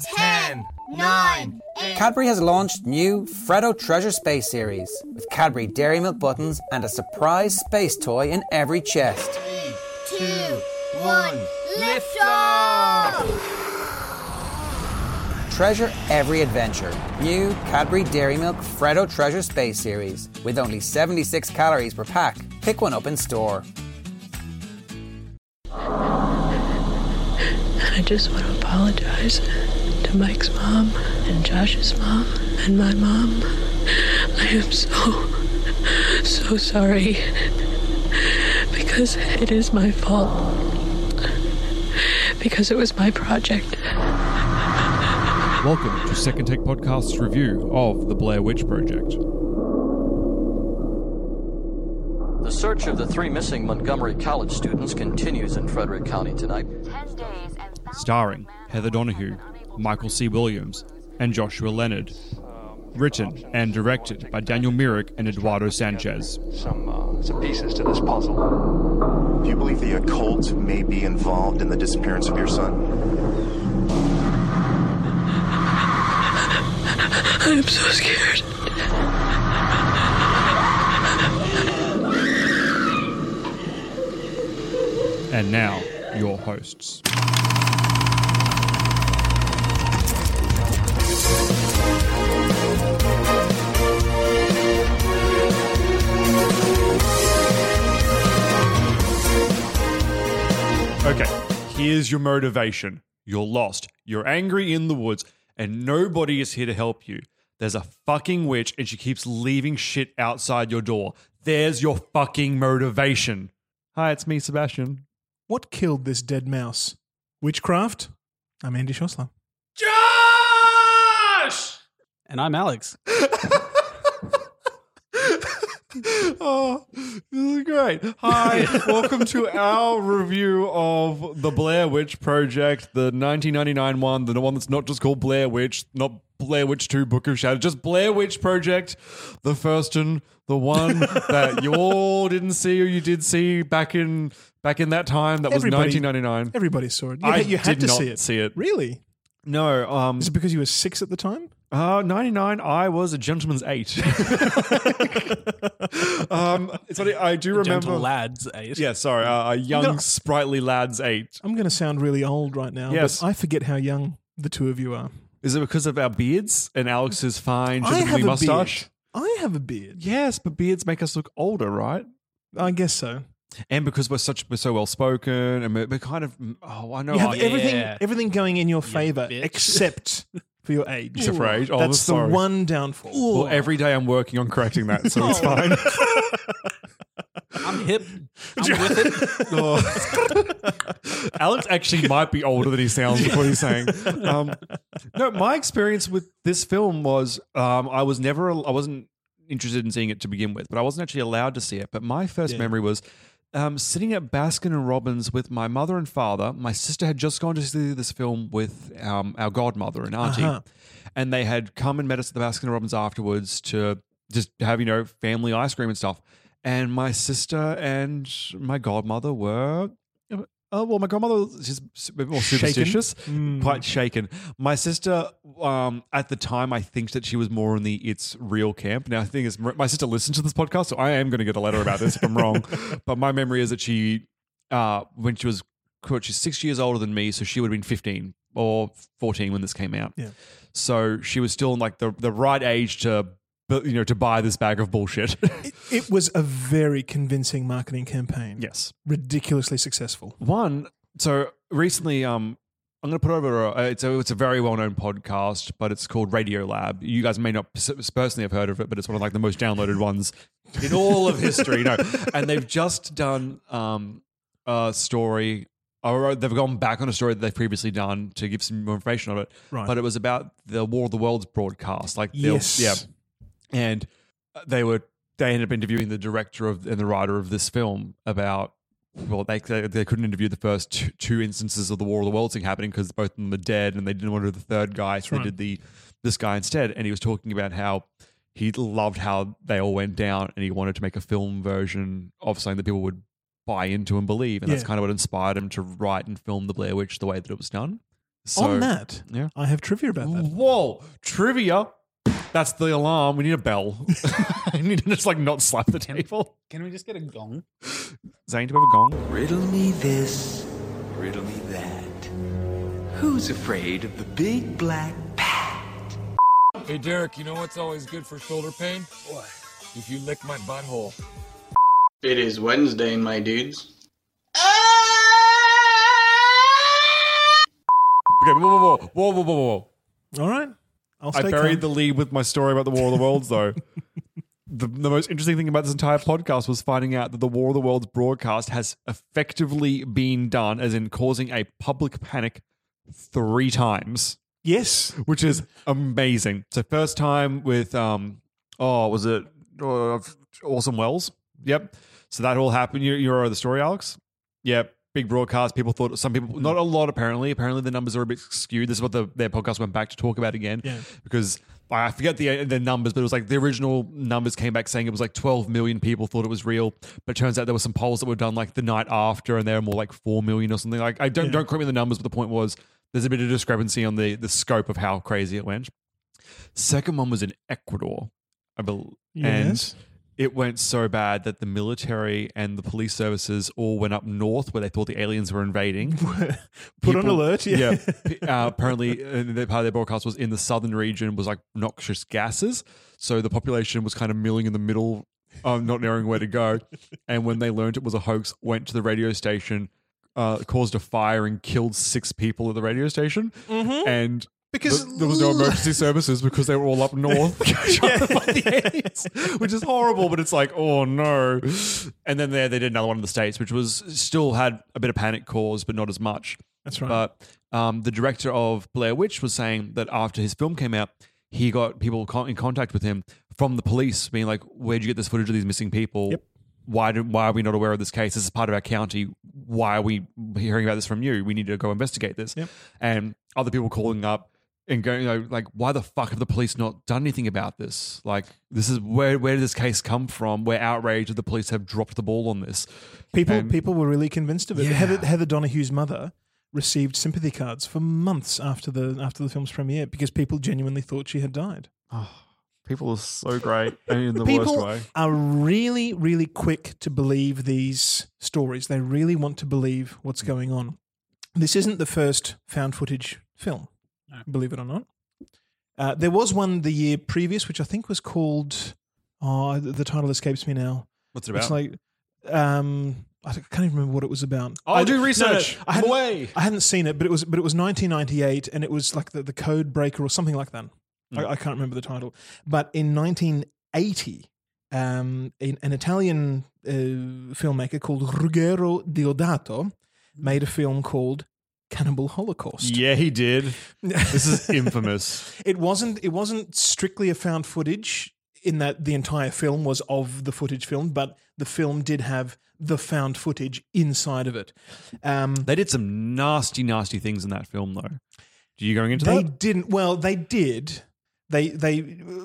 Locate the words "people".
292.84-293.02, 355.74-355.92, 356.32-356.58, 366.00-366.26, 402.32-402.68, 422.00-422.24, 425.90-426.30, 433.70-433.88, 443.32-443.56, 443.70-443.94, 450.30-450.58, 452.86-453.10, 454.44-454.76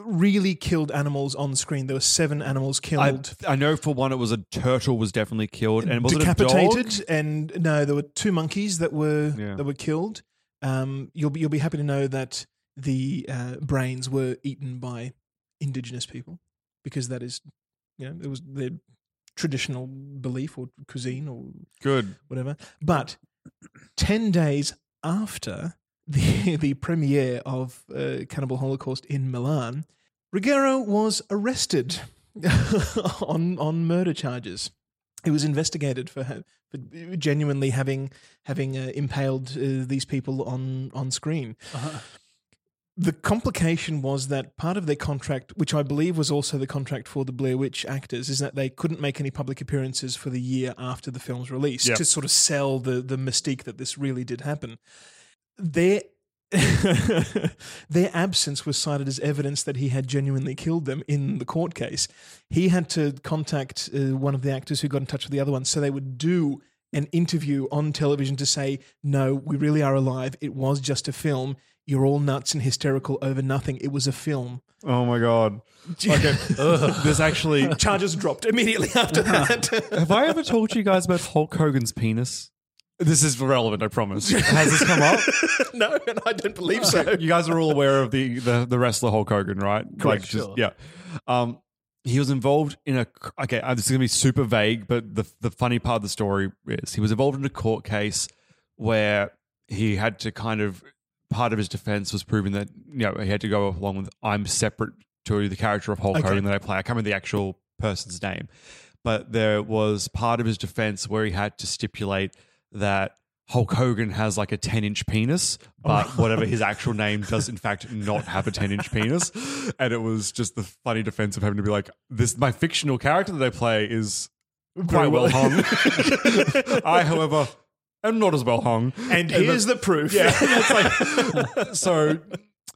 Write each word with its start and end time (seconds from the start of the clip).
really 0.06 0.54
killed 0.54 0.92
animals 0.92 1.34
on 1.34 1.56
screen. 1.56 1.88
There 1.88 1.96
were 1.96 2.00
seven 2.02 2.42
animals 2.42 2.80
I, 2.84 2.88
killed. 2.88 3.36
I 3.48 3.56
know 3.56 3.76
for 3.76 3.94
one, 3.94 4.12
it 4.12 4.18
was 4.18 4.32
a 4.32 4.38
turtle 4.52 4.98
was 4.98 5.12
definitely 5.12 5.48
killed, 5.48 5.86
and 5.86 6.04
was 6.04 6.14
decapitated, 6.14 6.88
it 6.88 7.00
a 7.00 7.00
dog? 7.00 7.06
and 7.10 7.64
no, 7.64 7.86
there 7.86 7.96
were 7.96 8.02
two 8.04 8.32
monkeys 8.32 8.78
that 8.80 8.92
were 8.94 9.34
Yeah. 9.38 9.56
that 9.56 9.64
were 9.64 9.74
killed. 9.74 10.22
Um, 10.62 11.10
you'll 11.14 11.30
be 11.30 11.40
you'll 11.40 11.50
be 11.50 11.60
happy 11.60 11.78
to 11.78 11.84
know 11.84 12.08
that 12.08 12.46
the 12.76 13.26
uh, 13.30 13.56
brains 13.62 14.10
were 14.10 14.36
eaten 14.44 14.80
by 14.80 15.14
indigenous 15.60 16.06
people 16.06 16.40
because 16.84 17.08
that 17.08 17.24
is, 17.24 17.42
you 17.98 18.08
know, 18.10 18.16
it 18.22 18.28
was 18.30 18.42
their 18.42 18.72
traditional 19.36 19.88
belief 19.88 20.58
or 20.58 20.70
cuisine 20.88 21.28
or 21.28 21.46
Good. 21.82 22.16
whatever. 22.28 22.58
But 22.82 23.18
ten 23.96 24.32
days 24.32 24.74
after 25.04 25.76
the 26.08 26.56
the 26.60 26.74
premiere 26.76 27.42
of 27.46 27.84
uh, 27.96 28.26
Cannibal 28.30 28.58
Holocaust 28.58 29.06
in 29.06 29.30
Milan, 29.32 29.86
Ruggero 30.36 30.86
was 30.86 31.22
arrested 31.30 32.00
on 33.22 33.58
on 33.60 33.86
murder 33.86 34.14
charges. 34.14 34.72
He 35.24 35.32
was 35.32 35.44
investigated 35.44 36.10
for 36.10 36.24
ha- 36.24 36.44
for 36.70 36.78
genuinely 37.18 37.72
having 37.72 38.12
having 38.44 38.78
uh, 38.78 38.92
impaled 38.96 39.52
uh, 39.58 39.86
these 39.86 40.06
people 40.06 40.44
on 40.44 40.92
on 40.94 41.12
screen. 41.12 41.56
the 43.00 43.14
complication 43.14 44.02
was 44.02 44.28
that 44.30 44.58
part 44.58 44.76
of 44.76 44.88
their 44.88 44.96
contract, 44.96 45.54
which 45.56 45.74
I 45.74 45.84
believe 45.84 46.18
was 46.18 46.32
also 46.32 46.58
the 46.58 46.66
contract 46.66 47.08
for 47.08 47.24
the 47.26 47.32
Blair 47.32 47.56
Witch 47.58 47.86
actors, 47.86 48.28
is 48.28 48.40
that 48.40 48.56
they 48.56 48.70
couldn't 48.70 49.00
make 49.00 49.20
any 49.20 49.30
public 49.30 49.62
appearances 49.62 50.16
for 50.16 50.32
the 50.32 50.42
year 50.42 50.74
after 50.80 51.12
the 51.12 51.20
film's 51.20 51.52
release 51.52 51.88
Yep. 51.88 51.98
to 51.98 52.06
sort 52.06 52.24
of 52.26 52.32
sell 52.32 52.80
the 52.80 53.02
the 53.02 53.18
mystique 53.18 53.64
that 53.64 53.78
this 53.78 53.98
really 53.98 54.24
did 54.24 54.42
happen. 54.42 54.78
Their 55.58 56.02
their 57.90 58.10
absence 58.14 58.66
was 58.66 58.78
cited 58.78 59.08
as 59.08 59.20
evidence 59.20 59.64
that 59.64 59.78
he 59.78 59.90
had 59.90 60.08
genuinely 60.08 60.56
killed 60.56 60.86
them 60.86 61.04
in 61.08 61.40
the 61.40 61.46
court 61.46 61.76
case. 61.76 62.08
He 62.50 62.70
had 62.70 62.90
to 62.92 63.14
contact 63.24 63.90
uh, 63.94 64.16
one 64.18 64.34
of 64.34 64.44
the 64.44 64.52
actors 64.52 64.82
who 64.82 64.88
got 64.88 65.02
in 65.02 65.08
touch 65.08 65.26
with 65.26 65.32
the 65.32 65.40
other 65.40 65.52
one, 65.52 65.66
so 65.66 65.82
they 65.82 65.90
would 65.90 66.18
do 66.18 66.62
an 66.94 67.08
interview 67.12 67.68
on 67.70 67.92
television 67.92 68.38
to 68.38 68.46
say, 68.46 68.80
"No, 69.04 69.36
we 69.36 69.58
really 69.58 69.82
are 69.82 69.94
alive. 69.96 70.36
It 70.40 70.56
was 70.56 70.80
just 70.80 71.08
a 71.10 71.14
film. 71.14 71.58
You're 71.86 72.06
all 72.06 72.20
nuts 72.20 72.54
and 72.54 72.64
hysterical 72.64 73.18
over 73.22 73.42
nothing. 73.42 73.78
It 73.78 73.92
was 73.92 74.08
a 74.08 74.14
film." 74.14 74.62
Oh 74.86 75.06
my 75.06 75.20
god. 75.20 75.62
Okay. 76.06 76.36
There's 77.04 77.20
actually 77.22 77.74
charges 77.76 78.14
dropped 78.16 78.46
immediately 78.46 78.90
after 78.94 79.22
that. 79.24 79.66
Have 79.92 80.12
I 80.12 80.28
ever 80.28 80.44
told 80.44 80.76
you 80.76 80.84
guys 80.84 81.06
about 81.06 81.22
Hulk 81.22 81.56
Hogan's 81.56 81.94
penis? 81.94 82.52
This 83.00 83.24
is 83.24 83.40
relevant, 83.40 83.84
I 83.84 83.90
promise. 83.90 84.30
Has 84.32 84.72
this 84.72 84.84
come 84.84 85.02
up? 85.02 85.20
no, 85.74 86.00
and 86.08 86.20
I 86.26 86.34
don't 86.34 86.56
believe 86.56 86.86
so. 86.86 87.12
you 87.20 87.28
guys 87.28 87.48
are 87.48 87.60
all 87.60 87.72
aware 87.72 88.02
of 88.02 88.12
the 88.12 88.40
the, 88.40 88.66
the 88.68 88.80
wrestler 88.80 89.12
Hulk 89.12 89.30
Hogan, 89.30 89.60
right? 89.60 89.86
Correct, 90.00 90.24
just, 90.24 90.46
sure. 90.46 90.56
Yeah. 90.58 90.72
Um, 91.28 91.60
he 92.04 92.18
was 92.18 92.30
involved 92.30 92.78
in 92.86 92.98
a. 92.98 93.08
Okay, 93.44 93.62
uh, 93.62 93.76
this 93.76 93.86
is 93.86 93.92
gonna 93.92 94.00
be 94.00 94.08
super 94.08 94.44
vague, 94.44 94.88
but 94.88 95.14
the 95.14 95.26
the 95.42 95.52
funny 95.52 95.78
part 95.78 95.98
of 95.98 96.02
the 96.02 96.10
story 96.10 96.52
is 96.68 96.96
he 96.96 97.02
was 97.02 97.12
involved 97.12 97.38
in 97.38 97.46
a 97.46 97.50
court 97.50 97.84
case 97.84 98.28
where 98.78 99.32
he 99.68 99.98
had 99.98 100.18
to 100.20 100.32
kind 100.32 100.62
of 100.62 100.84
part 101.30 101.52
of 101.52 101.58
his 101.58 101.68
defense 101.68 102.14
was 102.14 102.24
proving 102.24 102.54
that 102.54 102.70
you 102.90 103.00
know 103.00 103.16
he 103.22 103.30
had 103.30 103.42
to 103.42 103.50
go 103.50 103.68
along 103.68 103.98
with 103.98 104.10
I'm 104.24 104.46
separate 104.48 104.94
to 105.26 105.50
the 105.50 105.56
character 105.56 105.92
of 105.92 106.00
Hulk 106.00 106.18
Okay. 106.18 106.28
Hogan 106.28 106.46
that 106.46 106.54
I 106.54 106.58
play. 106.58 106.78
I 106.78 106.82
can't 106.82 106.96
remember 106.96 107.10
the 107.10 107.16
actual 107.16 107.60
person's 107.78 108.22
name, 108.24 108.48
but 109.04 109.32
there 109.34 109.62
was 109.62 110.08
part 110.08 110.40
of 110.40 110.46
his 110.46 110.58
defense 110.58 111.08
where 111.08 111.26
he 111.26 111.32
had 111.32 111.58
to 111.60 111.68
stipulate 111.68 112.36
that 112.72 113.18
Hulk 113.50 113.72
Hogan 113.74 114.10
has 114.10 114.38
like 114.38 114.52
a 114.52 114.58
10 114.58 114.84
inch 114.84 115.06
penis, 115.08 115.58
oh. 115.62 115.68
but 115.82 116.08
whatever 116.18 116.46
his 116.46 116.62
actual 116.62 116.94
name 116.94 117.22
does, 117.22 117.48
in 117.48 117.56
fact, 117.58 117.90
not 117.92 118.26
have 118.26 118.46
a 118.48 118.52
10 118.52 118.72
inch 118.72 118.92
penis. 118.94 119.32
And 119.80 119.94
it 119.94 120.02
was 120.02 120.32
just 120.32 120.56
the 120.56 120.64
funny 120.64 121.02
defense 121.02 121.38
of 121.38 121.44
having 121.44 121.58
to 121.58 121.64
be 121.64 121.70
like, 121.70 121.90
this, 122.10 122.38
my 122.38 122.52
fictional 122.52 122.98
character 122.98 123.32
that 123.32 123.46
I 123.46 123.50
play 123.50 123.86
is 123.86 124.30
quite 124.88 125.08
well 125.08 125.30
hung. 125.30 125.54
I, 126.86 127.04
however, 127.04 127.48
am 128.04 128.20
not 128.20 128.34
as 128.34 128.44
well 128.44 128.62
hung. 128.62 128.92
And 129.10 129.32
here's 129.32 129.66
the 129.66 129.76
the 129.76 129.80
proof. 129.80 130.14
Yeah. 130.14 130.32
it's 130.42 131.58
like, 131.58 131.76
so, 131.76 132.20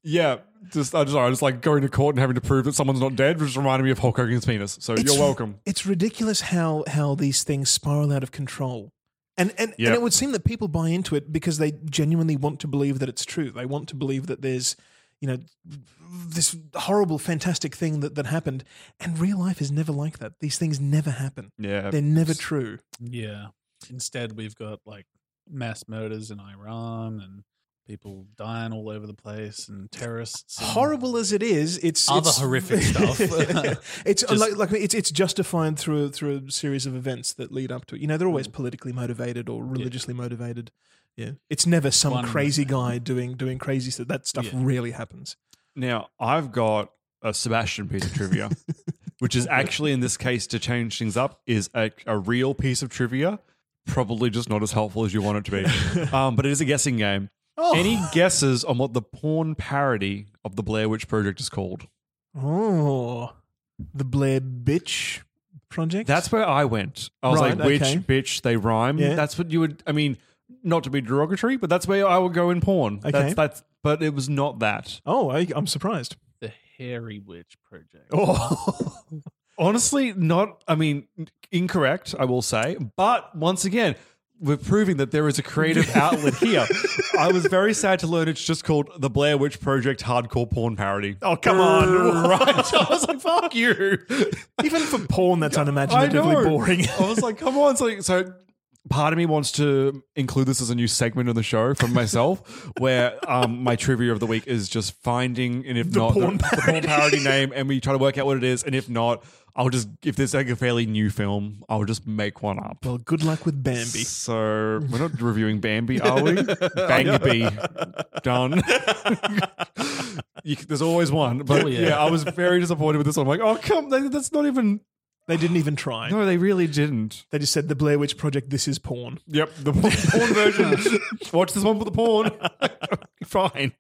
yeah. 0.04 0.38
Just, 0.72 0.96
I 0.96 1.04
just, 1.04 1.18
I 1.18 1.30
just 1.30 1.42
like 1.42 1.62
going 1.62 1.82
to 1.82 1.90
court 1.90 2.16
and 2.16 2.22
having 2.22 2.36
to 2.36 2.42
prove 2.42 2.64
that 2.64 2.76
someone's 2.76 3.02
not 3.02 3.18
dead, 3.18 3.42
which 3.42 3.58
reminded 3.58 3.84
me 3.84 3.92
of 3.92 4.00
Hulk 4.00 4.16
Hogan's 4.16 4.46
penis. 4.46 4.78
So 4.80 4.94
It's- 4.94 5.06
you're 5.06 5.22
welcome. 5.22 5.60
It's 5.66 5.86
ridiculous 5.86 6.40
how 6.42 6.86
how 6.88 7.16
these 7.16 7.44
things 7.44 7.70
spiral 7.70 8.14
out 8.14 8.24
of 8.24 8.32
control. 8.32 8.94
And 9.38 9.54
and, 9.58 9.74
Yep. 9.78 9.88
and 9.88 9.96
it 9.96 10.02
would 10.02 10.14
seem 10.14 10.32
that 10.34 10.44
people 10.44 10.68
buy 10.68 10.90
into 10.90 11.16
it 11.16 11.32
because 11.32 11.58
they 11.58 11.72
genuinely 11.86 12.36
want 12.36 12.60
to 12.62 12.68
believe 12.68 13.00
that 13.00 13.10
it's 13.10 13.26
true. 13.26 13.50
They 13.52 13.66
want 13.66 13.88
to 13.90 13.96
believe 13.96 14.28
that 14.28 14.42
there's, 14.42 14.76
you 15.20 15.28
know, 15.28 15.38
this 16.28 16.56
horrible, 16.76 17.18
fantastic 17.18 17.74
thing 17.76 18.02
that, 18.02 18.16
that 18.16 18.26
happened. 18.26 18.64
And 19.00 19.18
real 19.18 19.40
life 19.40 19.62
is 19.62 19.72
never 19.72 19.92
like 19.92 20.20
that. 20.20 20.34
These 20.40 20.58
things 20.58 20.80
never 20.80 21.12
happen. 21.12 21.52
Yeah. 21.58 21.90
They're 21.90 22.02
never 22.02 22.34
true. 22.34 22.80
Yeah. 23.00 23.48
Instead, 23.90 24.34
we've 24.36 24.56
got 24.56 24.80
like 24.86 25.06
mass 25.50 25.86
murders 25.88 26.30
in 26.32 26.40
Iran 26.40 27.20
and 27.22 27.44
people 27.92 28.26
dying 28.38 28.72
all 28.72 28.90
over 28.90 29.06
the 29.06 29.14
place 29.14 29.68
and 29.68 29.92
terrorists. 29.92 30.58
and- 30.58 30.68
Horrible 30.70 31.18
as 31.18 31.34
it 31.34 31.44
is, 31.44 31.78
it's 31.80 32.10
Other 32.10 32.20
it's- 32.20 32.38
horrific 32.40 32.82
stuff. 32.94 33.20
it's 34.06 34.22
Just- 34.24 34.40
like, 34.40 34.56
like 34.56 34.72
it's 34.72 34.94
it's 34.94 35.12
justified 35.12 35.78
through 35.78 36.12
through 36.12 36.44
a 36.48 36.52
series 36.52 36.86
of 36.86 36.96
events 36.96 37.34
that 37.34 37.52
lead 37.52 37.72
up 37.72 37.86
to 37.88 37.96
it. 37.96 38.02
You 38.02 38.08
know, 38.08 38.16
they're 38.18 38.28
always 38.30 38.48
Mm. 38.48 38.54
politically 38.54 38.94
motivated 38.94 39.50
or 39.50 39.64
religiously 39.66 40.14
motivated. 40.14 40.72
Yeah, 41.18 41.32
it's 41.50 41.68
never 41.68 41.92
some 41.92 42.14
One- 42.14 42.26
crazy 42.26 42.64
guy 42.64 42.98
doing 42.98 43.36
doing 43.36 43.58
crazy 43.58 43.92
stuff. 43.92 44.08
That 44.08 44.26
stuff 44.26 44.46
Yeah. 44.54 44.60
rarely 44.64 44.92
happens. 44.92 45.36
Now, 45.76 46.08
I've 46.20 46.52
got 46.54 46.92
a 47.22 47.34
Sebastian 47.34 47.90
piece 47.90 48.06
of 48.06 48.14
trivia, 48.14 48.50
which 49.20 49.36
is 49.36 49.46
actually 49.48 49.92
in 49.92 50.00
this 50.00 50.16
case 50.16 50.48
to 50.48 50.60
change 50.60 50.98
things 50.98 51.18
up, 51.18 51.42
is 51.46 51.70
a, 51.76 51.92
a 52.08 52.18
real 52.18 52.54
piece 52.54 52.82
of 52.82 52.90
trivia. 52.90 53.40
Probably 53.88 54.30
just 54.30 54.48
not 54.48 54.62
as 54.64 54.72
helpful 54.74 55.06
as 55.06 55.14
you 55.14 55.22
want 55.24 55.40
it 55.40 55.46
to 55.46 55.52
be. 55.52 56.06
um, 56.16 56.36
but 56.36 56.46
it 56.46 56.52
is 56.52 56.62
a 56.62 56.66
guessing 56.66 56.98
game. 56.98 57.30
Oh. 57.64 57.78
Any 57.78 58.00
guesses 58.12 58.64
on 58.64 58.78
what 58.80 58.94
the 58.94 59.02
porn 59.04 59.54
parody 59.56 60.26
of 60.44 60.56
the 60.56 60.64
Blair 60.64 60.90
Witch 60.90 61.08
Project 61.08 61.40
is 61.40 61.48
called? 61.50 61.88
Oh, 62.36 63.34
the 63.94 64.04
Blair 64.04 64.42
Bitch 64.42 65.22
project. 65.70 66.08
That's 66.08 66.32
where 66.32 66.46
I 66.48 66.66
went. 66.66 67.10
I 67.22 67.30
was 67.30 67.40
Right, 67.40 67.58
like, 67.58 67.66
witch, 67.68 67.82
okay. 67.82 67.98
bitch, 67.98 68.42
they 68.42 68.58
rhyme. 68.58 68.98
Yeah. 68.98 69.16
That's 69.16 69.38
what 69.38 69.52
you 69.52 69.60
would, 69.62 69.84
I 69.86 69.92
mean, 69.92 70.18
not 70.64 70.84
to 70.86 70.90
be 70.90 71.02
derogatory, 71.02 71.58
but 71.58 71.70
that's 71.70 71.88
where 71.88 72.08
I 72.08 72.18
would 72.18 72.34
go 72.34 72.50
in 72.50 72.62
porn. 72.62 73.00
Okay. 73.00 73.12
That's, 73.12 73.34
that's, 73.36 73.64
but 73.84 74.02
it 74.02 74.14
was 74.14 74.28
not 74.30 74.60
that. 74.60 75.00
Oh, 75.06 75.30
I, 75.30 75.48
I'm 75.56 75.68
surprised. 75.68 76.16
the 76.40 76.52
Hairy 76.78 77.20
Witch 77.20 77.58
Project. 77.64 78.08
Oh, 78.12 78.98
Honestly, 79.58 80.14
not, 80.14 80.64
I 80.68 80.74
mean, 80.76 81.08
incorrect, 81.52 82.16
I 82.18 82.26
will 82.26 82.42
say. 82.42 82.78
But 82.98 83.36
once 83.36 83.64
again, 83.66 83.96
we're 84.42 84.58
proving 84.58 84.98
that 84.98 85.12
there 85.12 85.28
is 85.28 85.38
a 85.38 85.44
creative 85.44 85.90
outlet 85.96 86.34
here. 86.36 86.66
I 87.18 87.32
was 87.32 87.46
very 87.46 87.74
sad 87.74 88.00
to 88.00 88.08
learn 88.08 88.28
it's 88.28 88.44
just 88.44 88.64
called 88.64 88.90
the 88.98 89.10
Blair 89.10 89.38
Witch 89.38 89.62
Project 89.62 90.04
Hardcore 90.04 90.50
Porn 90.50 90.76
Parody. 90.76 91.16
Oh, 91.22 91.36
come 91.38 91.60
on. 91.60 92.28
right. 92.30 92.74
I 92.74 92.88
was 92.90 93.08
like, 93.08 93.22
fuck 93.22 93.54
you. 93.54 94.00
even 94.64 94.82
for 94.82 95.00
porn, 95.08 95.40
that's 95.40 95.58
unimaginatively 95.58 96.44
boring. 96.44 96.88
I 97.00 97.08
was 97.08 97.22
like, 97.22 97.38
come 97.38 97.58
on. 97.58 97.78
So, 97.78 98.02
so 98.02 98.34
part 98.90 99.14
of 99.14 99.18
me 99.18 99.26
wants 99.26 99.52
to 99.54 100.04
include 100.16 100.48
this 100.48 100.60
as 100.60 100.70
a 100.70 100.76
new 100.76 100.88
segment 100.88 101.30
of 101.30 101.36
the 101.36 101.44
show 101.44 101.74
from 101.76 101.94
myself, 101.94 102.72
where 102.80 103.18
um, 103.30 103.64
my 103.64 103.76
trivia 103.76 104.12
of 104.12 104.20
the 104.20 104.26
week 104.26 104.48
is 104.48 104.68
just 104.70 104.94
finding, 105.04 105.66
and 105.66 105.78
if 105.78 105.92
The 105.92 106.00
not, 106.00 106.14
porn 106.14 106.38
the, 106.38 106.44
the 106.56 106.62
porn 106.64 106.84
parody 106.84 107.24
name, 107.24 107.54
and 107.56 107.68
we 107.68 107.80
try 107.80 107.94
to 107.94 108.00
work 108.00 108.18
out 108.18 108.26
what 108.26 108.38
it 108.38 108.44
is, 108.44 108.64
and 108.64 108.74
if 108.74 108.90
not, 108.90 109.24
I'll 109.56 109.70
just 109.70 109.90
if 110.04 110.16
there's 110.16 110.34
like 110.34 110.48
a 110.50 110.56
fairly 110.56 110.86
new 110.86 111.10
film, 111.10 111.64
I'll 111.70 111.84
just 111.86 112.08
make 112.08 112.42
one 112.42 112.58
up. 112.60 112.78
well, 112.86 112.98
good 112.98 113.24
luck 113.24 113.46
with 113.46 113.62
Bambi. 113.64 114.04
So 114.04 114.80
we're 114.90 115.00
not 115.00 115.20
reviewing 115.22 115.60
Bambi, 115.60 116.00
are 116.02 116.22
we? 116.24 116.42
Bambi, 116.76 117.48
done. 118.24 118.62
you, 120.44 120.56
there's 120.56 120.82
always 120.82 121.12
one, 121.12 121.40
but 121.40 121.66
Oh, 121.66 121.68
yeah. 121.68 121.90
yeah. 121.90 122.00
I 122.00 122.10
was 122.10 122.24
very 122.24 122.60
disappointed 122.60 122.98
with 122.98 123.08
this 123.08 123.18
one. 123.18 123.26
I'm 123.28 123.30
like, 123.30 123.42
oh 123.42 123.58
come, 123.62 123.90
that's 123.90 124.32
not 124.32 124.46
even. 124.46 124.82
They 125.28 125.38
didn't 125.38 125.58
even 125.58 125.76
try. 125.76 126.10
No, 126.10 126.26
they 126.26 126.38
really 126.38 126.66
didn't. 126.68 127.26
They 127.30 127.38
just 127.40 127.54
said 127.54 127.68
the 127.70 127.76
Blair 127.76 128.00
Witch 128.00 128.18
Project. 128.18 128.50
This 128.50 128.68
is 128.68 128.80
porn. 128.80 129.20
Yep, 129.28 129.52
the 129.60 129.72
porn, 129.72 129.94
porn 129.94 130.34
version. 130.34 131.00
Watch 131.32 131.54
this 131.54 131.64
one 131.64 131.78
for 131.78 131.86
the 131.86 131.92
porn. 131.92 132.32
Fine. 133.24 133.74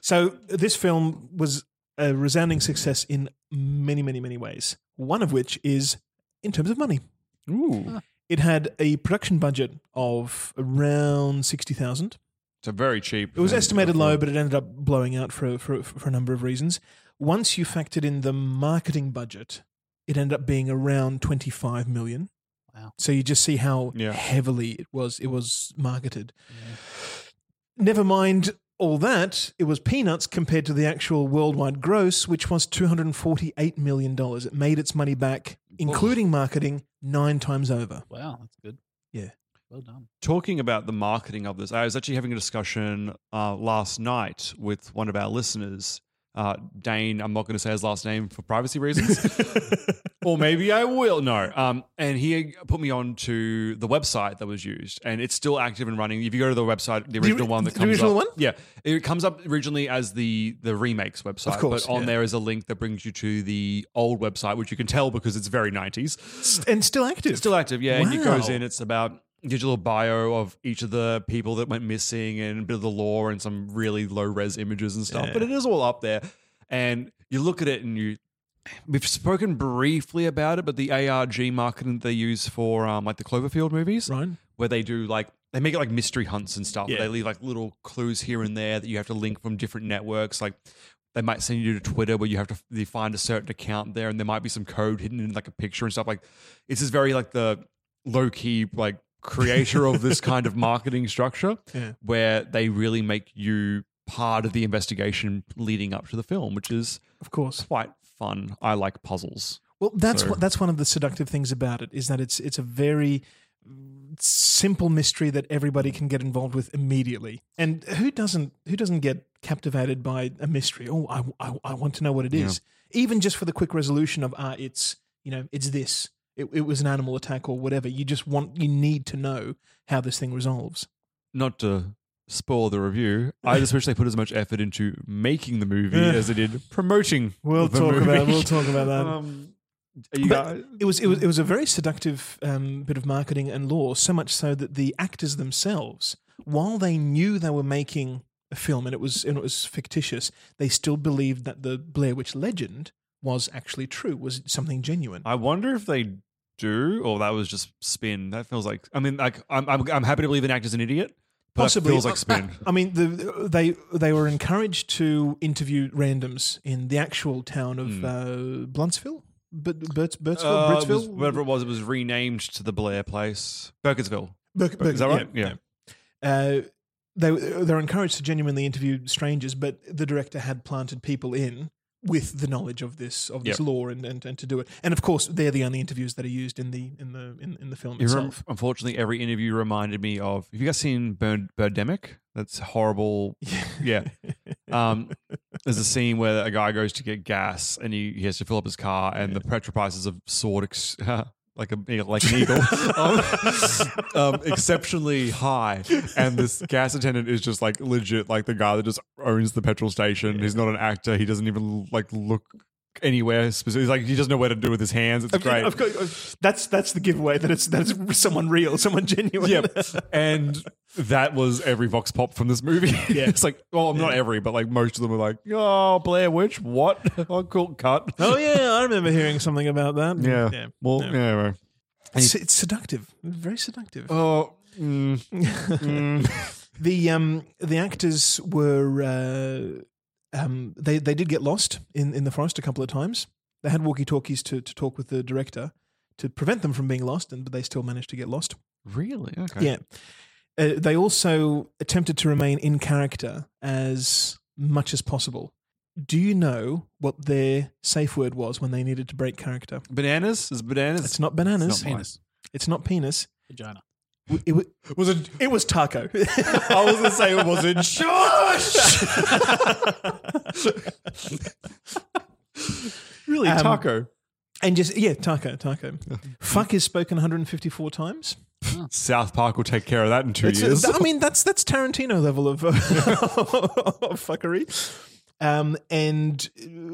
So 0.00 0.30
this 0.48 0.74
film 0.74 1.28
was 1.36 1.64
a 1.98 2.14
resounding 2.14 2.60
success 2.60 3.04
in 3.04 3.28
many, 3.50 4.02
many, 4.02 4.20
many 4.20 4.36
ways. 4.36 4.76
One 4.96 5.22
of 5.22 5.32
which 5.32 5.58
is 5.62 5.96
in 6.42 6.52
terms 6.52 6.70
of 6.70 6.78
money. 6.78 7.00
Ooh, 7.50 7.84
ah. 7.88 8.00
It 8.28 8.38
had 8.38 8.70
a 8.78 8.96
production 8.98 9.38
budget 9.38 9.72
of 9.94 10.54
around 10.56 11.44
sixty 11.44 11.74
thousand. 11.74 12.16
it's 12.60 12.68
a 12.68 12.72
very 12.72 13.00
cheap. 13.00 13.36
It 13.36 13.40
was 13.40 13.52
estimated 13.52 13.94
low, 13.96 14.16
but 14.16 14.28
it 14.28 14.36
ended 14.36 14.54
up 14.54 14.74
blowing 14.76 15.14
out 15.16 15.32
for, 15.32 15.58
for 15.58 15.82
for 15.82 16.08
a 16.08 16.12
number 16.12 16.32
of 16.32 16.42
reasons. 16.42 16.80
Once 17.18 17.58
you 17.58 17.64
factored 17.64 18.04
in 18.04 18.22
the 18.22 18.32
marketing 18.32 19.10
budget, 19.10 19.62
it 20.06 20.16
ended 20.16 20.40
up 20.40 20.46
being 20.46 20.70
around 20.70 21.20
twenty 21.20 21.50
five 21.50 21.86
million. 21.88 22.30
Wow. 22.74 22.92
So 22.96 23.12
you 23.12 23.22
just 23.22 23.44
see 23.44 23.56
how 23.56 23.92
Yeah. 23.94 24.12
heavily 24.12 24.70
it 24.72 24.86
was 24.92 25.18
it 25.18 25.26
was 25.26 25.74
marketed. 25.76 26.32
Never 27.76 28.04
mind 28.04 28.52
all 28.82 28.98
that, 28.98 29.52
it 29.58 29.64
was 29.64 29.78
peanuts 29.78 30.26
compared 30.26 30.66
to 30.66 30.72
the 30.72 30.84
actual 30.84 31.28
worldwide 31.28 31.80
gross, 31.80 32.26
which 32.26 32.50
was 32.50 32.66
two 32.66 32.88
hundred 32.88 33.06
and 33.06 33.14
forty 33.16 33.52
eight 33.56 33.78
million 33.78 34.16
dollars. 34.16 34.44
It 34.44 34.54
made 34.54 34.78
its 34.78 34.92
money 34.94 35.14
back, 35.14 35.56
including 35.78 36.30
marketing, 36.30 36.82
nine 37.00 37.38
times 37.38 37.70
over. 37.70 38.02
Wow, 38.08 38.38
that's 38.40 38.56
good. 38.62 38.78
Yeah. 39.12 39.30
Well 39.70 39.82
done. 39.82 40.08
Talking 40.20 40.58
about 40.60 40.86
the 40.86 40.92
marketing 40.92 41.46
of 41.46 41.56
this, 41.56 41.70
I 41.72 41.84
was 41.84 41.94
actually 41.96 42.16
having 42.16 42.32
a 42.32 42.34
discussion 42.34 43.14
uh, 43.32 43.54
last 43.54 44.00
night 44.00 44.52
with 44.58 44.94
one 44.94 45.08
of 45.08 45.16
our 45.16 45.28
listeners, 45.28 46.02
uh, 46.34 46.56
Dane. 46.80 47.20
I'm 47.20 47.32
not 47.32 47.46
going 47.46 47.54
to 47.54 47.58
say 47.58 47.70
his 47.70 47.82
last 47.82 48.04
name 48.04 48.28
for 48.28 48.42
privacy 48.42 48.78
reasons, 48.78 49.26
or 50.24 50.38
maybe 50.38 50.72
I 50.72 50.84
will. 50.84 51.20
No, 51.20 51.52
um, 51.54 51.84
and 51.98 52.16
he 52.16 52.54
put 52.66 52.80
me 52.80 52.90
on 52.90 53.14
to 53.16 53.74
the 53.76 53.86
website 53.88 54.38
that 54.38 54.46
was 54.46 54.64
used, 54.64 55.00
and 55.04 55.20
it's 55.20 55.34
still 55.34 55.60
active 55.60 55.88
and 55.88 55.98
running. 55.98 56.22
If 56.24 56.32
you 56.34 56.40
go 56.40 56.48
to 56.48 56.54
the 56.54 56.62
website, 56.62 57.04
the 57.06 57.12
The 57.12 57.18
original 57.20 57.42
ori- 57.42 57.48
one 57.50 57.64
that 57.64 57.74
the 57.74 57.80
comes 57.80 57.90
original 57.90 58.10
up, 58.12 58.16
one? 58.16 58.26
yeah, 58.36 58.52
it 58.84 59.00
comes 59.00 59.24
up 59.24 59.44
originally 59.46 59.88
as 59.88 60.12
the 60.14 60.56
the 60.62 60.74
remakes 60.76 61.22
website, 61.22 61.48
Of 61.54 61.58
course, 61.58 61.86
but 61.86 61.92
on 61.92 62.00
yeah. 62.00 62.06
there 62.06 62.22
is 62.22 62.32
a 62.32 62.38
link 62.38 62.66
that 62.66 62.76
brings 62.76 63.04
you 63.04 63.12
to 63.12 63.42
the 63.42 63.86
old 63.94 64.20
website, 64.20 64.56
which 64.56 64.70
you 64.70 64.76
can 64.76 64.86
tell 64.86 65.10
because 65.10 65.36
it's 65.36 65.48
very 65.48 65.70
90s. 65.70 66.66
And 66.66 66.84
still 66.84 67.04
active. 67.04 67.36
Still 67.36 67.54
active, 67.54 67.82
yeah. 67.82 67.98
And 68.00 68.12
it 68.14 68.24
goes 68.24 68.48
in. 68.48 68.62
It's 68.62 68.80
about 68.80 69.22
gives 69.48 69.62
you 69.62 69.68
a 69.68 69.70
little 69.70 69.82
bio 69.82 70.34
of 70.34 70.56
each 70.62 70.82
of 70.82 70.90
the 70.90 71.24
people 71.26 71.56
that 71.56 71.68
went 71.68 71.84
missing 71.84 72.40
and 72.40 72.60
a 72.60 72.62
bit 72.62 72.74
of 72.74 72.80
the 72.80 72.90
lore 72.90 73.30
and 73.30 73.42
some 73.42 73.68
really 73.72 74.06
low 74.06 74.22
res 74.22 74.56
images 74.56 74.96
and 74.96 75.06
stuff. 75.06 75.26
Yeah. 75.26 75.32
But 75.32 75.42
it 75.42 75.50
is 75.50 75.66
all 75.66 75.82
up 75.82 76.00
there. 76.00 76.22
And 76.70 77.10
you 77.30 77.40
look 77.40 77.60
at 77.60 77.68
it 77.68 77.82
and 77.82 77.98
you 77.98 78.16
we've 78.86 79.06
spoken 79.06 79.56
briefly 79.56 80.26
about 80.26 80.58
it, 80.58 80.64
but 80.64 80.76
the 80.76 80.92
ARG 80.92 81.52
marketing 81.52 81.98
that 81.98 82.04
they 82.04 82.12
use 82.12 82.48
for 82.48 82.86
um 82.86 83.04
like 83.04 83.16
the 83.16 83.24
Cloverfield 83.24 83.72
movies. 83.72 84.08
Right. 84.08 84.28
Where 84.56 84.68
they 84.68 84.82
do 84.82 85.06
like 85.06 85.28
they 85.52 85.60
make 85.60 85.74
it 85.74 85.78
like 85.78 85.90
mystery 85.90 86.24
hunts 86.24 86.56
and 86.56 86.66
stuff. 86.66 86.88
Yeah. 86.88 86.98
They 86.98 87.08
leave 87.08 87.26
like 87.26 87.42
little 87.42 87.76
clues 87.82 88.22
here 88.22 88.42
and 88.42 88.56
there 88.56 88.80
that 88.80 88.86
you 88.86 88.96
have 88.96 89.08
to 89.08 89.14
link 89.14 89.42
from 89.42 89.56
different 89.56 89.86
networks. 89.86 90.40
Like 90.40 90.54
they 91.14 91.22
might 91.22 91.42
send 91.42 91.60
you 91.60 91.78
to 91.78 91.80
Twitter 91.80 92.16
where 92.16 92.28
you 92.28 92.38
have 92.38 92.46
to 92.46 92.84
find 92.86 93.14
a 93.14 93.18
certain 93.18 93.50
account 93.50 93.94
there, 93.94 94.08
and 94.08 94.18
there 94.18 94.24
might 94.24 94.42
be 94.42 94.48
some 94.48 94.64
code 94.64 95.00
hidden 95.00 95.20
in 95.20 95.32
like 95.32 95.48
a 95.48 95.52
picture 95.52 95.84
and 95.84 95.92
stuff. 95.92 96.06
Like 96.06 96.22
it's 96.68 96.80
just 96.80 96.92
very 96.92 97.12
like 97.12 97.32
the 97.32 97.64
low 98.04 98.30
key 98.30 98.66
like 98.72 98.96
creator 99.22 99.86
of 99.86 100.02
this 100.02 100.20
kind 100.32 100.46
of 100.46 100.54
marketing 100.56 101.08
structure, 101.08 101.56
Yeah. 101.72 101.92
where 102.02 102.42
they 102.44 102.68
really 102.68 103.00
make 103.02 103.30
you 103.34 103.84
part 104.06 104.44
of 104.44 104.52
the 104.52 104.64
investigation 104.64 105.44
leading 105.56 105.94
up 105.94 106.08
to 106.08 106.16
the 106.16 106.22
film, 106.22 106.54
which 106.54 106.70
is 106.70 107.00
Of 107.20 107.30
course. 107.30 107.62
quite 107.62 107.90
fun. 108.18 108.56
I 108.60 108.74
like 108.74 109.02
puzzles. 109.02 109.60
Well, 109.80 109.92
that's 109.94 110.22
So- 110.22 110.30
what, 110.30 110.40
that's 110.40 110.60
one 110.60 110.68
of 110.68 110.76
the 110.76 110.84
seductive 110.84 111.28
things 111.28 111.50
about 111.50 111.80
it 111.82 111.90
is 111.92 112.08
that 112.08 112.20
it's 112.20 112.38
it's 112.40 112.58
a 112.58 112.62
very 112.62 113.22
simple 114.18 114.88
mystery 114.88 115.30
that 115.30 115.46
everybody 115.50 115.90
can 115.90 116.08
get 116.08 116.20
involved 116.20 116.54
with 116.54 116.72
immediately. 116.74 117.40
And 117.56 117.84
who 117.84 118.10
doesn't 118.10 118.52
who 118.68 118.76
doesn't 118.76 119.00
get 119.00 119.26
captivated 119.40 120.02
by 120.02 120.32
a 120.40 120.46
mystery? 120.46 120.88
Oh, 120.88 121.06
I, 121.08 121.22
I, 121.40 121.56
I 121.64 121.74
want 121.74 121.94
to 121.94 122.04
know 122.04 122.12
what 122.12 122.26
it 122.26 122.34
is. 122.34 122.60
Even 122.90 123.20
just 123.20 123.36
for 123.36 123.44
the 123.44 123.52
quick 123.52 123.72
resolution 123.74 124.22
of 124.22 124.34
ah, 124.36 124.54
it's 124.58 124.96
you 125.24 125.30
know 125.30 125.48
it's 125.52 125.70
this. 125.70 126.08
It, 126.36 126.48
it 126.52 126.62
was 126.62 126.80
an 126.80 126.86
animal 126.86 127.14
attack 127.16 127.48
or 127.48 127.58
whatever. 127.58 127.88
You 127.88 128.04
just 128.04 128.26
want 128.26 128.56
you 128.60 128.68
need 128.68 129.04
to 129.06 129.16
know 129.16 129.54
how 129.88 130.00
this 130.00 130.18
thing 130.18 130.32
resolves. 130.32 130.88
Not 131.34 131.58
to 131.60 131.94
spoil 132.28 132.70
the 132.70 132.80
review, 132.80 133.32
I 133.44 133.58
just 133.58 133.74
wish 133.74 133.84
they 133.84 133.94
put 133.94 134.06
as 134.06 134.16
much 134.16 134.32
effort 134.32 134.60
into 134.60 134.94
making 135.06 135.60
the 135.60 135.66
movie 135.66 135.98
Yeah. 135.98 136.12
as 136.12 136.28
they 136.28 136.34
did 136.34 136.62
promoting. 136.70 137.34
We'll 137.42 137.68
the 137.68 137.78
talk 137.80 137.92
movie. 137.94 138.10
about 138.10 138.26
we'll 138.26 138.42
talk 138.42 138.66
about 138.68 138.86
that. 138.86 139.06
Um, 139.12 139.54
you 140.16 140.26
But 140.28 140.44
guys- 140.54 140.64
it 140.80 140.84
was 140.86 141.00
it 141.00 141.06
was 141.06 141.22
it 141.22 141.26
was 141.26 141.38
a 141.38 141.44
very 141.44 141.66
seductive 141.66 142.38
um, 142.42 142.82
bit 142.84 142.96
of 142.96 143.04
marketing 143.04 143.50
and 143.50 143.70
lore, 143.70 143.94
so 143.94 144.14
much 144.14 144.30
so 144.34 144.54
that 144.54 144.74
the 144.74 144.94
actors 144.98 145.36
themselves, 145.36 146.16
while 146.44 146.78
they 146.78 146.96
knew 146.96 147.38
they 147.38 147.50
were 147.50 147.62
making 147.62 148.22
a 148.50 148.54
film 148.56 148.86
and 148.86 148.94
it 148.94 149.00
was 149.00 149.22
and 149.22 149.36
it 149.36 149.42
was 149.42 149.66
fictitious, 149.66 150.30
they 150.56 150.70
still 150.70 150.96
believed 150.96 151.44
that 151.44 151.62
the 151.62 151.76
Blair 151.76 152.14
Witch 152.14 152.34
legend 152.34 152.92
was 153.22 153.48
actually 153.52 153.86
true, 153.86 154.16
was 154.16 154.38
it 154.38 154.50
something 154.50 154.82
genuine. 154.82 155.22
I 155.24 155.36
wonder 155.36 155.74
if 155.74 155.86
they 155.86 156.16
do, 156.58 157.02
or 157.04 157.18
that 157.20 157.30
was 157.30 157.48
just 157.48 157.70
spin. 157.80 158.30
That 158.30 158.46
feels 158.46 158.66
like. 158.66 158.88
I 158.92 159.00
mean, 159.00 159.16
like 159.16 159.42
I'm, 159.48 159.68
I'm, 159.68 159.90
I'm 159.90 160.02
happy 160.04 160.22
to 160.22 160.28
believe 160.28 160.44
an 160.44 160.50
actor's 160.50 160.74
an 160.74 160.80
idiot. 160.80 161.14
But 161.54 161.64
Possibly, 161.64 161.90
feels 161.92 162.04
like 162.06 162.16
spin. 162.16 162.50
I 162.66 162.70
mean, 162.72 162.94
the, 162.94 163.48
they 163.50 163.76
they 163.92 164.12
were 164.12 164.26
encouraged 164.26 164.88
to 164.96 165.36
interview 165.42 165.90
randoms 165.90 166.58
in 166.64 166.88
the 166.88 166.96
actual 166.98 167.42
town 167.42 167.78
of 167.78 167.88
Hmm. 167.88 168.04
uh, 168.04 168.66
Bluntsville, 168.66 169.22
but 169.52 169.78
Burts, 169.80 170.16
Burtsville, 170.16 170.82
Uh, 170.82 170.84
was- 170.88 171.06
whatever 171.08 171.40
it 171.40 171.44
was, 171.44 171.62
it 171.62 171.68
was 171.68 171.82
renamed 171.82 172.40
to 172.40 172.62
the 172.62 172.72
Blair 172.72 173.02
place, 173.02 173.70
Burkittsville. 173.84 174.30
Burke, 174.54 174.80
Is 174.82 174.98
that 175.00 175.08
right? 175.08 175.28
Yeah. 175.34 175.54
Uh, 176.22 176.62
they 177.16 177.30
they're 177.30 177.78
encouraged 177.78 178.16
to 178.16 178.22
genuinely 178.22 178.64
interview 178.64 179.06
strangers, 179.06 179.54
but 179.54 179.78
the 179.86 180.06
director 180.06 180.38
had 180.38 180.64
planted 180.64 181.02
people 181.02 181.34
in 181.34 181.70
with 182.04 182.40
the 182.40 182.46
knowledge 182.48 182.82
of 182.82 182.96
this 182.96 183.30
of 183.30 183.44
this 183.44 183.58
Yep. 183.60 183.66
lore 183.68 183.90
and, 183.90 184.04
and, 184.04 184.24
and 184.24 184.36
to 184.38 184.46
do 184.46 184.58
it. 184.60 184.68
And 184.82 184.92
of 184.92 185.02
course, 185.02 185.26
they're 185.26 185.50
the 185.52 185.64
only 185.64 185.80
interviews 185.80 186.14
that 186.14 186.24
are 186.24 186.28
used 186.28 186.58
in 186.58 186.70
the 186.72 186.92
in 186.98 187.12
the 187.12 187.36
in, 187.40 187.56
in 187.60 187.70
the 187.70 187.76
film 187.76 187.96
You 188.00 188.06
itself. 188.06 188.42
unfortunately, 188.48 188.98
every 188.98 189.22
interview 189.22 189.54
reminded 189.54 190.00
me 190.02 190.18
of. 190.18 190.48
Have 190.52 190.60
you 190.60 190.66
guys 190.66 190.76
seen 190.78 191.12
Bird, 191.12 191.48
Birdemic? 191.56 192.16
That's 192.34 192.58
horrible. 192.58 193.36
yeah. 193.82 194.04
Um, 194.70 195.10
there's 195.64 195.78
a 195.78 195.84
scene 195.84 196.16
where 196.18 196.44
a 196.44 196.50
guy 196.50 196.72
goes 196.72 196.92
to 196.94 197.02
get 197.02 197.24
gas 197.24 197.78
and 197.80 197.92
he, 197.92 198.12
he 198.14 198.24
has 198.24 198.38
to 198.38 198.44
fill 198.44 198.56
up 198.56 198.64
his 198.64 198.74
car, 198.76 199.14
and 199.14 199.34
the 199.36 199.40
petrol 199.40 199.72
prices 199.72 200.06
have 200.06 200.16
soared 200.26 200.64
ex- 200.64 200.96
like 201.56 201.72
a 201.72 202.02
like 202.02 202.24
an 202.24 202.34
eagle, 202.34 202.60
um, 202.96 203.20
um, 204.14 204.40
exceptionally 204.44 205.30
high. 205.30 205.82
And 206.16 206.36
this 206.36 206.62
gas 206.62 206.94
attendant 206.94 207.28
is 207.28 207.40
just 207.40 207.60
like 207.60 207.78
legit, 207.80 208.28
like 208.28 208.46
the 208.46 208.54
guy 208.54 208.76
that 208.76 208.84
just 208.84 209.00
owns 209.18 209.52
the 209.52 209.62
petrol 209.62 209.90
station. 209.90 210.38
He's 210.38 210.54
not 210.54 210.68
an 210.68 210.76
actor. 210.76 211.16
He 211.16 211.24
doesn't 211.24 211.46
even 211.46 211.86
like 211.92 212.12
look 212.12 212.44
anywhere 213.02 213.50
specific. 213.52 213.82
He's 213.82 213.88
like 213.88 214.02
he 214.02 214.16
doesn't 214.16 214.30
know 214.30 214.36
where 214.36 214.48
to 214.48 214.54
do 214.54 214.70
with 214.70 214.80
his 214.80 214.92
hands. 214.92 215.24
It's 215.24 215.34
Of- 215.34 215.42
great. 215.42 215.64
of 215.64 215.76
course, 215.76 216.36
that's 216.40 216.66
that's 216.66 216.92
the 216.92 217.00
giveaway 217.00 217.38
that 217.38 217.50
it's 217.50 217.66
that 217.68 217.90
it's 217.90 218.18
someone 218.18 218.48
real, 218.48 218.76
someone 218.78 219.06
genuine. 219.06 219.50
Yep. 219.50 219.76
And 220.12 220.62
that 220.96 221.34
was 221.34 221.60
every 221.62 221.88
vox 221.88 222.12
pop 222.12 222.34
from 222.34 222.48
this 222.48 222.62
movie. 222.62 222.90
Yeah. 223.12 223.24
it's 223.28 223.42
like, 223.42 223.58
well, 223.72 223.94
not 223.94 224.12
every, 224.12 224.40
but 224.40 224.52
like 224.52 224.68
most 224.68 224.96
of 224.96 225.02
them 225.02 225.10
were 225.10 225.16
like, 225.16 225.38
oh, 225.50 225.98
Blair 226.00 226.30
Witch, 226.30 226.60
what? 226.60 227.00
oh, 227.30 227.42
cool, 227.44 227.74
cut. 227.74 228.10
oh 228.18 228.36
yeah, 228.36 228.72
I 228.72 228.82
remember 228.82 229.10
hearing 229.10 229.38
something 229.40 229.68
about 229.68 229.94
that. 229.96 230.18
Yeah. 230.18 230.50
yeah. 230.52 230.66
Well, 230.80 231.02
yeah. 231.02 231.12
yeah. 231.12 231.18
anyway. 231.18 231.54
It's, 232.14 232.34
it's 232.34 232.52
seductive, 232.52 233.14
very 233.22 233.56
seductive. 233.56 234.10
Oh, 234.10 234.52
mm, 234.78 235.16
mm. 235.30 236.58
the 236.78 237.10
um 237.10 237.44
the 237.58 237.78
actors 237.78 238.38
were 238.44 239.02
uh, 239.02 239.82
um 240.32 240.74
they 240.76 240.98
they 240.98 241.14
did 241.14 241.28
get 241.28 241.42
lost 241.42 241.80
in 241.94 242.14
in 242.14 242.24
the 242.24 242.30
forest 242.30 242.58
a 242.58 242.62
couple 242.62 242.82
of 242.82 242.88
times. 242.88 243.26
They 243.62 243.70
had 243.70 243.82
walkie 243.82 244.04
talkies 244.04 244.42
to 244.44 244.60
to 244.60 244.74
talk 244.74 244.96
with 244.98 245.08
the 245.08 245.22
director 245.22 245.72
to 246.18 246.28
prevent 246.28 246.62
them 246.62 246.72
from 246.72 246.88
being 246.88 247.04
lost, 247.04 247.32
and 247.32 247.44
but 247.44 247.52
they 247.52 247.62
still 247.62 247.82
managed 247.82 248.10
to 248.10 248.16
get 248.16 248.28
lost. 248.28 248.54
really? 248.84 249.34
Okay. 249.38 249.64
Yeah. 249.64 249.76
Uh, 250.58 250.74
they 250.76 250.94
also 250.94 251.70
attempted 251.80 252.18
to 252.18 252.28
remain 252.28 252.58
in 252.58 252.78
character 252.78 253.46
as 253.62 254.38
much 254.56 254.92
as 254.92 255.00
possible. 255.00 255.54
Do 256.06 256.18
you 256.18 256.34
know 256.34 256.86
what 256.98 257.26
their 257.26 257.72
safe 257.82 258.16
word 258.16 258.34
was 258.34 258.60
when 258.60 258.70
they 258.70 258.82
needed 258.82 259.08
to 259.08 259.14
break 259.16 259.36
character? 259.36 259.80
Bananas? 259.90 260.50
Is 260.52 260.60
bananas? 260.62 261.04
It's 261.04 261.18
not 261.20 261.34
bananas. 261.36 261.68
It's 261.68 261.84
not. 261.84 261.90
Penis. 261.90 262.18
It's 262.52 262.68
not 262.68 262.84
penis. 262.84 263.28
Vagina. 263.48 263.82
W- 264.28 264.42
It, 264.46 264.52
wa- 264.52 264.62
Was 264.96 265.08
it? 265.08 265.30
it 265.40 265.50
was 265.50 265.64
taco. 265.64 266.08
I 266.14 266.84
was 266.84 266.96
gonna 266.96 267.10
say 267.10 267.36
it 267.38 267.46
wasn't. 267.46 267.84
Shush. 267.84 269.02
really, 273.26 273.48
Um, 273.48 273.58
taco. 273.58 274.06
And 274.62 274.76
just 274.76 274.96
yeah, 274.96 275.14
taco, 275.14 275.56
taco. 275.56 275.94
Fuck 276.40 276.72
is 276.74 276.84
spoken 276.84 277.16
154 277.16 277.90
times. 277.90 278.36
South 278.90 279.34
Park 279.34 279.56
will 279.56 279.64
take 279.64 279.84
care 279.86 280.04
of 280.04 280.10
that 280.10 280.24
in 280.24 280.32
two 280.32 280.46
It's- 280.48 280.62
years. 280.62 280.84
I 280.84 280.98
mean, 281.00 281.18
that's 281.18 281.42
that's 281.42 281.64
Tarantino 281.64 282.22
level 282.22 282.46
of, 282.46 282.62
of 282.64 282.74
fuckery. 284.20 284.68
Um, 285.40 285.76
and 285.90 286.48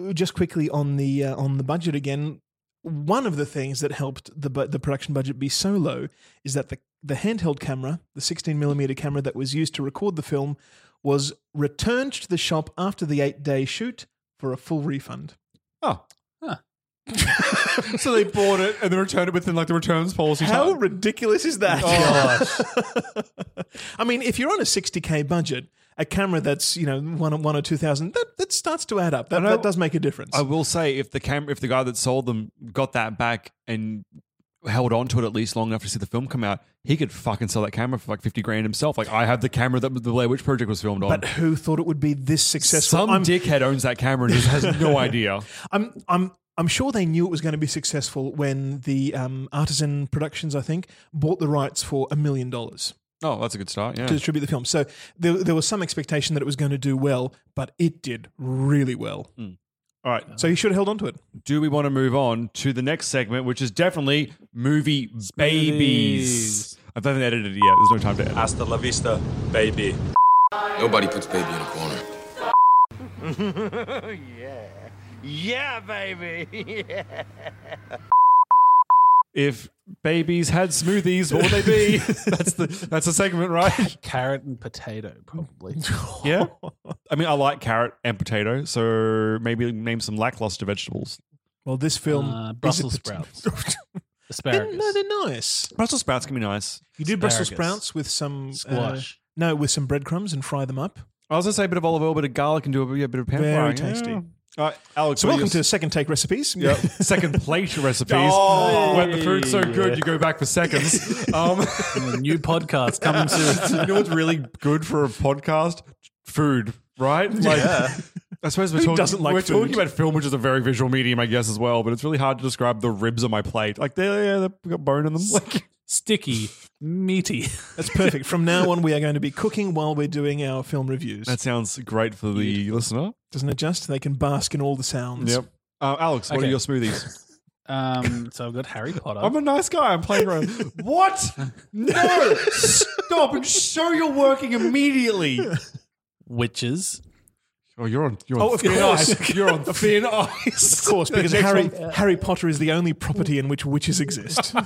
uh, 0.09 0.15
just 0.15 0.33
quickly 0.33 0.71
on 0.71 0.97
the 0.97 1.25
uh, 1.25 1.37
on 1.37 1.59
the 1.59 1.65
budget 1.65 1.95
again, 1.95 2.41
one 2.81 3.27
of 3.27 3.37
the 3.37 3.45
things 3.45 3.81
that 3.81 3.93
helped 3.93 4.31
the 4.35 4.49
the 4.67 4.79
production 4.81 5.13
budget 5.13 5.39
be 5.39 5.51
so 5.51 5.73
low 5.73 6.09
is 6.45 6.55
that 6.55 6.71
the 6.71 6.79
the 7.03 7.15
handheld 7.15 7.61
camera, 7.61 8.01
the 8.15 8.21
16 8.21 8.59
millimeter 8.59 8.95
camera 8.95 9.23
that 9.23 9.37
was 9.37 9.55
used 9.55 9.75
to 9.77 9.83
record 9.83 10.17
the 10.17 10.23
film, 10.23 10.57
was 11.03 11.33
returned 11.55 12.13
to 12.15 12.29
the 12.29 12.39
shop 12.39 12.71
after 12.77 13.07
the 13.07 13.21
eight 13.21 13.43
day 13.43 13.65
shoot 13.65 14.07
for 14.39 14.53
a 14.53 14.57
full 14.57 14.83
refund. 14.83 15.35
oh. 15.83 16.05
so 17.99 18.13
they 18.13 18.25
bought 18.25 18.61
it 18.61 18.77
and 18.83 18.93
they 18.93 18.97
returned 18.97 19.29
it 19.29 19.35
within 19.35 19.55
like 19.55 19.69
the 19.69 19.75
returns 19.75 20.13
policy. 20.13 20.45
How 20.45 20.71
time. 20.71 20.79
ridiculous 20.79 21.45
is 21.45 21.61
that? 21.61 21.83
Oh. 21.85 23.63
I 23.99 24.05
mean, 24.05 24.23
if 24.23 24.39
you're 24.39 24.53
on 24.53 24.61
a 24.61 24.65
60k 24.65 25.27
budget, 25.27 25.69
a 25.97 26.05
camera 26.05 26.41
that's 26.41 26.77
you 26.77 26.87
know 26.87 27.01
one 27.01 27.43
one 27.43 27.57
or 27.57 27.63
two 27.63 27.77
thousand, 27.77 28.15
that 28.15 28.37
that 28.37 28.53
starts 28.53 28.85
to 28.87 29.01
add 29.01 29.15
up. 29.15 29.31
That, 29.31 29.43
know- 29.43 29.51
that 29.51 29.63
does 29.63 29.77
make 29.77 29.95
a 29.95 30.01
difference. 30.01 30.37
I 30.37 30.43
will 30.43 30.65
say 30.65 30.97
if 30.97 31.11
the 31.11 31.21
camera, 31.21 31.51
if 31.51 31.61
the 31.61 31.69
guy 31.69 31.83
that 31.83 31.97
sold 31.97 32.27
them 32.27 32.53
got 32.73 32.93
that 32.93 33.19
back 33.19 33.53
and 33.67 34.05
held 34.69 34.93
on 34.93 35.09
to 35.09 35.19
it 35.21 35.25
at 35.25 35.33
least 35.33 35.57
long 35.57 35.69
enough 35.69 35.83
to 35.83 35.89
see 35.89 35.99
the 35.99 36.07
film 36.07 36.27
come 36.27 36.45
out, 36.45 36.61
he 36.85 36.97
could 36.97 37.13
fucking 37.13 37.49
sell 37.49 37.63
that 37.63 37.73
camera 37.73 37.99
for 37.99 38.13
like 38.13 38.23
fifty 38.23 38.43
grand 38.43 38.65
himself. 38.65 38.97
Like 38.99 39.09
I 39.11 39.27
have 39.27 39.41
the 39.41 39.49
camera 39.49 39.81
that 39.81 39.93
the 39.95 40.01
Blair 40.01 40.29
Witch 40.29 40.45
Project 40.45 40.69
was 40.69 40.83
filmed 40.83 41.03
on. 41.03 41.09
but 41.09 41.25
who 41.25 41.57
thought 41.57 41.79
it 41.79 41.87
would 41.87 42.01
be 42.01 42.15
this 42.15 42.43
successful? 42.43 42.99
Some 42.99 43.11
I'm, 43.11 43.23
dickhead 43.23 43.63
owns 43.63 43.83
that 43.83 43.99
camera 43.99 44.27
and 44.27 44.35
just 44.35 44.49
has 44.49 44.81
no 44.81 44.97
idea. 45.07 45.41
I'm 45.73 45.93
I'm 46.09 46.33
I'm 46.57 46.69
sure 46.69 46.91
they 46.91 47.07
knew 47.07 47.25
it 47.25 47.31
was 47.31 47.41
going 47.41 47.53
to 47.53 47.59
be 47.59 47.69
successful 47.69 48.33
when 48.33 48.81
the 48.81 49.15
um, 49.15 49.49
Artisan 49.53 50.09
Productions, 50.09 50.57
I 50.57 50.61
think, 50.61 50.89
bought 51.13 51.39
the 51.39 51.47
rights 51.49 51.83
for 51.83 52.09
a 52.11 52.17
million 52.17 52.51
dollars 52.51 52.95
Oh, 53.23 53.41
that's 53.41 53.55
a 53.55 53.59
good 53.59 53.69
start. 53.71 53.99
Yeah. 53.99 54.07
to 54.07 54.13
distribute 54.13 54.41
the 54.43 54.47
film. 54.47 54.65
So 54.65 54.85
there, 55.19 55.33
there 55.33 55.55
was 55.55 55.67
some 55.67 55.83
expectation 55.83 56.35
that 56.35 56.43
it 56.43 56.47
was 56.47 56.57
going 56.57 56.71
to 56.71 56.79
do 56.79 56.97
well, 56.97 57.35
but 57.57 57.73
it 57.79 58.01
did 58.01 58.29
really 58.39 58.95
well. 58.95 59.31
All 60.05 60.13
right. 60.13 60.25
So 60.37 60.47
uh, 60.47 60.51
you 60.51 60.57
should 60.57 60.71
have 60.71 60.77
held 60.77 60.89
on 60.89 60.99
to 60.99 61.07
it. 61.07 61.17
Do 61.45 61.61
we 61.61 61.69
want 61.69 61.87
to 61.87 61.91
move 61.91 62.15
on 62.15 62.51
to 62.55 62.73
the 62.73 62.83
next 62.83 63.09
segment, 63.09 63.45
which 63.45 63.61
is 63.61 63.71
definitely 63.71 64.33
movie 64.55 65.11
babies? 65.37 66.77
I 66.95 67.01
haven't 67.05 67.23
edited 67.23 67.57
it 67.57 67.63
yet. 67.65 67.75
There's 67.77 67.91
no 67.91 67.99
time 67.99 68.17
to 68.17 68.23
edit. 68.23 68.35
Hasta 68.35 68.65
la 68.65 68.77
vista, 68.77 69.21
baby. 69.53 69.95
Nobody 70.79 71.07
puts 71.09 71.27
baby 71.27 71.49
in 71.49 71.61
a 71.61 71.65
corner. 71.67 72.01
yeah. 74.39 74.67
Yeah, 75.23 75.81
baby. 75.81 76.85
Yeah. 76.89 77.25
if 79.35 79.69
babies 80.03 80.49
had 80.49 80.71
smoothies, 80.71 81.33
what 81.33 81.43
would 81.43 81.63
they 81.63 81.63
be? 81.63 81.99
that's 82.27 82.55
the 82.55 82.67
that's 82.91 83.07
the 83.07 83.13
segment, 83.13 83.51
right? 83.51 83.97
Carrot 84.03 84.45
and 84.45 84.61
potato, 84.61 85.13
probably. 85.27 85.77
Yeah. 86.25 86.47
I 87.11 87.15
mean, 87.17 87.27
I 87.29 87.33
like 87.33 87.61
carrot 87.61 87.95
and 88.05 88.19
potato, 88.19 88.65
so 88.65 89.39
maybe 89.41 89.71
name 89.73 90.01
some 90.01 90.17
lackluster 90.17 90.67
vegetables. 90.67 91.21
Well, 91.65 91.77
this 91.77 91.97
film 91.97 92.31
Uh, 92.33 92.51
is 92.51 92.57
Brussels 92.59 92.95
a 92.97 93.01
pot- 93.01 93.27
sprouts. 93.35 93.43
They're, 94.45 94.53
Asparagus. 94.63 94.77
no, 94.77 94.93
they're 94.93 95.27
nice. 95.27 95.69
Brussels 95.73 96.01
sprouts 96.03 96.27
can 96.27 96.35
be 96.35 96.41
nice. 96.43 96.83
You 96.99 97.05
do 97.07 97.17
Brussels 97.17 97.51
Asparagus. 97.51 97.67
sprouts 97.85 97.95
with 97.95 98.09
some 98.11 98.51
uh, 98.51 98.53
Squash. 98.53 99.21
no, 99.39 99.55
with 99.55 99.71
some 99.71 99.87
breadcrumbs 99.87 100.35
and 100.35 100.45
fry 100.45 100.67
them 100.67 100.79
up. 100.79 100.99
I 101.31 101.37
was 101.37 101.47
gonna 101.47 101.55
say 101.55 101.65
a 101.65 101.69
bit 101.69 101.79
of 101.79 101.85
olive 101.87 102.03
oil, 102.03 102.13
a 102.13 102.15
bit 102.15 102.25
of 102.25 102.35
garlic, 102.35 102.67
and 102.67 102.73
do 102.75 102.83
a, 102.83 102.87
bit- 102.87 102.99
yeah, 102.99 103.05
a 103.07 103.09
bit 103.09 103.21
of 103.23 103.27
pan 103.27 103.41
Very 103.41 103.55
frying. 103.55 103.77
tasty. 103.77 104.11
Yeah. 104.11 104.21
All 104.59 104.65
right, 104.67 104.77
Alex. 104.97 105.21
So 105.23 105.29
what 105.29 105.33
are 105.33 105.37
welcome 105.39 105.47
your- 105.57 105.63
to 105.63 105.65
Second 105.65 105.91
Take 105.91 106.11
Recipes. 106.11 106.55
Yep. 106.57 106.77
Second 107.01 107.41
plate 107.43 107.75
recipes. 107.79 108.13
Oh. 108.33 108.97
when 108.99 109.13
the 109.13 109.23
food's 109.23 109.51
so 109.51 109.63
good, 109.63 109.97
you 109.97 110.03
go 110.03 110.19
back 110.19 110.39
for 110.39 110.45
seconds. 110.47 111.25
Um, 111.35 111.61
New 112.21 112.39
podcast 112.39 113.01
coming 113.01 113.29
soon. 113.29 113.81
you 113.81 113.87
know 113.87 113.95
what's 113.95 114.09
really 114.11 114.45
good 114.61 114.87
for 114.87 115.05
a 115.05 115.09
podcast? 115.09 115.83
Food, 116.27 116.75
right? 116.99 117.33
Like, 117.33 117.59
Yeah. 117.59 117.89
I 118.43 118.51
suppose 118.51 118.73
we're 118.73 118.81
talking. 118.81 118.95
doesn't 118.95 119.21
like 119.21 119.35
we're 119.35 119.43
talking 119.43 119.75
about 119.75 119.91
film, 119.91 120.15
which 120.15 120.25
is 120.25 120.33
a 120.33 120.39
very 120.39 120.61
visual 120.63 120.89
medium, 120.89 121.19
I 121.19 121.27
guess, 121.27 121.49
as 121.51 121.59
well. 121.59 121.83
But 121.83 121.93
it's 121.93 122.05
really 122.05 122.19
hard 122.19 122.39
to 122.39 122.45
describe 122.45 122.81
the 122.81 122.91
ribs 122.91 123.25
on 123.25 123.33
my 123.33 123.43
plate. 123.43 123.79
Like, 123.79 123.97
they 123.97 124.05
yeah, 124.05 124.39
they've 124.39 124.71
got 124.71 124.85
bone 124.85 125.07
in 125.07 125.13
them. 125.13 125.23
Like, 125.33 125.65
Sticky, 125.91 126.51
meaty. 126.83 127.47
That's 127.75 127.89
perfect. 127.89 128.27
From 128.27 128.45
now 128.45 128.71
on, 128.71 128.83
we 128.83 128.93
are 128.93 129.01
going 129.01 129.15
to 129.15 129.21
be 129.21 129.31
cooking 129.31 129.73
while 129.73 129.95
we're 129.95 130.07
doing 130.07 130.45
our 130.45 130.63
film 130.63 130.87
reviews. 130.87 131.27
that 131.27 131.41
sounds 131.41 131.79
great 131.79 132.15
for 132.15 132.31
the 132.31 132.71
listener. 132.71 133.13
Doesn't 133.33 133.49
it 133.49 133.57
just? 133.57 133.89
They 133.89 133.99
can 133.99 134.13
bask 134.13 134.55
in 134.55 134.61
all 134.61 134.77
the 134.77 134.83
sounds. 134.83 135.33
Yep. 135.33 135.47
Uh, 135.81 135.97
Alex, 135.99 136.31
what 136.31 136.43
are 136.43 136.47
your 136.47 136.59
smoothies? 136.61 137.25
Um, 137.71 138.31
so 138.33 138.47
I've 138.47 138.55
got 138.55 138.65
Harry 138.65 138.95
Potter. 138.95 139.21
I'm 139.23 139.37
a 139.37 139.43
nice 139.43 139.69
guy. 139.69 139.93
I'm 139.93 140.01
playing 140.01 140.27
around. 140.27 140.49
what? 140.85 141.23
No! 141.75 142.35
Stop 142.51 143.35
and 143.35 143.47
show 143.47 143.91
you're 143.93 144.11
working 144.11 144.53
immediately. 144.55 145.39
Witches. 146.29 147.03
Oh, 147.81 147.85
you're 147.87 148.05
on. 148.05 148.19
You're 148.27 148.41
on 148.41 148.45
Oh, 148.49 148.55
of 148.55 148.61
thin 148.61 148.79
course. 148.79 149.11
ice. 149.21 149.31
You're 149.35 149.51
on 149.53 149.65
thin 149.75 150.05
ice. 150.05 150.81
Of 150.87 150.91
course, 150.93 151.11
because 151.11 151.33
Harry, 151.33 151.69
one. 151.69 151.91
Harry 151.91 152.17
Potter 152.17 152.49
is 152.49 152.59
the 152.59 152.73
only 152.73 152.93
property 152.93 153.39
in 153.39 153.47
which 153.49 153.65
witches 153.65 154.01
exist. 154.01 154.55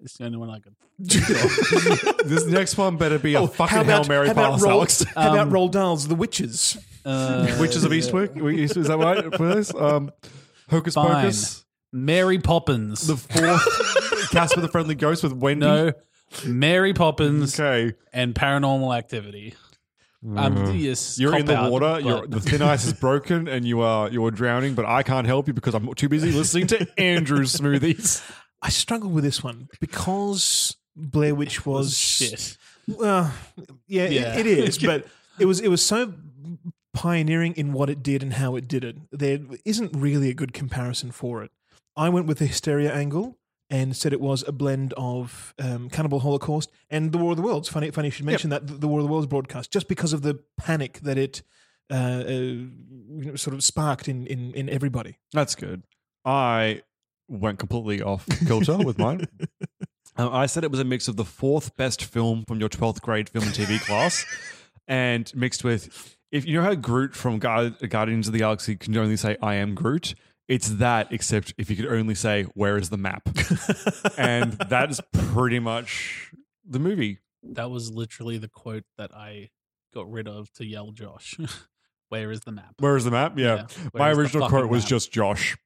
It's 0.00 0.18
the 0.18 0.26
only 0.26 0.36
one 0.36 0.50
I 0.50 0.58
can. 0.58 0.76
this 0.98 2.44
next 2.46 2.76
one 2.76 2.98
better 2.98 3.18
be 3.18 3.34
a 3.36 3.40
Oh, 3.40 3.46
fucking 3.46 3.74
how 3.74 3.80
about, 3.82 4.02
Hail 4.02 4.08
Mary 4.08 4.26
how 4.28 4.34
pass, 4.34 4.62
Roald, 4.62 4.68
Alex. 4.70 5.04
how 5.04 5.32
about 5.32 5.38
Um, 5.46 5.50
Roald 5.50 5.70
Dahl's 5.70 6.08
The 6.08 6.14
Witches? 6.14 6.76
Uh, 7.06 7.56
Witches 7.58 7.84
of 7.84 7.90
Eastwick? 7.92 8.36
Is 8.76 8.86
that 8.88 8.98
right? 8.98 9.32
Please? 9.32 9.74
Um, 9.74 10.10
Hocus 10.68 10.92
Fine. 10.94 11.06
Pocus. 11.22 11.64
Mary 11.90 12.38
Poppins. 12.38 13.06
The 13.06 13.16
fourth 13.16 14.30
Casper 14.30 14.60
the 14.60 14.68
Friendly 14.68 14.94
Ghost 14.94 15.22
with 15.22 15.32
Wendy. 15.32 15.64
no, 15.64 15.92
Mary 16.44 16.92
Poppins 16.92 17.58
Okay. 17.58 17.96
and 18.12 18.34
Paranormal 18.34 18.94
Activity. 18.94 19.54
Um, 20.36 20.74
yes, 20.74 21.18
You're 21.18 21.36
in 21.36 21.44
the 21.46 21.56
out, 21.56 21.70
water. 21.70 22.00
You're, 22.00 22.26
the 22.26 22.40
thin 22.40 22.62
ice 22.62 22.86
is 22.86 22.92
broken, 22.94 23.46
and 23.46 23.66
you 23.66 23.80
are 23.82 24.08
you 24.10 24.24
are 24.24 24.30
drowning. 24.30 24.74
But 24.74 24.86
I 24.86 25.02
can't 25.02 25.26
help 25.26 25.46
you 25.48 25.52
because 25.54 25.74
I'm 25.74 25.92
too 25.94 26.08
busy 26.08 26.32
listening 26.32 26.66
to 26.68 26.88
Andrew's 26.98 27.54
smoothies. 27.54 28.22
I 28.62 28.70
struggled 28.70 29.12
with 29.12 29.24
this 29.24 29.42
one 29.42 29.68
because 29.80 30.76
Blair 30.96 31.34
Witch 31.34 31.66
was 31.66 31.96
shit. 31.98 32.56
Well, 32.88 33.32
yeah, 33.86 34.04
it- 34.04 34.12
Yeah. 34.12 34.38
it 34.38 34.46
is, 34.46 34.78
but 34.84 35.06
it 35.38 35.44
was 35.44 35.60
it 35.60 35.68
was 35.68 35.84
so 35.84 36.14
pioneering 36.94 37.52
in 37.56 37.72
what 37.72 37.90
it 37.90 38.02
did 38.02 38.22
and 38.22 38.34
how 38.34 38.56
it 38.56 38.68
did 38.68 38.84
it. 38.84 38.96
There 39.10 39.40
isn't 39.64 39.92
really 39.94 40.30
a 40.30 40.34
good 40.34 40.52
comparison 40.52 41.10
for 41.10 41.42
it. 41.42 41.50
I 41.96 42.08
went 42.08 42.26
with 42.26 42.38
the 42.38 42.46
hysteria 42.46 42.92
angle 42.94 43.36
and 43.74 43.96
said 43.96 44.12
it 44.12 44.20
was 44.20 44.44
a 44.46 44.52
blend 44.52 44.94
of 44.96 45.52
um, 45.58 45.90
Cannibal 45.90 46.20
Holocaust 46.20 46.70
and 46.90 47.10
The 47.10 47.18
War 47.18 47.32
of 47.32 47.36
the 47.36 47.42
Worlds. 47.42 47.68
Funny, 47.68 47.90
funny 47.90 48.08
you 48.08 48.12
should 48.12 48.24
mention 48.24 48.50
that 48.50 48.80
the 48.80 48.86
War 48.86 49.00
of 49.00 49.06
the 49.06 49.10
Worlds 49.10 49.26
broadcast, 49.26 49.72
just 49.72 49.88
because 49.88 50.12
of 50.12 50.22
the 50.22 50.38
panic 50.56 51.00
that 51.00 51.18
it 51.18 51.42
uh, 51.90 51.94
uh, 52.26 52.30
you 52.30 52.70
know, 53.08 53.36
sort 53.36 53.52
of 53.52 53.64
sparked 53.64 54.08
in, 54.08 54.26
in 54.28 54.54
in 54.54 54.70
everybody. 54.70 55.18
That's 55.32 55.54
good. 55.54 55.82
I 56.24 56.82
went 57.28 57.58
completely 57.58 58.00
off 58.00 58.26
kilter 58.46 58.78
with 58.78 58.96
mine. 58.98 59.26
Um, 60.16 60.32
I 60.32 60.46
said 60.46 60.62
it 60.62 60.70
was 60.70 60.80
a 60.80 60.84
mix 60.84 61.08
of 61.08 61.16
the 61.16 61.24
fourth 61.24 61.76
best 61.76 62.04
film 62.04 62.44
from 62.46 62.60
your 62.60 62.68
12th 62.68 63.00
grade 63.00 63.28
film 63.28 63.44
and 63.44 63.54
TV 63.54 63.80
class 63.86 64.24
and 64.86 65.34
mixed 65.34 65.64
with, 65.64 66.16
if 66.30 66.46
you 66.46 66.54
know 66.54 66.62
how 66.62 66.74
Groot 66.74 67.14
from 67.14 67.38
Guardians 67.38 68.26
of 68.26 68.32
the 68.32 68.38
Galaxy 68.38 68.76
can 68.76 68.96
only 68.96 69.16
say, 69.16 69.36
I 69.42 69.54
am 69.54 69.74
Groot? 69.74 70.14
It's 70.46 70.68
that, 70.68 71.08
except 71.10 71.54
if 71.56 71.70
you 71.70 71.76
could 71.76 71.86
only 71.86 72.14
say, 72.14 72.42
Where 72.54 72.76
is 72.76 72.90
the 72.90 72.98
map? 72.98 73.22
and 74.18 74.52
that 74.54 74.90
is 74.90 75.00
pretty 75.12 75.58
much 75.58 76.30
the 76.68 76.78
movie. 76.78 77.18
That 77.42 77.70
was 77.70 77.90
literally 77.90 78.38
the 78.38 78.48
quote 78.48 78.84
that 78.98 79.14
I 79.14 79.50
got 79.94 80.10
rid 80.10 80.28
of 80.28 80.52
to 80.54 80.64
yell 80.64 80.90
Josh. 80.92 81.36
Where 82.10 82.30
is 82.30 82.40
the 82.40 82.52
map? 82.52 82.74
Where 82.78 82.96
is 82.96 83.04
the 83.04 83.10
map? 83.10 83.38
Yeah. 83.38 83.54
Yeah. 83.56 83.66
My 83.94 84.00
Where 84.00 84.10
is 84.10 84.16
the 84.16 84.20
original 84.22 84.42
fucking 84.48 84.58
quote 84.58 84.70
was 84.70 84.82
map? 84.84 84.88
just 84.90 85.12
Josh. 85.12 85.56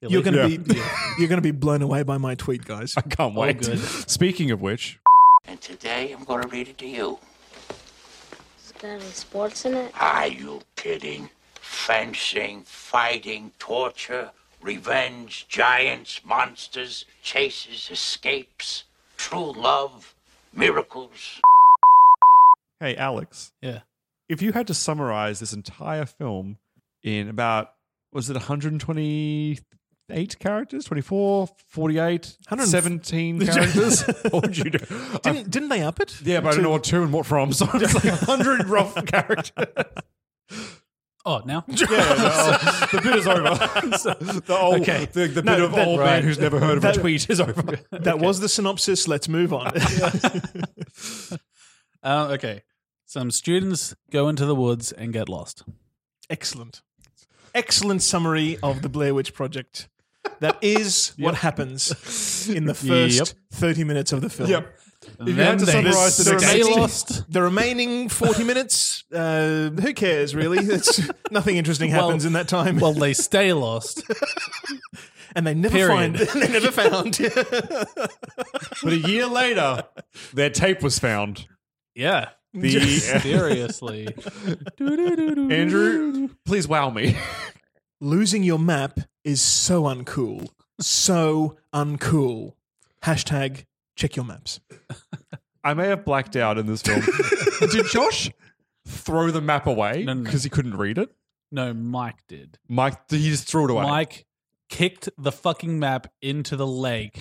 You're 0.00 0.22
going 0.22 0.34
to 0.34 0.48
Yeah. 0.48 0.56
be 0.58 0.80
you're 1.18 1.28
going 1.28 1.38
to 1.38 1.42
be 1.42 1.50
blown 1.50 1.82
away 1.82 2.02
by 2.04 2.18
my 2.18 2.34
tweet, 2.34 2.64
guys. 2.64 2.94
I 2.96 3.00
can't 3.02 3.36
Oh, 3.36 3.40
wait. 3.40 3.60
good. 3.60 3.78
Speaking 4.08 4.50
of 4.52 4.60
which, 4.62 4.98
And 5.44 5.60
today 5.60 6.12
I'm 6.12 6.24
going 6.24 6.42
to 6.42 6.48
read 6.48 6.68
it 6.68 6.78
to 6.78 6.86
you. 6.86 7.18
Is 8.64 8.72
there 8.80 8.94
any 8.94 9.02
sports 9.10 9.64
in 9.64 9.74
it? 9.74 9.92
Are 10.00 10.28
you 10.28 10.60
kidding? 10.76 11.28
Fencing, 11.92 12.64
fighting, 12.66 13.50
torture, 13.58 14.32
revenge, 14.60 15.46
giants, 15.48 16.20
monsters, 16.22 17.06
chases, 17.22 17.88
escapes, 17.90 18.84
true 19.16 19.52
love, 19.52 20.14
miracles. 20.52 21.40
hey, 22.78 22.94
Alex. 22.94 23.52
Yeah. 23.62 23.80
if 24.28 24.42
you 24.42 24.52
had 24.52 24.66
to 24.66 24.74
summarize 24.74 25.40
this 25.40 25.54
entire 25.54 26.04
film 26.04 26.58
in 27.02 27.26
about 27.26 27.72
was 28.12 28.28
it 28.28 28.34
128 28.34 30.38
characters 30.38 30.84
24 30.84 31.48
48 31.68 32.36
17 32.64 33.40
characters 33.46 34.02
what 34.30 34.42
would 34.42 34.58
you 34.58 34.64
do 34.68 34.78
Didn't, 35.22 35.50
didn't 35.50 35.70
they 35.70 35.80
up 35.80 36.00
it? 36.00 36.20
yeah 36.22 36.40
but 36.40 36.50
i 36.50 36.52
don't 36.52 36.64
know 36.64 36.70
what 36.70 36.84
to 36.84 37.02
and 37.02 37.14
what 37.14 37.24
from 37.24 37.54
so 37.54 37.66
it's 37.72 37.94
like 37.94 38.04
100 38.04 38.68
rough 38.68 38.94
characters 39.06 39.66
Oh, 41.30 41.42
now? 41.44 41.62
yeah 41.68 41.76
no, 41.76 41.86
the 42.90 43.00
bit 43.02 43.16
is 43.16 43.26
over 43.26 43.42
the 44.46 44.56
old 44.58 44.80
Okay. 44.80 45.04
the, 45.12 45.26
the 45.28 45.42
No, 45.42 45.54
bit 45.56 45.64
of 45.64 45.72
that- 45.72 45.86
old 45.86 45.98
man 45.98 46.06
right. 46.06 46.24
who's 46.24 46.38
never 46.38 46.58
heard 46.58 46.76
of 46.78 46.82
That- 46.82 46.96
a 46.96 47.00
tweet 47.00 47.28
is 47.28 47.38
over 47.40 47.78
That 47.90 48.18
was 48.18 48.40
the 48.40 48.48
synopsis. 48.48 49.06
Let's 49.06 49.28
move 49.28 49.52
on. 49.52 49.72
Uh, 52.02 52.28
okay. 52.32 52.62
Some 53.04 53.30
students 53.30 53.94
go 54.10 54.28
into 54.28 54.46
the 54.46 54.54
woods 54.54 54.92
and 54.92 55.12
get 55.12 55.28
lost. 55.28 55.64
Excellent. 56.30 56.82
Excellent 57.54 58.02
summary 58.02 58.58
of 58.62 58.82
the 58.82 58.88
Blair 58.88 59.14
Witch 59.14 59.34
Project. 59.34 59.88
That 60.40 60.56
is 60.62 61.12
what 61.18 61.34
happens 61.36 62.48
in 62.48 62.66
the 62.66 62.74
first 62.74 63.18
Yep. 63.18 63.28
30 63.52 63.84
minutes 63.84 64.12
of 64.12 64.20
the 64.20 64.30
film. 64.30 64.50
Yep. 64.50 64.77
If 65.20 65.28
you 65.28 65.34
had 65.34 65.58
to 65.60 65.66
summarize 65.66 66.16
the 66.18 66.38
stay 66.38 66.58
next 66.62 66.76
lost. 66.76 67.24
The 67.32 67.42
remaining 67.42 68.08
40 68.08 68.44
minutes, 68.44 69.04
uh, 69.12 69.70
who 69.70 69.92
cares, 69.94 70.34
really? 70.34 70.58
It's, 70.58 71.00
nothing 71.30 71.56
interesting 71.56 71.90
Well- 71.92 72.06
happens 72.06 72.24
in 72.24 72.32
that 72.34 72.48
time. 72.48 72.78
Well, 72.78 72.92
they 72.94 73.12
stay 73.14 73.52
lost. 73.52 74.02
and 75.34 75.46
they 75.46 75.54
never 75.54 75.76
period. 75.76 76.18
find 76.20 76.42
they 76.42 76.48
never 76.52 76.70
found. 76.70 77.18
but 78.82 78.92
a 78.92 78.96
year 78.96 79.26
later 79.26 79.84
their 80.32 80.48
tape 80.50 80.82
was 80.82 80.98
found 80.98 81.46
Yeah. 81.94 82.30
the 82.54 82.78
Seriously. 82.98 84.08
andrew 84.80 86.28
please 86.46 86.66
wow 86.66 86.88
me 86.90 87.16
Losing 88.00 88.42
your 88.44 88.58
map 88.60 89.00
is 89.24 89.40
so 89.42 89.82
uncool. 89.82 90.48
So 90.80 91.56
uncool. 91.74 92.52
Hashtag 93.02 93.64
check 93.98 94.16
your 94.16 94.24
maps. 94.24 94.60
I 95.64 95.74
may 95.74 95.88
have 95.88 96.04
blacked 96.04 96.36
out 96.36 96.56
in 96.56 96.66
this 96.66 96.80
film. 96.82 97.02
Did 97.70 97.86
Josh 97.86 98.30
throw 98.86 99.30
the 99.30 99.40
map 99.42 99.66
away 99.66 100.04
No, 100.04 100.14
no, 100.14 100.20
no. 100.20 100.24
because 100.24 100.44
he 100.44 100.50
couldn't 100.50 100.76
read 100.76 100.96
it? 100.98 101.10
No, 101.50 101.74
Mike 101.74 102.26
did. 102.28 102.58
Mike, 102.68 103.10
he 103.10 103.28
just 103.30 103.48
threw 103.48 103.64
it 103.64 103.70
away. 103.70 103.82
Mike 103.82 104.26
kicked 104.68 105.08
the 105.18 105.32
fucking 105.32 105.78
map 105.78 106.06
into 106.22 106.56
the 106.56 106.66
lake. 106.66 107.18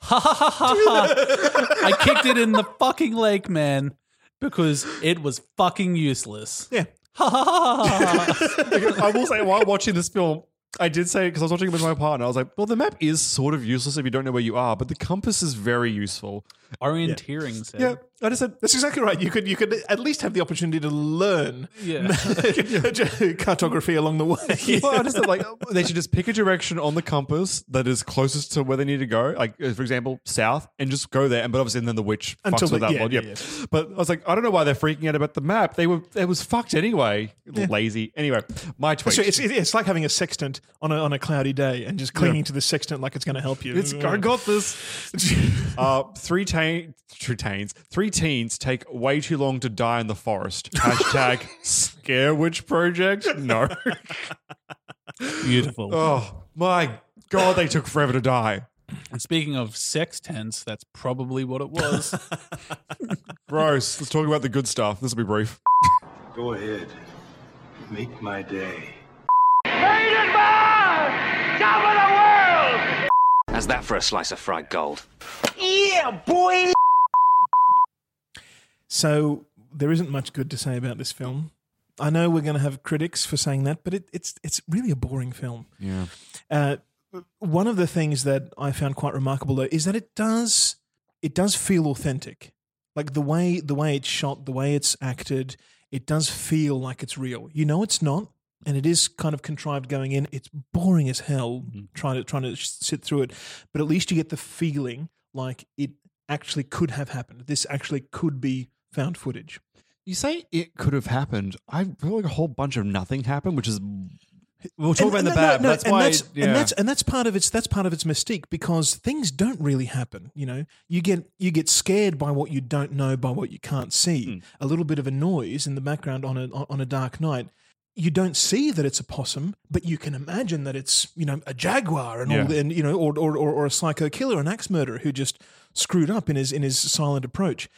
Ha 0.00 0.18
ha 0.20 0.34
ha 0.34 0.50
ha 0.50 0.74
ha. 0.76 1.86
I 1.86 1.92
kicked 2.04 2.26
it 2.26 2.36
in 2.38 2.52
the 2.52 2.64
fucking 2.78 3.14
lake, 3.14 3.48
man, 3.48 3.94
because 4.40 4.84
it 5.02 5.22
was 5.22 5.40
fucking 5.56 5.96
useless. 5.96 6.68
Yeah. 6.70 6.84
Ha 7.14 7.28
ha 7.30 7.44
ha 7.44 7.86
ha 7.86 8.94
ha. 8.98 9.06
I 9.06 9.10
will 9.12 9.26
say, 9.26 9.42
while 9.42 9.64
watching 9.64 9.94
this 9.94 10.08
film, 10.08 10.42
I 10.80 10.88
did 10.88 11.08
say 11.08 11.28
because 11.28 11.42
I 11.42 11.46
was 11.46 11.52
watching 11.52 11.68
it 11.68 11.72
with 11.72 11.82
my 11.82 11.94
partner. 11.94 12.24
I 12.24 12.28
was 12.28 12.36
like, 12.36 12.48
"Well, 12.56 12.66
the 12.66 12.76
map 12.76 12.94
is 13.00 13.20
sort 13.20 13.54
of 13.54 13.64
useless 13.64 13.96
if 13.96 14.04
you 14.04 14.10
don't 14.10 14.24
know 14.24 14.32
where 14.32 14.42
you 14.42 14.56
are, 14.56 14.76
but 14.76 14.88
the 14.88 14.94
compass 14.94 15.42
is 15.42 15.54
very 15.54 15.90
useful." 15.90 16.44
Orienteering. 16.82 17.64
Said. 17.64 17.80
Yeah, 17.80 17.94
I 18.22 18.28
just 18.28 18.40
said 18.40 18.54
That's 18.60 18.74
exactly 18.74 19.02
right. 19.02 19.18
You 19.20 19.30
could 19.30 19.48
you 19.48 19.56
could 19.56 19.74
at 19.88 19.98
least 19.98 20.20
have 20.20 20.34
the 20.34 20.42
opportunity 20.42 20.78
to 20.80 20.90
learn 20.90 21.68
Yeah. 21.82 22.08
cartography 23.38 23.94
along 23.94 24.18
the 24.18 24.24
way. 24.26 24.80
well, 24.82 25.00
I 25.00 25.02
just 25.02 25.16
said 25.16 25.26
like 25.26 25.42
they 25.70 25.82
should 25.82 25.94
just 25.96 26.12
pick 26.12 26.28
a 26.28 26.32
direction 26.34 26.78
on 26.78 26.94
the 26.94 27.00
compass 27.00 27.62
that 27.70 27.86
is 27.86 28.02
closest 28.02 28.52
to 28.52 28.62
where 28.62 28.76
they 28.76 28.84
need 28.84 28.98
to 28.98 29.06
go. 29.06 29.34
Like 29.36 29.54
uh, 29.62 29.72
for 29.72 29.80
example, 29.82 30.20
south, 30.24 30.68
and 30.78 30.90
just 30.90 31.10
go 31.10 31.26
there. 31.28 31.42
And 31.42 31.52
but 31.52 31.60
obviously, 31.60 31.80
then 31.80 31.96
the 31.96 32.02
witch 32.02 32.36
Until 32.44 32.68
fucks 32.68 32.72
with 32.72 32.80
the- 32.82 32.86
that 32.88 32.94
yeah, 32.94 33.02
one. 33.02 33.10
yeah, 33.12 33.20
Yeah. 33.22 33.66
But 33.70 33.88
I 33.90 33.94
was 33.94 34.08
like, 34.10 34.28
I 34.28 34.34
don't 34.34 34.44
know 34.44 34.50
why 34.50 34.64
they're 34.64 34.74
freaking 34.74 35.08
out 35.08 35.14
about 35.14 35.32
the 35.34 35.40
map. 35.40 35.74
They 35.76 35.86
were 35.86 36.02
it 36.14 36.26
was 36.28 36.42
fucked 36.42 36.74
anyway. 36.74 37.32
Lazy. 37.46 38.12
Anyway, 38.14 38.40
my 38.78 38.94
tweet. 38.94 39.14
So 39.14 39.22
it's, 39.22 39.38
it's 39.38 39.72
like 39.72 39.86
having 39.86 40.04
a 40.04 40.08
sextant 40.10 40.57
on 40.80 40.92
a, 40.92 40.96
on 40.96 41.12
a 41.12 41.18
cloudy 41.18 41.52
day 41.52 41.84
and 41.84 41.98
just 41.98 42.14
clinging 42.14 42.44
to 42.44 42.52
the 42.52 42.60
sextant 42.60 43.00
like 43.00 43.16
it's 43.16 43.24
going 43.24 43.34
to 43.34 43.40
help 43.40 43.64
you. 43.64 43.76
It's 43.76 43.92
I 43.94 44.16
got 44.16 44.44
this. 44.44 44.76
uh, 45.78 46.04
three 46.16 46.44
teen, 46.44 46.94
three 47.08 47.36
teens, 47.36 47.74
three 47.90 48.10
teens 48.10 48.58
take 48.58 48.84
way 48.92 49.20
too 49.20 49.36
long 49.36 49.60
to 49.60 49.68
die 49.68 50.00
in 50.00 50.06
the 50.06 50.14
forest. 50.14 50.72
Hashtag 50.74 51.46
scare 51.62 52.34
witch 52.34 52.66
project. 52.66 53.26
No. 53.36 53.68
Beautiful. 55.18 55.94
oh 55.94 56.44
my 56.54 57.00
god, 57.28 57.56
they 57.56 57.66
took 57.66 57.86
forever 57.86 58.12
to 58.12 58.20
die. 58.20 58.66
And 59.10 59.20
speaking 59.20 59.56
of 59.56 59.76
sex 59.76 60.18
tents, 60.20 60.64
that's 60.64 60.84
probably 60.84 61.44
what 61.44 61.60
it 61.60 61.70
was. 61.70 62.14
Gross. 63.48 64.00
Let's 64.00 64.10
talk 64.10 64.26
about 64.26 64.42
the 64.42 64.48
good 64.48 64.66
stuff. 64.66 65.00
This 65.00 65.12
will 65.12 65.24
be 65.24 65.26
brief. 65.26 65.60
Go 66.34 66.54
ahead. 66.54 66.88
Make 67.90 68.22
my 68.22 68.42
day. 68.42 68.94
How's 73.48 73.66
that 73.66 73.82
for 73.82 73.96
a 73.96 74.02
slice 74.02 74.30
of 74.30 74.38
fried 74.38 74.70
gold? 74.70 75.04
Yeah, 75.58 76.20
boy! 76.24 76.72
So 78.86 79.46
there 79.72 79.90
isn't 79.90 80.10
much 80.10 80.32
good 80.32 80.50
to 80.50 80.56
say 80.56 80.76
about 80.76 80.98
this 80.98 81.10
film. 81.10 81.50
I 81.98 82.10
know 82.10 82.30
we're 82.30 82.42
going 82.42 82.54
to 82.54 82.60
have 82.60 82.84
critics 82.84 83.26
for 83.26 83.36
saying 83.36 83.64
that, 83.64 83.82
but 83.82 83.92
it, 83.94 84.04
it's 84.12 84.34
it's 84.44 84.60
really 84.68 84.92
a 84.92 84.96
boring 84.96 85.32
film. 85.32 85.66
Yeah. 85.80 86.06
Uh, 86.48 86.76
one 87.40 87.66
of 87.66 87.76
the 87.76 87.86
things 87.86 88.22
that 88.24 88.52
I 88.56 88.70
found 88.70 88.94
quite 88.94 89.14
remarkable 89.14 89.56
though 89.56 89.68
is 89.72 89.84
that 89.86 89.96
it 89.96 90.14
does 90.14 90.76
it 91.22 91.34
does 91.34 91.56
feel 91.56 91.88
authentic. 91.88 92.52
Like 92.94 93.14
the 93.14 93.20
way 93.20 93.58
the 93.58 93.74
way 93.74 93.96
it's 93.96 94.08
shot, 94.08 94.46
the 94.46 94.52
way 94.52 94.76
it's 94.76 94.96
acted, 95.00 95.56
it 95.90 96.06
does 96.06 96.30
feel 96.30 96.78
like 96.78 97.02
it's 97.02 97.18
real. 97.18 97.50
You 97.52 97.64
know 97.64 97.82
it's 97.82 98.00
not, 98.00 98.28
and 98.66 98.76
it 98.76 98.86
is 98.86 99.08
kind 99.08 99.34
of 99.34 99.42
contrived 99.42 99.88
going 99.88 100.12
in. 100.12 100.28
It's 100.32 100.48
boring 100.72 101.08
as 101.08 101.20
hell 101.20 101.64
trying 101.94 102.16
to 102.16 102.24
trying 102.24 102.42
to 102.42 102.56
sit 102.56 103.02
through 103.02 103.22
it, 103.22 103.32
but 103.72 103.80
at 103.80 103.88
least 103.88 104.10
you 104.10 104.16
get 104.16 104.28
the 104.28 104.36
feeling 104.36 105.08
like 105.34 105.66
it 105.76 105.90
actually 106.28 106.64
could 106.64 106.90
have 106.92 107.10
happened. 107.10 107.42
This 107.46 107.66
actually 107.70 108.00
could 108.00 108.40
be 108.40 108.68
found 108.92 109.16
footage. 109.16 109.60
You 110.04 110.14
say 110.14 110.44
it 110.50 110.74
could 110.76 110.94
have 110.94 111.06
happened. 111.06 111.56
I 111.68 111.84
feel 111.84 112.16
like 112.16 112.24
a 112.24 112.28
whole 112.28 112.48
bunch 112.48 112.76
of 112.76 112.86
nothing 112.86 113.24
happened, 113.24 113.56
which 113.56 113.68
is 113.68 113.78
we'll 114.76 114.94
talk 114.94 115.08
about 115.08 115.18
in 115.18 115.24
the 115.26 115.30
no, 115.30 115.36
bad. 115.36 115.62
no, 115.62 115.68
that's 115.68 115.84
and 115.84 115.92
why. 115.92 116.04
that's, 116.04 116.24
yeah. 116.34 116.46
and 116.46 116.56
that's 116.56 116.72
and 116.72 116.88
that's 116.88 117.02
part 117.02 117.26
of 117.26 117.36
its 117.36 117.50
that's 117.50 117.66
part 117.66 117.86
of 117.86 117.92
its 117.92 118.04
mystique 118.04 118.44
because 118.50 118.94
things 118.94 119.30
don't 119.30 119.60
really 119.60 119.84
happen. 119.84 120.32
You 120.34 120.46
know, 120.46 120.64
you 120.88 121.02
get 121.02 121.30
you 121.38 121.50
get 121.50 121.68
scared 121.68 122.18
by 122.18 122.30
what 122.30 122.50
you 122.50 122.60
don't 122.60 122.92
know, 122.92 123.16
by 123.16 123.30
what 123.30 123.52
you 123.52 123.58
can't 123.58 123.92
see. 123.92 124.24
Hmm. 124.24 124.38
A 124.60 124.66
little 124.66 124.84
bit 124.84 124.98
of 124.98 125.06
a 125.06 125.10
noise 125.10 125.66
in 125.66 125.74
the 125.74 125.80
background 125.80 126.24
on 126.24 126.36
a 126.36 126.48
on 126.52 126.80
a 126.80 126.86
dark 126.86 127.20
night. 127.20 127.48
You 128.00 128.10
don't 128.10 128.36
see 128.36 128.70
that 128.70 128.86
it's 128.86 129.00
a 129.00 129.04
possum, 129.04 129.56
but 129.68 129.84
you 129.84 129.98
can 129.98 130.14
imagine 130.14 130.62
that 130.64 130.76
it's 130.76 131.08
you 131.16 131.26
know 131.26 131.40
a 131.46 131.52
jaguar 131.52 132.22
and 132.22 132.32
all, 132.32 132.44
the, 132.44 132.58
and 132.58 132.72
you 132.72 132.82
know, 132.82 132.94
or, 132.94 133.18
or 133.18 133.36
or 133.36 133.50
or 133.50 133.66
a 133.66 133.70
psycho 133.70 134.08
killer, 134.08 134.38
an 134.40 134.46
axe 134.46 134.70
murderer 134.70 134.98
who 134.98 135.10
just 135.12 135.42
screwed 135.74 136.08
up 136.08 136.30
in 136.30 136.36
his 136.36 136.52
in 136.52 136.62
his 136.62 136.78
silent 136.78 137.24
approach. 137.24 137.68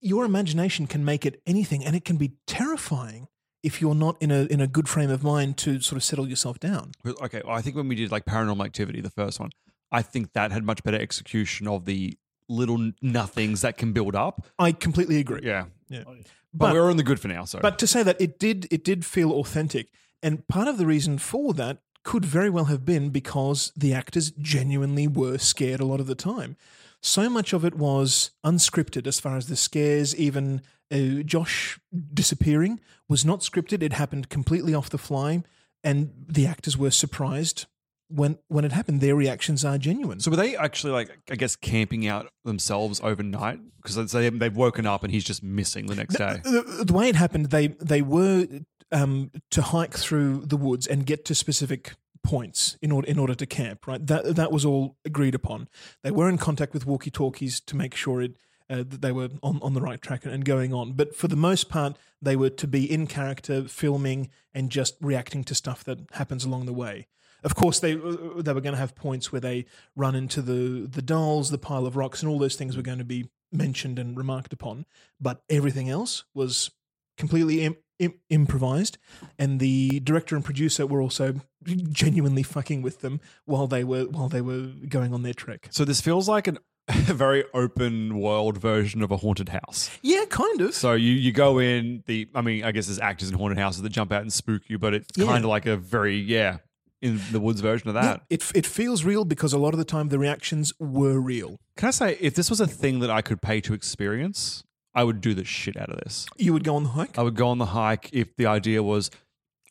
Your 0.00 0.24
imagination 0.24 0.86
can 0.88 1.04
make 1.04 1.24
it 1.24 1.40
anything, 1.46 1.84
and 1.84 1.94
it 1.94 2.04
can 2.04 2.16
be 2.16 2.32
terrifying 2.46 3.28
if 3.62 3.80
you're 3.80 3.94
not 3.94 4.20
in 4.20 4.30
a 4.32 4.46
in 4.46 4.60
a 4.60 4.66
good 4.66 4.88
frame 4.88 5.10
of 5.10 5.22
mind 5.22 5.56
to 5.58 5.80
sort 5.80 5.96
of 5.96 6.02
settle 6.02 6.28
yourself 6.28 6.58
down. 6.58 6.92
okay. 7.06 7.42
Well, 7.44 7.56
I 7.56 7.62
think 7.62 7.76
when 7.76 7.88
we 7.88 7.94
did 7.94 8.10
like 8.10 8.24
Paranormal 8.24 8.64
Activity, 8.64 9.00
the 9.00 9.10
first 9.10 9.38
one, 9.38 9.50
I 9.92 10.02
think 10.02 10.32
that 10.32 10.50
had 10.52 10.64
much 10.64 10.82
better 10.82 10.98
execution 10.98 11.68
of 11.68 11.84
the 11.84 12.18
little 12.48 12.92
nothings 13.02 13.60
that 13.60 13.76
can 13.76 13.92
build 13.92 14.14
up. 14.16 14.46
I 14.58 14.72
completely 14.72 15.18
agree. 15.18 15.40
Yeah. 15.42 15.66
Yeah. 15.88 16.04
But, 16.52 16.72
we're 16.72 16.90
on 16.90 16.96
the 16.96 17.02
good 17.02 17.20
for 17.20 17.28
now. 17.28 17.44
So, 17.44 17.60
But 17.60 17.78
to 17.78 17.86
say 17.86 18.02
that 18.02 18.20
it 18.20 18.38
did 18.38 18.66
it 18.70 18.84
did 18.84 19.04
feel 19.04 19.32
authentic. 19.32 19.88
And 20.22 20.46
part 20.48 20.68
of 20.68 20.78
the 20.78 20.86
reason 20.86 21.18
for 21.18 21.52
that 21.54 21.78
could 22.02 22.24
very 22.24 22.50
well 22.50 22.66
have 22.66 22.84
been 22.84 23.10
because 23.10 23.72
the 23.76 23.92
actors 23.92 24.30
genuinely 24.30 25.06
were 25.06 25.38
scared 25.38 25.80
a 25.80 25.84
lot 25.84 26.00
of 26.00 26.06
the 26.06 26.14
time. 26.14 26.56
So 27.00 27.28
much 27.28 27.52
of 27.52 27.64
it 27.64 27.74
was 27.74 28.30
unscripted 28.44 29.06
as 29.06 29.20
far 29.20 29.36
as 29.36 29.46
the 29.46 29.56
scares, 29.56 30.16
even 30.16 30.62
uh, 30.90 31.22
Josh 31.22 31.78
disappearing 32.12 32.80
was 33.08 33.24
not 33.24 33.40
scripted. 33.40 33.82
It 33.82 33.92
happened 33.92 34.28
completely 34.28 34.74
off 34.74 34.90
the 34.90 34.98
fly. 34.98 35.42
And 35.84 36.12
the 36.26 36.46
actors 36.46 36.76
were 36.76 36.90
surprised 36.90 37.66
when 38.08 38.38
when 38.48 38.64
it 38.64 38.72
happened. 38.72 39.00
Their 39.00 39.14
reactions 39.14 39.64
are 39.64 39.78
genuine. 39.78 40.20
so 40.20 40.30
were 40.30 40.36
they 40.36 40.56
actually 40.56 40.92
like 40.92 41.10
I 41.30 41.36
guess 41.36 41.56
camping 41.56 42.06
out 42.06 42.30
themselves 42.44 43.00
overnight 43.02 43.60
because 43.82 44.12
they 44.12 44.28
they've 44.30 44.56
woken 44.56 44.86
up 44.86 45.02
and 45.04 45.12
he's 45.12 45.24
just 45.24 45.42
missing 45.42 45.86
the 45.86 45.94
next 45.94 46.16
day. 46.16 46.40
the, 46.44 46.84
the 46.86 46.92
way 46.92 47.08
it 47.08 47.16
happened, 47.16 47.46
they 47.46 47.68
they 47.68 48.02
were 48.02 48.46
um, 48.92 49.30
to 49.50 49.62
hike 49.62 49.94
through 49.94 50.44
the 50.46 50.56
woods 50.56 50.86
and 50.86 51.06
get 51.06 51.24
to 51.26 51.34
specific 51.34 51.94
points 52.22 52.76
in 52.82 52.90
order 52.92 53.08
in 53.08 53.18
order 53.18 53.34
to 53.34 53.46
camp. 53.46 53.86
Right, 53.86 54.04
that 54.06 54.36
that 54.36 54.52
was 54.52 54.64
all 54.64 54.96
agreed 55.04 55.34
upon. 55.34 55.68
They 56.02 56.10
were 56.10 56.28
in 56.28 56.38
contact 56.38 56.72
with 56.74 56.86
walkie 56.86 57.10
talkies 57.10 57.60
to 57.60 57.76
make 57.76 57.94
sure 57.94 58.22
it. 58.22 58.36
Uh, 58.70 58.84
that 58.86 59.00
they 59.00 59.12
were 59.12 59.30
on, 59.42 59.58
on 59.62 59.72
the 59.72 59.80
right 59.80 60.02
track 60.02 60.26
and 60.26 60.44
going 60.44 60.74
on. 60.74 60.92
But 60.92 61.16
for 61.16 61.26
the 61.26 61.36
most 61.36 61.70
part, 61.70 61.96
they 62.20 62.36
were 62.36 62.50
to 62.50 62.66
be 62.66 62.84
in 62.84 63.06
character, 63.06 63.64
filming, 63.64 64.28
and 64.52 64.68
just 64.68 64.96
reacting 65.00 65.42
to 65.44 65.54
stuff 65.54 65.82
that 65.84 66.00
happens 66.12 66.44
along 66.44 66.66
the 66.66 66.74
way. 66.74 67.06
Of 67.44 67.54
course, 67.54 67.78
they 67.80 67.94
uh, 67.94 68.42
they 68.42 68.52
were 68.52 68.60
going 68.60 68.74
to 68.74 68.80
have 68.80 68.94
points 68.94 69.30
where 69.32 69.40
they 69.40 69.66
run 69.96 70.14
into 70.14 70.42
the 70.42 70.86
the 70.90 71.02
dolls, 71.02 71.50
the 71.50 71.58
pile 71.58 71.86
of 71.86 71.96
rocks, 71.96 72.22
and 72.22 72.30
all 72.30 72.38
those 72.38 72.56
things 72.56 72.76
were 72.76 72.82
going 72.82 72.98
to 72.98 73.04
be 73.04 73.28
mentioned 73.52 73.98
and 73.98 74.16
remarked 74.16 74.52
upon. 74.52 74.86
But 75.20 75.42
everything 75.48 75.88
else 75.88 76.24
was 76.34 76.70
completely 77.16 77.62
Im- 77.64 77.76
Im- 77.98 78.20
improvised, 78.30 78.98
and 79.38 79.60
the 79.60 80.00
director 80.00 80.36
and 80.36 80.44
producer 80.44 80.86
were 80.86 81.00
also 81.00 81.34
genuinely 81.64 82.42
fucking 82.42 82.82
with 82.82 83.00
them 83.00 83.20
while 83.44 83.66
they 83.66 83.84
were 83.84 84.04
while 84.04 84.28
they 84.28 84.40
were 84.40 84.68
going 84.88 85.12
on 85.14 85.22
their 85.22 85.34
trek. 85.34 85.68
So 85.70 85.84
this 85.84 86.00
feels 86.00 86.28
like 86.28 86.46
an, 86.46 86.58
a 86.88 86.92
very 87.14 87.44
open 87.54 88.18
world 88.20 88.58
version 88.58 89.02
of 89.02 89.10
a 89.10 89.16
haunted 89.18 89.48
house. 89.50 89.90
Yeah, 90.02 90.24
kind 90.28 90.60
of. 90.60 90.74
So 90.74 90.92
you 90.94 91.12
you 91.12 91.32
go 91.32 91.58
in 91.58 92.02
the 92.06 92.28
I 92.34 92.40
mean 92.40 92.64
I 92.64 92.72
guess 92.72 92.86
there's 92.86 92.98
actors 93.00 93.30
in 93.30 93.36
haunted 93.38 93.58
houses 93.58 93.82
that 93.82 93.90
jump 93.90 94.12
out 94.12 94.22
and 94.22 94.32
spook 94.32 94.62
you, 94.68 94.78
but 94.78 94.94
it's 94.94 95.08
Yeah. 95.16 95.26
kind 95.26 95.44
of 95.44 95.48
like 95.50 95.66
a 95.66 95.76
very 95.76 96.16
yeah 96.16 96.58
in 97.00 97.20
the 97.30 97.40
woods 97.40 97.60
version 97.60 97.88
of 97.88 97.94
that. 97.94 98.22
It 98.30 98.50
it 98.54 98.66
feels 98.66 99.04
real 99.04 99.24
because 99.24 99.52
a 99.52 99.58
lot 99.58 99.74
of 99.74 99.78
the 99.78 99.84
time 99.84 100.08
the 100.08 100.18
reactions 100.18 100.72
were 100.78 101.18
real. 101.18 101.60
Can 101.76 101.88
I 101.88 101.90
say 101.92 102.16
if 102.20 102.34
this 102.34 102.50
was 102.50 102.60
a 102.60 102.66
thing 102.66 103.00
that 103.00 103.10
I 103.10 103.22
could 103.22 103.40
pay 103.40 103.60
to 103.62 103.74
experience, 103.74 104.64
I 104.94 105.04
would 105.04 105.20
do 105.20 105.34
the 105.34 105.44
shit 105.44 105.76
out 105.76 105.90
of 105.90 105.98
this. 105.98 106.26
You 106.36 106.52
would 106.52 106.64
go 106.64 106.76
on 106.76 106.84
the 106.84 106.90
hike. 106.90 107.18
I 107.18 107.22
would 107.22 107.36
go 107.36 107.48
on 107.48 107.58
the 107.58 107.66
hike 107.66 108.10
if 108.12 108.34
the 108.36 108.46
idea 108.46 108.82
was 108.82 109.10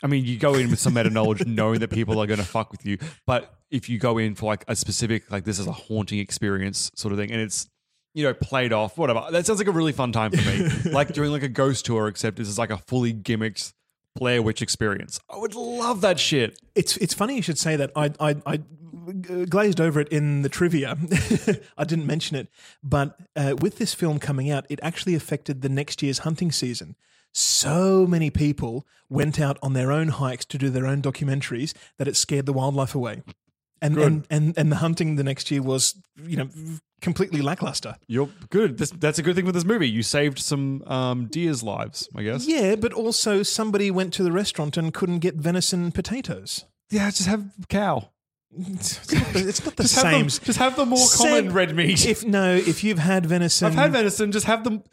I 0.04 0.08
mean, 0.08 0.26
you 0.26 0.38
go 0.38 0.54
in 0.54 0.70
with 0.70 0.80
some 0.80 0.94
meta 0.94 1.10
knowledge 1.10 1.44
knowing 1.48 1.80
that 1.80 1.90
people 1.90 2.20
are 2.22 2.28
going 2.28 2.40
to 2.40 2.46
fuck 2.46 2.72
with 2.72 2.86
you, 2.86 3.00
but 3.26 3.54
if 3.72 3.90
you 3.90 3.98
go 3.98 4.18
in 4.18 4.36
for 4.36 4.46
like 4.46 4.64
a 4.68 4.76
specific 4.76 5.30
like 5.32 5.44
this 5.44 5.60
is 5.60 5.68
a 5.68 5.72
haunting 5.72 6.20
experience 6.20 6.92
sort 6.96 7.12
of 7.12 7.20
thing 7.20 7.32
and 7.32 7.42
it's 7.42 7.68
you 8.14 8.24
know, 8.24 8.34
played 8.34 8.74
off, 8.74 8.98
whatever. 8.98 9.28
That 9.30 9.46
sounds 9.46 9.60
like 9.60 9.68
a 9.68 9.72
really 9.72 9.92
fun 9.92 10.12
time 10.12 10.32
for 10.32 10.38
me. 10.38 10.68
like 10.92 11.14
doing 11.14 11.32
like 11.32 11.44
a 11.44 11.48
ghost 11.48 11.86
tour, 11.86 12.08
except 12.08 12.38
this 12.38 12.48
is 12.48 12.58
like 12.58 12.72
a 12.72 12.78
fully 12.78 13.14
gimmicked 13.14 13.74
Blair 14.18 14.42
Witch 14.42 14.62
experience. 14.62 15.20
I 15.30 15.38
would 15.38 15.56
love 15.56 16.02
that 16.02 16.20
shit. 16.20 16.60
It's 16.76 16.98
it's 16.98 17.14
funny 17.14 17.36
you 17.36 17.42
should 17.42 17.58
say 17.58 17.76
that. 17.76 17.92
I 17.96 18.12
I, 18.20 18.36
I 18.46 18.58
glazed 19.50 19.80
over 19.80 20.00
it 20.00 20.10
in 20.10 20.42
the 20.42 20.50
trivia. 20.50 20.98
I 21.78 21.84
didn't 21.84 22.06
mention 22.06 22.36
it, 22.36 22.50
but 22.84 23.18
uh, 23.36 23.56
with 23.60 23.78
this 23.78 23.94
film 23.94 24.20
coming 24.20 24.52
out, 24.52 24.66
it 24.70 24.80
actually 24.84 25.16
affected 25.16 25.62
the 25.62 25.70
next 25.70 26.02
year's 26.04 26.20
hunting 26.20 26.52
season. 26.52 26.96
So 27.34 28.08
many 28.08 28.30
people 28.30 28.86
went 29.10 29.40
out 29.40 29.58
on 29.62 29.74
their 29.74 29.92
own 29.92 30.08
hikes 30.08 30.46
to 30.46 30.58
do 30.58 30.70
their 30.70 30.88
own 30.88 31.02
documentaries 31.02 31.74
that 31.98 32.08
it 32.08 32.16
scared 32.16 32.46
the 32.46 32.54
wildlife 32.54 32.96
away. 32.96 33.22
And, 33.82 33.96
Good. 33.96 34.06
and 34.08 34.28
and 34.30 34.58
and 34.58 34.72
the 34.72 34.78
hunting 34.78 35.16
the 35.18 35.24
next 35.24 35.52
year 35.52 35.62
was 35.62 35.96
you 36.24 36.36
know 36.38 36.50
completely 37.02 37.42
lackluster. 37.42 37.96
You're 38.08 38.30
good. 38.50 38.78
This, 38.80 38.90
that's 38.90 39.20
a 39.20 39.22
good 39.24 39.36
thing 39.36 39.46
with 39.46 39.54
this 39.54 39.66
movie. 39.66 39.88
You 39.88 40.02
saved 40.02 40.40
some 40.40 40.82
um, 40.88 41.26
deer's 41.28 41.62
lives, 41.62 42.10
I 42.16 42.24
guess. 42.24 42.48
Yeah, 42.48 42.76
but 42.76 42.92
also 42.94 43.44
somebody 43.44 43.92
went 43.92 44.14
to 44.14 44.24
the 44.24 44.32
restaurant 44.32 44.78
and 44.78 44.92
couldn't 44.94 45.20
get 45.20 45.36
venison 45.36 45.92
potatoes. 45.92 46.66
Yeah, 46.90 47.06
just 47.12 47.28
have 47.28 47.46
cow. 47.70 48.10
It's 48.58 49.14
not 49.14 49.28
the, 49.34 49.40
it's 49.48 49.64
not 49.66 49.76
the 49.76 49.84
Just 49.90 49.96
have 49.96 50.02
same. 50.04 50.20
them- 50.22 50.28
just 50.30 50.58
have 50.58 50.76
the 50.76 50.86
more 50.86 51.06
common 51.18 51.54
red 51.54 51.76
meat. 51.76 52.06
If 52.06 52.26
no, 52.26 52.56
if 52.56 52.84
you've 52.84 52.98
had 52.98 53.26
venison, 53.26 53.68
I've 53.68 53.76
had 53.76 53.92
venison. 53.92 54.32
Just 54.32 54.46
have 54.48 54.64
them. 54.64 54.84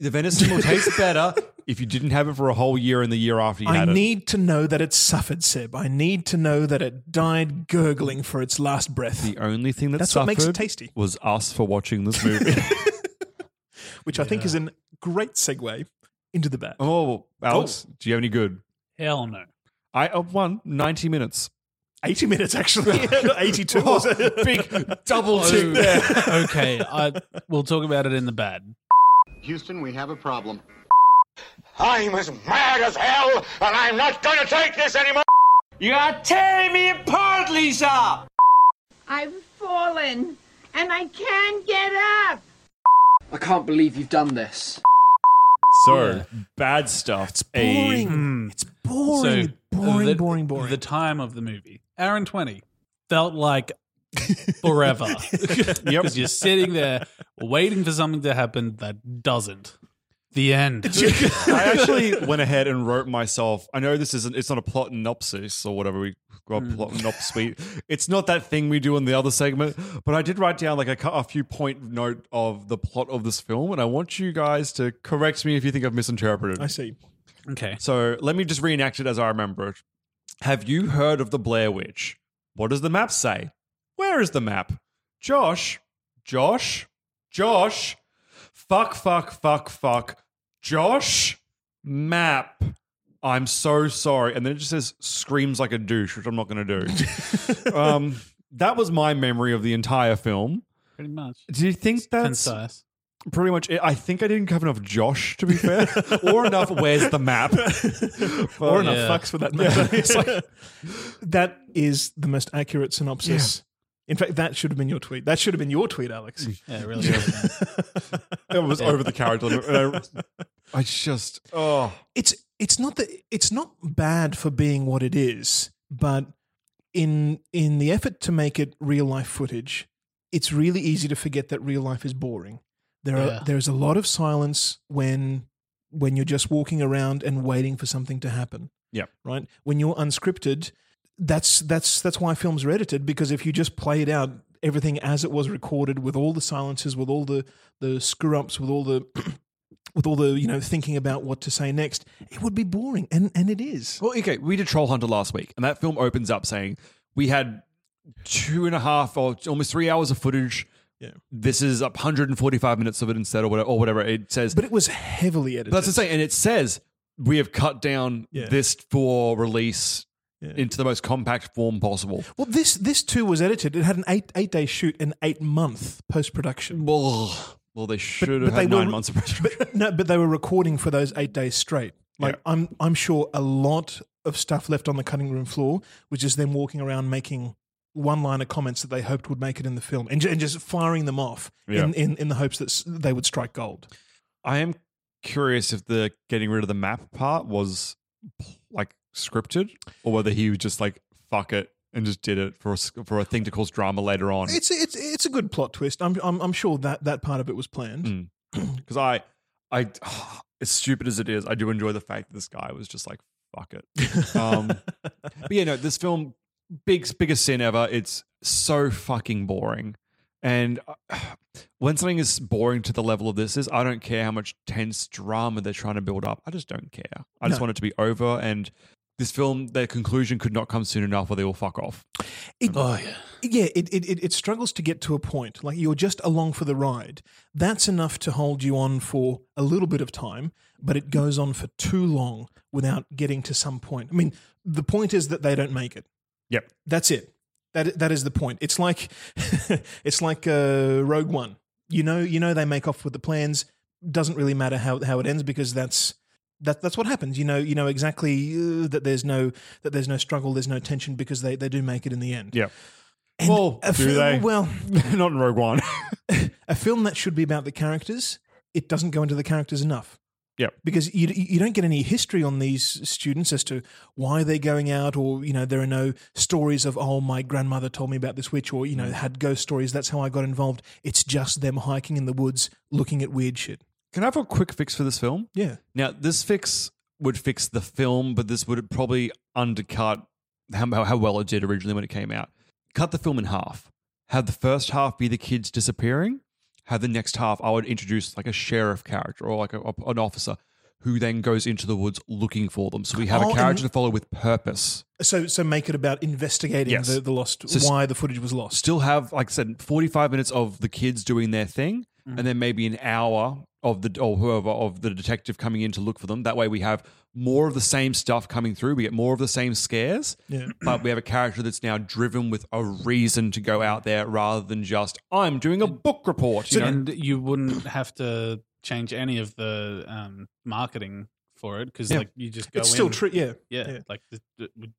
The 0.00 0.10
venison 0.10 0.50
will 0.50 0.62
taste 0.62 0.90
better. 0.96 1.34
if 1.66 1.80
you 1.80 1.86
didn't 1.86 2.10
have 2.10 2.28
it 2.28 2.34
for 2.36 2.48
a 2.48 2.54
whole 2.54 2.78
year 2.78 3.02
and 3.02 3.12
the 3.12 3.16
year 3.16 3.40
after 3.40 3.64
you 3.64 3.68
I 3.70 3.76
had 3.76 3.88
it. 3.88 3.92
need 3.92 4.26
to 4.28 4.38
know 4.38 4.66
that 4.66 4.80
it 4.80 4.92
suffered, 4.92 5.42
Seb. 5.42 5.74
I 5.74 5.88
need 5.88 6.24
to 6.26 6.36
know 6.36 6.66
that 6.66 6.80
it 6.82 7.10
died 7.10 7.66
gurgling 7.68 8.22
for 8.22 8.40
its 8.40 8.58
last 8.60 8.94
breath. 8.94 9.22
The 9.22 9.38
only 9.38 9.72
thing 9.72 9.90
that 9.92 9.98
That's 9.98 10.12
suffered 10.12 10.22
what 10.22 10.26
makes 10.28 10.44
it 10.44 10.54
tasty. 10.54 10.90
was 10.94 11.18
us 11.22 11.52
for 11.52 11.66
watching 11.66 12.04
this 12.04 12.24
movie. 12.24 12.54
Which 14.04 14.18
I 14.20 14.24
think 14.24 14.44
is 14.44 14.54
a 14.54 14.68
great 15.00 15.32
segue 15.34 15.84
into 16.32 16.48
the 16.48 16.58
bad. 16.58 16.76
oh, 16.80 17.26
Alex, 17.42 17.86
do 17.98 18.08
you 18.08 18.14
have 18.14 18.20
any 18.20 18.28
good? 18.28 18.60
Hell 18.98 19.26
no. 19.26 19.44
I 19.94 20.08
uh, 20.08 20.20
one 20.22 20.60
90 20.64 21.08
minutes. 21.08 21.50
80 22.04 22.26
minutes, 22.26 22.54
actually. 22.54 23.00
82. 23.36 23.80
was 23.82 24.06
it? 24.06 24.36
Big 24.44 25.04
double 25.04 25.40
tick 25.40 25.74
there. 25.74 26.00
okay, 26.44 26.80
I, 26.80 27.12
we'll 27.48 27.64
talk 27.64 27.82
about 27.84 28.06
it 28.06 28.12
in 28.12 28.24
the 28.24 28.32
bad. 28.32 28.74
Houston, 29.42 29.80
we 29.80 29.92
have 29.92 30.10
a 30.10 30.16
problem. 30.16 30.60
I'm 31.78 32.14
as 32.14 32.30
mad 32.46 32.80
as 32.80 32.96
hell, 32.96 33.36
and 33.36 33.76
I'm 33.76 33.96
not 33.96 34.22
gonna 34.22 34.44
take 34.44 34.74
this 34.74 34.96
anymore! 34.96 35.22
You 35.78 35.92
are 35.92 36.18
tearing 36.22 36.72
me 36.72 36.90
apart, 36.90 37.50
Lisa! 37.50 38.26
I've 39.08 39.32
fallen 39.58 40.36
and 40.74 40.92
I 40.92 41.06
can't 41.06 41.66
get 41.66 41.92
up. 42.30 42.42
I 43.32 43.36
can't 43.38 43.66
believe 43.66 43.96
you've 43.96 44.08
done 44.08 44.34
this. 44.34 44.80
So 45.86 46.24
bad 46.56 46.88
stuff. 46.88 47.30
It's 47.30 47.44
eh? 47.54 47.74
boring. 47.74 48.08
Hmm. 48.08 48.48
It's 48.50 48.64
boring, 48.84 49.52
boring, 49.70 50.06
the, 50.06 50.14
boring, 50.14 50.46
boring. 50.46 50.70
The 50.70 50.76
time 50.76 51.20
of 51.20 51.34
the 51.34 51.42
movie, 51.42 51.80
hour 51.98 52.16
and 52.16 52.26
20, 52.26 52.62
felt 53.08 53.34
like 53.34 53.72
forever. 54.60 55.06
Because 55.84 56.16
you're 56.18 56.28
sitting 56.28 56.72
there 56.72 57.06
waiting 57.40 57.84
for 57.84 57.92
something 57.92 58.22
to 58.22 58.34
happen 58.34 58.76
that 58.76 59.22
doesn't. 59.22 59.76
The 60.32 60.52
end. 60.52 60.86
I 61.48 61.72
actually 61.74 62.14
went 62.26 62.42
ahead 62.42 62.68
and 62.68 62.86
wrote 62.86 63.08
myself. 63.08 63.66
I 63.72 63.80
know 63.80 63.96
this 63.96 64.12
isn't. 64.14 64.36
It's 64.36 64.48
not 64.50 64.58
a 64.58 64.62
plot 64.62 64.88
synopsis 64.88 65.64
or 65.64 65.74
whatever 65.76 65.98
we 66.00 66.14
got 66.46 66.62
Hmm. 66.62 66.76
plot 66.76 66.94
synopsis. 66.94 67.80
It's 67.88 68.08
not 68.10 68.26
that 68.26 68.44
thing 68.46 68.68
we 68.68 68.78
do 68.78 68.96
in 68.98 69.04
the 69.06 69.14
other 69.14 69.30
segment. 69.30 69.76
But 70.04 70.14
I 70.14 70.22
did 70.22 70.38
write 70.38 70.58
down 70.58 70.76
like 70.76 71.02
a, 71.02 71.08
a 71.08 71.24
few 71.24 71.44
point 71.44 71.82
note 71.82 72.26
of 72.30 72.68
the 72.68 72.76
plot 72.76 73.08
of 73.08 73.24
this 73.24 73.40
film, 73.40 73.72
and 73.72 73.80
I 73.80 73.86
want 73.86 74.18
you 74.18 74.32
guys 74.32 74.70
to 74.74 74.92
correct 75.02 75.44
me 75.46 75.56
if 75.56 75.64
you 75.64 75.72
think 75.72 75.84
I've 75.84 75.94
misinterpreted. 75.94 76.60
I 76.60 76.66
see. 76.66 76.94
Okay. 77.50 77.76
So 77.80 78.18
let 78.20 78.36
me 78.36 78.44
just 78.44 78.60
reenact 78.60 79.00
it 79.00 79.06
as 79.06 79.18
I 79.18 79.28
remember 79.28 79.68
it. 79.68 79.76
Have 80.42 80.68
you 80.68 80.88
heard 80.88 81.20
of 81.22 81.30
the 81.30 81.38
Blair 81.38 81.70
Witch? 81.72 82.18
What 82.54 82.68
does 82.68 82.82
the 82.82 82.90
map 82.90 83.10
say? 83.10 83.50
Where 83.98 84.20
is 84.20 84.30
the 84.30 84.40
map? 84.40 84.72
Josh, 85.20 85.80
Josh, 86.24 86.86
Josh, 87.32 87.96
fuck, 88.52 88.94
fuck, 88.94 89.32
fuck, 89.32 89.68
fuck, 89.68 90.22
Josh, 90.62 91.36
map. 91.82 92.62
I'm 93.24 93.48
so 93.48 93.88
sorry. 93.88 94.34
And 94.36 94.46
then 94.46 94.52
it 94.52 94.58
just 94.58 94.70
says 94.70 94.94
screams 95.00 95.58
like 95.58 95.72
a 95.72 95.78
douche, 95.78 96.16
which 96.16 96.26
I'm 96.26 96.36
not 96.36 96.46
going 96.48 96.64
to 96.64 96.86
do. 96.86 97.72
um, 97.74 98.14
that 98.52 98.76
was 98.76 98.92
my 98.92 99.14
memory 99.14 99.52
of 99.52 99.64
the 99.64 99.72
entire 99.74 100.14
film. 100.14 100.62
Pretty 100.94 101.10
much. 101.10 101.36
Do 101.50 101.66
you 101.66 101.72
think 101.72 102.08
that's 102.08 102.44
Concise. 102.44 102.84
pretty 103.32 103.50
much 103.50 103.68
it? 103.68 103.80
I 103.82 103.94
think 103.94 104.22
I 104.22 104.28
didn't 104.28 104.50
have 104.50 104.62
enough 104.62 104.80
Josh, 104.80 105.36
to 105.38 105.46
be 105.46 105.54
fair, 105.56 105.88
or 106.32 106.46
enough 106.46 106.70
where's 106.70 107.08
the 107.10 107.18
map, 107.18 107.52
or 108.60 108.80
enough 108.80 108.96
Yeah. 108.96 109.08
fucks 109.08 109.30
for 109.30 109.38
that 109.38 109.54
matter. 109.54 109.88
It's 109.96 110.14
like- 110.14 110.44
that 111.22 111.58
is 111.74 112.12
the 112.16 112.28
most 112.28 112.50
accurate 112.54 112.92
synopsis. 112.94 113.64
In 114.08 114.16
fact, 114.16 114.36
that 114.36 114.56
should 114.56 114.70
have 114.72 114.78
been 114.78 114.88
your 114.88 114.98
tweet. 115.00 115.26
That 115.26 115.38
should 115.38 115.52
have 115.54 115.58
been 115.58 115.70
your 115.70 115.86
tweet, 115.86 116.10
Alex. 116.10 116.46
Mm. 116.46 116.60
Yeah, 116.66 116.78
it 116.80 116.86
really. 116.86 117.08
it 118.50 118.62
was 118.66 118.80
over 118.80 119.02
the 119.02 119.12
character. 119.12 119.46
And 119.46 119.96
I, 120.74 120.78
I 120.78 120.82
just 120.82 121.40
oh 121.52 121.92
It's 122.14 122.34
it's 122.58 122.78
not 122.78 122.96
that 122.96 123.08
it's 123.30 123.52
not 123.52 123.72
bad 123.82 124.36
for 124.36 124.50
being 124.50 124.86
what 124.86 125.02
it 125.02 125.14
is, 125.14 125.70
but 125.90 126.26
in 126.94 127.40
in 127.52 127.78
the 127.78 127.92
effort 127.92 128.20
to 128.22 128.32
make 128.32 128.58
it 128.58 128.74
real 128.80 129.04
life 129.06 129.28
footage, 129.28 129.88
it's 130.32 130.52
really 130.52 130.80
easy 130.80 131.06
to 131.08 131.14
forget 131.16 131.48
that 131.48 131.60
real 131.60 131.82
life 131.82 132.04
is 132.04 132.14
boring. 132.14 132.60
There 133.04 133.16
Yeah. 133.18 133.38
are 133.40 133.44
there's 133.44 133.68
a 133.68 133.72
lot 133.72 133.96
of 133.96 134.06
silence 134.06 134.78
when 134.88 135.46
when 135.90 136.16
you're 136.16 136.24
just 136.24 136.50
walking 136.50 136.82
around 136.82 137.22
and 137.22 137.44
waiting 137.44 137.76
for 137.76 137.86
something 137.86 138.20
to 138.20 138.28
happen. 138.30 138.70
yeah. 138.92 139.06
right? 139.24 139.46
When 139.64 139.80
you're 139.80 139.94
unscripted, 139.94 140.70
that's 141.18 141.60
that's 141.60 142.00
that's 142.00 142.20
why 142.20 142.34
films 142.34 142.64
are 142.64 142.70
edited 142.70 143.04
because 143.04 143.30
if 143.30 143.44
you 143.44 143.52
just 143.52 143.76
played 143.76 144.08
out 144.08 144.30
everything 144.62 144.98
as 145.00 145.24
it 145.24 145.30
was 145.30 145.48
recorded 145.48 145.98
with 146.00 146.16
all 146.16 146.32
the 146.32 146.40
silences, 146.40 146.96
with 146.96 147.08
all 147.08 147.24
the 147.24 147.44
the 147.80 148.00
screw 148.00 148.38
ups, 148.38 148.58
with 148.60 148.70
all 148.70 148.84
the 148.84 149.04
with 149.94 150.06
all 150.06 150.16
the 150.16 150.38
you 150.38 150.46
know 150.46 150.60
thinking 150.60 150.96
about 150.96 151.22
what 151.24 151.40
to 151.42 151.50
say 151.50 151.72
next, 151.72 152.04
it 152.30 152.42
would 152.42 152.54
be 152.54 152.64
boring, 152.64 153.08
and 153.10 153.30
and 153.34 153.50
it 153.50 153.60
is. 153.60 153.98
Well, 154.00 154.16
okay, 154.18 154.38
we 154.38 154.56
did 154.56 154.66
Troll 154.66 154.86
Hunter 154.86 155.06
last 155.06 155.34
week, 155.34 155.52
and 155.56 155.64
that 155.64 155.80
film 155.80 155.98
opens 155.98 156.30
up 156.30 156.46
saying 156.46 156.76
we 157.14 157.28
had 157.28 157.62
two 158.24 158.66
and 158.66 158.74
a 158.74 158.80
half 158.80 159.16
or 159.16 159.36
almost 159.46 159.70
three 159.70 159.90
hours 159.90 160.10
of 160.10 160.18
footage. 160.18 160.66
Yeah. 161.00 161.10
This 161.30 161.62
is 161.62 161.80
up 161.80 161.94
145 161.96 162.78
minutes 162.78 163.02
of 163.02 163.10
it 163.10 163.16
instead, 163.16 163.44
or 163.44 163.48
whatever. 163.48 163.68
Or 163.68 163.78
whatever 163.78 164.00
it 164.00 164.32
says. 164.32 164.54
But 164.54 164.64
it 164.64 164.72
was 164.72 164.88
heavily 164.88 165.54
edited. 165.56 165.72
That's 165.72 165.86
the 165.86 165.92
thing, 165.92 166.10
and 166.10 166.20
it 166.20 166.32
says 166.32 166.80
we 167.16 167.36
have 167.38 167.52
cut 167.52 167.80
down 167.82 168.26
Yeah. 168.32 168.48
this 168.48 168.74
for 168.90 169.36
release 169.36 170.06
Yeah. 170.40 170.52
into 170.56 170.76
the 170.76 170.84
most 170.84 171.02
compact 171.02 171.52
form 171.54 171.80
possible. 171.80 172.24
Well, 172.36 172.46
this 172.46 172.74
this 172.74 173.02
too 173.02 173.24
was 173.24 173.42
edited. 173.42 173.74
It 173.74 173.82
had 173.82 173.96
an 173.96 174.04
eight 174.06 174.30
eight 174.36 174.52
day 174.52 174.66
shoot 174.66 174.94
and 175.00 175.12
eight 175.22 175.40
month 175.42 176.00
post 176.08 176.32
production. 176.32 176.86
Well, 176.86 177.34
well, 177.74 177.88
they 177.88 177.96
should 177.96 178.42
have 178.42 178.52
had 178.52 178.70
nine 178.70 178.88
months 178.90 179.08
of 179.08 179.16
but, 179.42 179.74
no, 179.74 179.90
but 179.90 180.06
they 180.06 180.16
were 180.16 180.28
recording 180.28 180.78
for 180.78 180.92
those 180.92 181.12
eight 181.16 181.32
days 181.32 181.56
straight. 181.56 181.92
Like 182.20 182.38
I'm 182.46 182.68
I'm 182.78 182.94
sure 182.94 183.28
a 183.34 183.40
lot 183.40 184.00
of 184.24 184.36
stuff 184.36 184.68
left 184.68 184.88
on 184.88 184.96
the 184.96 185.02
cutting 185.04 185.30
room 185.32 185.44
floor 185.44 185.80
was 186.10 186.20
just 186.20 186.36
them 186.36 186.52
walking 186.52 186.80
around 186.80 187.10
making 187.10 187.56
one 187.94 188.22
liner 188.22 188.44
comments 188.44 188.82
that 188.82 188.88
they 188.90 189.02
hoped 189.02 189.28
would 189.28 189.40
make 189.40 189.58
it 189.58 189.66
in 189.66 189.74
the 189.74 189.80
film 189.80 190.06
and, 190.08 190.24
and 190.24 190.38
just 190.38 190.60
firing 190.60 191.04
them 191.04 191.18
off 191.18 191.50
Yeah. 191.66 191.82
in, 191.84 191.94
in, 191.94 192.16
in 192.16 192.28
the 192.28 192.34
hopes 192.36 192.58
that 192.58 192.82
they 192.86 193.12
would 193.12 193.26
strike 193.26 193.52
gold. 193.54 193.88
I 194.44 194.58
am 194.58 194.74
curious 195.22 195.72
if 195.72 195.84
the 195.86 196.12
getting 196.28 196.48
rid 196.50 196.62
of 196.62 196.68
the 196.68 196.74
map 196.74 197.10
part 197.12 197.46
was 197.46 197.96
like 198.70 198.94
scripted, 199.18 199.70
or 200.02 200.12
whether 200.12 200.30
he 200.30 200.50
was 200.50 200.58
just 200.58 200.80
like 200.80 201.00
fuck 201.30 201.52
it 201.52 201.70
and 201.92 202.06
just 202.06 202.22
did 202.22 202.38
it 202.38 202.56
for 202.58 202.72
a, 202.72 202.76
for 202.76 203.18
a 203.18 203.24
thing 203.24 203.44
to 203.44 203.50
cause 203.50 203.70
drama 203.70 204.00
later 204.00 204.30
on. 204.30 204.48
It's 204.50 204.70
it's 204.70 204.96
it's 204.96 205.26
a 205.26 205.30
good 205.30 205.50
plot 205.50 205.72
twist. 205.72 206.02
I'm 206.02 206.16
I'm, 206.22 206.40
I'm 206.40 206.52
sure 206.52 206.78
that 206.78 207.04
that 207.04 207.22
part 207.22 207.40
of 207.40 207.48
it 207.48 207.56
was 207.56 207.66
planned. 207.66 208.04
Mm. 208.04 208.28
because 208.76 208.96
I, 208.96 209.22
I, 209.70 209.88
as 210.60 210.70
stupid 210.70 211.06
as 211.06 211.18
it 211.18 211.28
is, 211.28 211.46
I 211.46 211.54
do 211.54 211.70
enjoy 211.70 211.92
the 211.92 212.00
fact 212.00 212.28
that 212.28 212.34
this 212.34 212.48
guy 212.48 212.70
was 212.72 212.88
just 212.88 213.08
like, 213.08 213.20
"Fuck 213.54 213.74
it." 213.74 214.36
Um, 214.36 214.68
but 215.02 215.50
yeah, 215.50 215.64
no, 215.64 215.76
this 215.76 215.96
film, 215.96 216.34
big 216.86 217.06
biggest 217.18 217.44
sin 217.44 217.60
ever. 217.60 217.88
It's 217.90 218.24
so 218.42 218.90
fucking 218.90 219.46
boring, 219.46 219.96
and 220.42 220.80
uh, 221.10 221.18
when 221.78 221.96
something 221.96 222.18
is 222.18 222.38
boring 222.40 222.82
to 222.82 222.92
the 222.92 223.02
level 223.02 223.28
of 223.28 223.36
this 223.36 223.56
is, 223.56 223.68
I 223.72 223.82
don't 223.82 224.00
care 224.00 224.24
how 224.24 224.32
much 224.32 224.54
tense 224.66 225.06
drama 225.08 225.60
they're 225.60 225.72
trying 225.72 225.96
to 225.96 226.00
build 226.00 226.24
up. 226.24 226.42
I 226.46 226.50
just 226.50 226.68
don't 226.68 226.92
care. 226.92 227.24
I 227.40 227.48
just 227.48 227.60
want 227.60 227.70
it 227.70 227.76
to 227.76 227.82
be 227.82 227.92
over 227.98 228.38
and. 228.40 228.70
This 229.18 229.32
film, 229.32 229.68
their 229.68 229.88
conclusion 229.88 230.38
could 230.38 230.52
not 230.52 230.68
come 230.68 230.84
soon 230.84 231.02
enough, 231.02 231.28
or 231.28 231.34
they 231.36 231.42
will 231.42 231.52
fuck 231.52 231.76
off. 231.78 232.04
It, 232.60 232.70
Oh 232.74 232.96
yeah. 233.02 233.16
yeah, 233.42 233.66
it, 233.74 233.92
it 233.92 234.08
it 234.08 234.24
it 234.24 234.32
struggles 234.32 234.72
to 234.74 234.82
get 234.82 235.00
to 235.02 235.14
a 235.14 235.18
point. 235.18 235.64
Like 235.64 235.76
you're 235.76 235.96
just 235.96 236.20
along 236.22 236.52
for 236.52 236.64
the 236.64 236.76
ride. 236.76 237.20
That's 237.52 237.88
enough 237.88 238.20
to 238.20 238.30
hold 238.30 238.62
you 238.62 238.78
on 238.78 239.00
for 239.00 239.40
a 239.56 239.62
little 239.62 239.88
bit 239.88 240.00
of 240.00 240.12
time, 240.12 240.52
but 240.80 240.96
it 240.96 241.10
goes 241.10 241.36
on 241.36 241.52
for 241.52 241.66
too 241.78 242.06
long 242.06 242.48
without 242.70 243.06
getting 243.16 243.42
to 243.42 243.54
some 243.54 243.80
point. 243.80 244.10
I 244.12 244.14
mean, 244.14 244.32
the 244.64 244.84
point 244.84 245.12
is 245.12 245.28
that 245.28 245.42
they 245.42 245.56
don't 245.56 245.72
make 245.72 245.96
it. 245.96 246.06
Yep. 246.50 246.70
That's 246.86 247.10
it. 247.10 247.34
That 247.74 247.98
that 247.98 248.12
is 248.12 248.22
the 248.22 248.30
point. 248.30 248.58
It's 248.60 248.78
like 248.78 249.08
it's 250.04 250.22
like 250.22 250.46
uh, 250.46 251.02
Rogue 251.02 251.28
One. 251.28 251.56
You 251.88 252.04
know, 252.04 252.20
you 252.20 252.38
know 252.38 252.54
they 252.54 252.64
make 252.64 252.86
off 252.86 253.02
with 253.02 253.14
the 253.14 253.18
plans. 253.18 253.64
Doesn't 254.08 254.36
really 254.36 254.54
matter 254.54 254.78
how 254.78 255.02
how 255.04 255.18
it 255.18 255.26
ends 255.26 255.42
because 255.42 255.74
that's 255.74 256.14
that 256.60 256.80
that's 256.80 256.96
what 256.96 257.06
happens. 257.06 257.38
You 257.38 257.44
know, 257.44 257.58
you 257.58 257.74
know 257.74 257.86
exactly 257.86 258.54
uh, 258.54 258.88
that 258.88 259.04
there's 259.04 259.24
no 259.24 259.52
that 259.82 259.92
there's 259.92 260.08
no 260.08 260.16
struggle, 260.16 260.52
there's 260.52 260.68
no 260.68 260.78
tension 260.78 261.14
because 261.14 261.42
they 261.42 261.56
they 261.56 261.68
do 261.68 261.82
make 261.82 262.06
it 262.06 262.12
in 262.12 262.20
the 262.20 262.34
end. 262.34 262.54
Yeah. 262.54 262.68
And 263.38 263.48
well, 263.50 263.78
a 263.82 263.92
do 263.92 264.04
film- 264.04 264.16
they? 264.16 264.38
Well, 264.40 264.68
not 265.14 265.30
in 265.32 265.38
Rogue 265.38 265.56
One. 265.56 265.80
a 266.68 266.74
film 266.74 267.04
that 267.04 267.16
should 267.16 267.34
be 267.36 267.42
about 267.44 267.64
the 267.64 267.70
characters, 267.72 268.38
it 268.74 268.88
doesn't 268.88 269.10
go 269.10 269.22
into 269.22 269.34
the 269.36 269.44
characters 269.44 269.80
enough. 269.82 270.18
Yep. 270.58 270.74
Because 270.82 271.14
you 271.14 271.28
you 271.28 271.60
don't 271.60 271.70
get 271.72 271.84
any 271.84 272.02
history 272.02 272.42
on 272.42 272.58
these 272.58 273.08
students 273.08 273.52
as 273.52 273.62
to 273.64 273.80
why 274.16 274.42
they're 274.42 274.58
going 274.58 274.90
out, 274.90 275.14
or 275.16 275.44
you 275.44 275.52
know 275.52 275.64
there 275.64 275.80
are 275.80 275.86
no 275.86 276.14
stories 276.34 276.84
of 276.84 276.98
oh 276.98 277.20
my 277.20 277.42
grandmother 277.42 277.88
told 277.88 278.10
me 278.10 278.16
about 278.16 278.34
this 278.34 278.50
witch, 278.50 278.72
or 278.72 278.84
you 278.84 278.96
Mm. 278.96 278.98
know 278.98 279.12
had 279.12 279.38
ghost 279.38 279.62
stories. 279.62 279.92
That's 279.92 280.08
how 280.08 280.18
I 280.18 280.30
got 280.30 280.42
involved. 280.42 280.82
It's 281.04 281.22
just 281.22 281.60
them 281.60 281.76
hiking 281.76 282.16
in 282.16 282.26
the 282.26 282.32
woods, 282.32 282.70
looking 282.90 283.22
at 283.22 283.30
weird 283.30 283.56
shit. 283.56 283.82
Can 284.18 284.24
I 284.24 284.26
have 284.26 284.36
a 284.36 284.44
quick 284.44 284.72
fix 284.72 284.96
for 284.96 285.04
this 285.04 285.16
film? 285.16 285.48
Yeah. 285.54 285.76
Now, 285.94 286.10
this 286.10 286.42
fix 286.42 286.90
would 287.20 287.38
fix 287.38 287.68
the 287.68 287.80
film, 287.80 288.34
but 288.34 288.48
this 288.48 288.66
would 288.66 288.90
probably 288.90 289.30
undercut 289.54 290.26
how, 290.74 291.04
how 291.04 291.16
well 291.16 291.38
it 291.38 291.46
did 291.46 291.62
originally 291.62 291.94
when 291.94 292.02
it 292.02 292.10
came 292.10 292.32
out. 292.32 292.50
Cut 292.96 293.12
the 293.12 293.18
film 293.18 293.38
in 293.38 293.44
half. 293.44 293.92
Have 294.30 294.46
the 294.46 294.52
first 294.52 294.90
half 294.90 295.18
be 295.18 295.28
the 295.28 295.38
kids 295.38 295.70
disappearing. 295.70 296.40
Have 296.86 297.00
the 297.00 297.06
next 297.06 297.36
half, 297.36 297.60
I 297.62 297.70
would 297.70 297.84
introduce 297.84 298.36
like 298.36 298.48
a 298.48 298.52
sheriff 298.52 299.04
character 299.04 299.44
or 299.44 299.56
like 299.56 299.72
a, 299.72 299.80
an 300.04 300.18
officer 300.18 300.56
who 301.02 301.18
then 301.18 301.40
goes 301.40 301.66
into 301.66 301.86
the 301.86 301.96
woods 301.96 302.20
looking 302.28 302.68
for 302.68 302.90
them. 302.90 303.04
So 303.04 303.18
we 303.18 303.26
have 303.28 303.42
Oh, 303.42 303.50
a 303.50 303.54
character 303.54 303.82
to 303.84 303.88
follow 303.88 304.10
with 304.10 304.30
purpose. 304.30 305.04
So 305.22 305.46
so 305.46 305.62
make 305.64 305.88
it 305.88 305.94
about 305.94 306.22
investigating 306.22 306.92
Yes. 306.92 307.08
the, 307.14 307.20
the 307.20 307.32
lost 307.32 307.68
So 307.68 307.88
why 307.88 308.06
the 308.06 308.14
footage 308.14 308.38
was 308.40 308.52
lost. 308.52 308.76
Still 308.76 309.00
have, 309.00 309.32
like 309.32 309.48
I 309.50 309.52
said, 309.52 309.80
45 309.80 310.30
minutes 310.30 310.50
of 310.50 310.80
the 310.80 310.88
kids 310.88 311.24
doing 311.24 311.50
their 311.50 311.66
thing, 311.66 312.06
Mm. 312.28 312.38
and 312.38 312.46
then 312.46 312.58
maybe 312.58 312.86
an 312.86 312.98
hour 313.00 313.64
of 313.82 314.02
the 314.02 314.20
or 314.20 314.36
whoever 314.36 314.68
of 314.70 315.00
the 315.02 315.10
detective 315.10 315.56
coming 315.56 315.80
in 315.82 315.92
to 315.92 316.00
look 316.00 316.18
for 316.18 316.26
them. 316.26 316.42
That 316.42 316.56
way 316.56 316.66
we 316.68 316.80
have 316.80 317.02
more 317.34 317.68
of 317.68 317.74
the 317.74 317.80
same 317.80 318.12
stuff 318.12 318.48
coming 318.48 318.74
through. 318.74 318.96
We 318.96 319.04
get 319.04 319.12
more 319.12 319.32
of 319.32 319.38
the 319.38 319.46
same 319.48 319.74
scares. 319.74 320.36
Yeah. 320.48 320.66
But 320.82 321.02
we 321.04 321.10
have 321.10 321.18
a 321.18 321.22
character 321.22 321.62
that's 321.62 321.82
now 321.82 321.96
driven 321.96 322.50
with 322.50 322.66
a 322.72 322.82
reason 322.82 323.50
to 323.52 323.60
go 323.60 323.80
out 323.82 324.02
there 324.02 324.26
rather 324.26 324.66
than 324.66 324.82
just 324.82 325.18
I'm 325.30 325.58
doing 325.60 325.80
a 325.80 325.86
book 325.86 326.26
report. 326.26 326.72
You 326.72 326.80
know? 326.80 326.86
and 326.86 327.08
you 327.08 327.38
wouldn't 327.38 327.84
have 327.86 328.12
to 328.16 328.60
change 328.82 329.12
any 329.12 329.38
of 329.38 329.54
the 329.56 330.04
um, 330.06 330.48
marketing 330.64 331.28
for 331.56 331.80
it 331.80 331.86
because 331.86 332.10
Yeah. 332.10 332.18
like 332.18 332.30
you 332.36 332.50
just 332.50 332.70
go 332.72 332.80
It's 332.80 332.90
still 332.90 333.10
true, 333.10 333.30
yeah, 333.32 333.52
yeah, 333.70 333.88
yeah. 333.90 333.98
like 334.08 334.20
th- 334.30 334.42
th- 334.58 334.90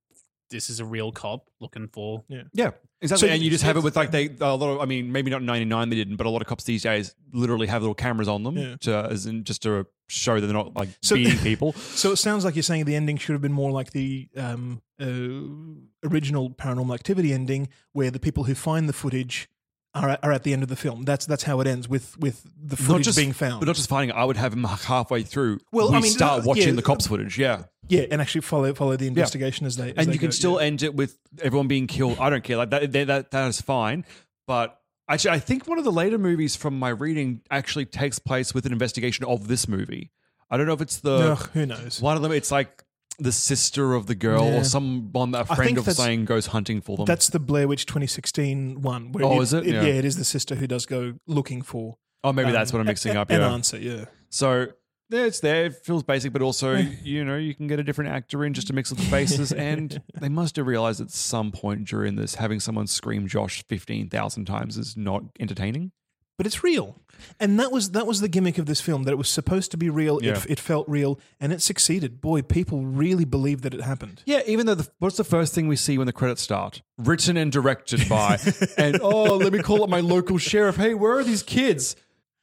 this 0.50 0.70
is 0.70 0.80
a 0.80 0.86
real 0.86 1.12
cop 1.12 1.46
looking 1.62 1.88
for 1.88 2.24
yeah 2.28 2.42
Yeah, 2.54 2.72
exactly. 3.02 3.28
So 3.28 3.34
and 3.34 3.42
you 3.44 3.52
just 3.52 3.64
have 3.64 3.78
it 3.78 3.84
with 3.84 3.96
like 3.96 4.10
they 4.12 4.30
a 4.42 4.56
lot 4.56 4.64
of. 4.74 4.82
I 4.82 4.86
mean, 4.86 5.12
maybe 5.12 5.30
not 5.30 5.44
ninety 5.44 5.64
nine 5.66 5.90
they 5.90 5.96
didn't, 5.96 6.16
but 6.18 6.26
a 6.26 6.30
lot 6.30 6.42
of 6.42 6.48
cops 6.48 6.64
these 6.64 6.82
days 6.82 7.14
literally 7.32 7.68
have 7.68 7.84
little 7.84 7.94
cameras 7.96 8.28
on 8.28 8.44
them 8.44 8.58
Yeah. 8.58 8.76
to 8.82 9.08
as 9.12 9.26
in 9.28 9.44
just 9.44 9.62
to 9.64 9.86
show 10.08 10.40
that 10.40 10.48
they're 10.48 10.56
not 10.56 10.76
like 10.76 10.90
So- 11.04 11.16
beating 11.16 11.38
people. 11.44 11.74
So 11.74 12.12
it 12.12 12.18
sounds 12.18 12.44
like 12.46 12.56
you're 12.56 12.64
saying 12.64 12.86
the 12.86 12.96
ending 12.96 13.18
should 13.18 13.34
have 13.34 13.44
been 13.44 13.54
more 13.54 13.72
like 13.72 13.92
the 13.92 14.28
um, 14.36 14.82
uh, 15.00 16.08
original 16.10 16.50
Paranormal 16.50 16.94
Activity 16.96 17.32
ending, 17.32 17.70
where 17.94 18.12
the 18.12 18.20
people 18.20 18.44
who 18.46 18.56
find 18.56 18.90
the 18.90 18.94
footage 18.94 19.48
are 19.94 20.10
at, 20.10 20.24
are 20.24 20.32
at 20.32 20.44
the 20.44 20.54
end 20.54 20.64
of 20.64 20.70
the 20.70 20.76
film. 20.76 21.04
That's 21.04 21.26
that's 21.26 21.44
how 21.44 21.60
it 21.62 21.68
ends 21.68 21.88
with 21.90 22.18
with 22.20 22.44
the 22.62 22.78
footage 22.78 23.06
just 23.06 23.18
being 23.18 23.34
found. 23.34 23.60
but 23.60 23.68
not 23.68 23.76
just 23.76 23.90
finding. 23.90 24.16
it, 24.16 24.20
I 24.20 24.24
would 24.24 24.38
have 24.38 24.54
him 24.54 24.64
halfway 24.64 25.24
through. 25.24 25.60
Well, 25.72 25.92
we 25.92 25.98
I 25.98 26.02
mean, 26.02 26.12
start 26.12 26.42
uh, 26.42 26.44
watching 26.46 26.70
yeah, 26.70 26.74
the 26.74 26.82
cops 26.82 27.08
footage. 27.08 27.38
Yeah, 27.38 27.64
yeah, 27.88 28.06
and 28.12 28.22
actually 28.22 28.42
follow 28.42 28.74
follow 28.74 28.96
the 28.96 29.08
investigation 29.08 29.66
as 29.66 29.78
they 29.78 29.90
as 29.90 29.98
and 29.98 30.08
they 30.08 30.14
you 30.14 30.20
can 30.20 30.32
still 30.32 30.60
yeah. 30.60 30.68
end 30.68 30.84
it 30.84 30.96
with 30.96 31.18
everyone 31.42 31.68
being 31.68 31.88
killed. 31.88 32.20
I 32.20 32.30
don't 32.30 32.44
care. 32.44 32.58
Like 32.58 32.70
that, 32.70 32.92
that, 32.92 33.32
that, 33.32 33.48
is 33.48 33.62
fine. 33.62 34.06
But 34.48 34.80
actually, 35.08 35.32
I 35.32 35.40
think 35.40 35.68
one 35.68 35.80
of 35.80 35.84
the 35.84 35.92
later 35.92 36.18
movies 36.18 36.56
from 36.56 36.78
my 36.78 36.90
reading 36.90 37.42
actually 37.50 37.86
takes 37.86 38.20
place 38.20 38.54
with 38.54 38.66
an 38.66 38.72
investigation 38.72 39.26
of 39.26 39.48
this 39.48 39.68
movie. 39.68 40.12
I 40.52 40.58
don't 40.58 40.68
know 40.68 40.74
if 40.74 40.82
it's 40.82 41.00
the 41.00 41.36
who 41.54 41.66
knows? 41.66 42.02
one 42.02 42.16
of 42.16 42.22
them. 42.22 42.32
It's 42.32 42.52
like 42.52 42.84
the 43.20 43.32
sister 43.32 43.94
of 43.94 44.08
the 44.08 44.16
girl 44.16 44.46
Yeah. 44.46 44.60
or 44.60 44.64
someone 44.64 45.32
that 45.32 45.42
a 45.42 45.46
friend 45.46 45.64
think 45.66 45.78
of 45.78 45.86
that's- 45.86 45.98
saying 46.04 46.26
goes 46.26 46.48
hunting 46.48 46.82
for 46.82 46.98
them. 46.98 47.06
That's 47.06 47.30
the 47.30 47.40
Blair 47.40 47.68
Witch 47.68 47.86
2016 47.86 48.82
one. 48.82 49.12
Where 49.12 49.26
Oh, 49.26 49.42
is 49.42 49.54
it? 49.54 49.66
Yeah. 49.66 49.82
Yeah. 49.84 49.94
it 49.94 50.06
is 50.06 50.16
the 50.18 50.24
sister 50.26 50.56
who 50.56 50.68
does 50.68 50.86
go 50.86 51.16
looking 51.28 51.62
for. 51.62 51.98
Oh, 52.24 52.34
maybe 52.34 52.48
um, 52.48 52.54
that's 52.54 52.74
what 52.74 52.80
I'm 52.80 52.86
mixing 52.86 53.16
a- 53.16 53.22
up. 53.22 53.30
An 53.30 53.40
yeah. 53.42 53.52
answer, 53.54 53.78
yeah. 53.78 54.06
So 54.30 54.68
yeah, 55.10 55.22
it's 55.26 55.40
there. 55.40 55.66
It 55.66 55.76
feels 55.84 56.04
basic, 56.04 56.32
but 56.34 56.42
also 56.42 56.76
you 57.04 57.26
know 57.26 57.36
you 57.38 57.56
can 57.56 57.68
get 57.68 57.80
a 57.80 57.84
different 57.84 58.12
actor 58.12 58.46
in 58.46 58.54
just 58.54 58.68
to 58.68 58.74
mix 58.74 58.92
up 58.92 58.98
the 58.98 59.06
faces. 59.06 59.52
and 59.52 60.02
they 60.20 60.30
must 60.30 60.56
have 60.56 60.68
realized 60.68 61.02
at 61.02 61.10
some 61.12 61.52
point 61.52 61.86
during 61.86 62.16
this, 62.16 62.36
having 62.36 62.60
someone 62.60 62.88
scream 62.88 63.28
Josh 63.28 63.64
fifteen 63.68 64.10
thousand 64.10 64.46
times 64.46 64.78
is 64.78 64.96
not 64.96 65.24
entertaining. 65.40 65.92
But 66.40 66.46
it's 66.48 66.64
real. 66.64 66.96
And 67.38 67.60
that 67.60 67.70
was 67.70 67.92
that 67.92 68.08
was 68.08 68.22
the 68.22 68.30
gimmick 68.30 68.58
of 68.58 68.66
this 68.66 68.80
film 68.80 69.04
that 69.04 69.12
it 69.12 69.18
was 69.18 69.28
supposed 69.28 69.72
to 69.72 69.78
be 69.78 69.90
real. 69.90 70.24
Yeah. 70.24 70.38
It, 70.38 70.52
it 70.52 70.60
felt 70.60 70.88
real, 70.88 71.20
and 71.38 71.52
it 71.52 71.62
succeeded. 71.62 72.22
Boy, 72.22 72.44
people 72.44 72.86
really 72.86 73.26
believed 73.26 73.64
that 73.64 73.74
it 73.74 73.82
happened. 73.82 74.24
Yeah, 74.26 74.40
even 74.46 74.66
though 74.66 74.76
the, 74.76 74.90
what's 75.00 75.18
the 75.18 75.26
first 75.26 75.54
thing 75.54 75.68
we 75.68 75.76
see 75.76 75.98
when 75.98 76.08
the 76.08 76.14
credits 76.14 76.42
start? 76.42 76.82
Written 76.98 77.36
and 77.36 77.52
directed 77.52 78.08
by, 78.08 78.40
and 78.78 79.02
oh, 79.02 79.36
let 79.36 79.52
me 79.52 79.62
call 79.62 79.84
up 79.84 79.90
my 79.90 80.00
local 80.00 80.38
sheriff. 80.38 80.78
Hey, 80.78 80.94
where 80.94 81.18
are 81.18 81.26
these 81.26 81.44
kids? 81.44 81.98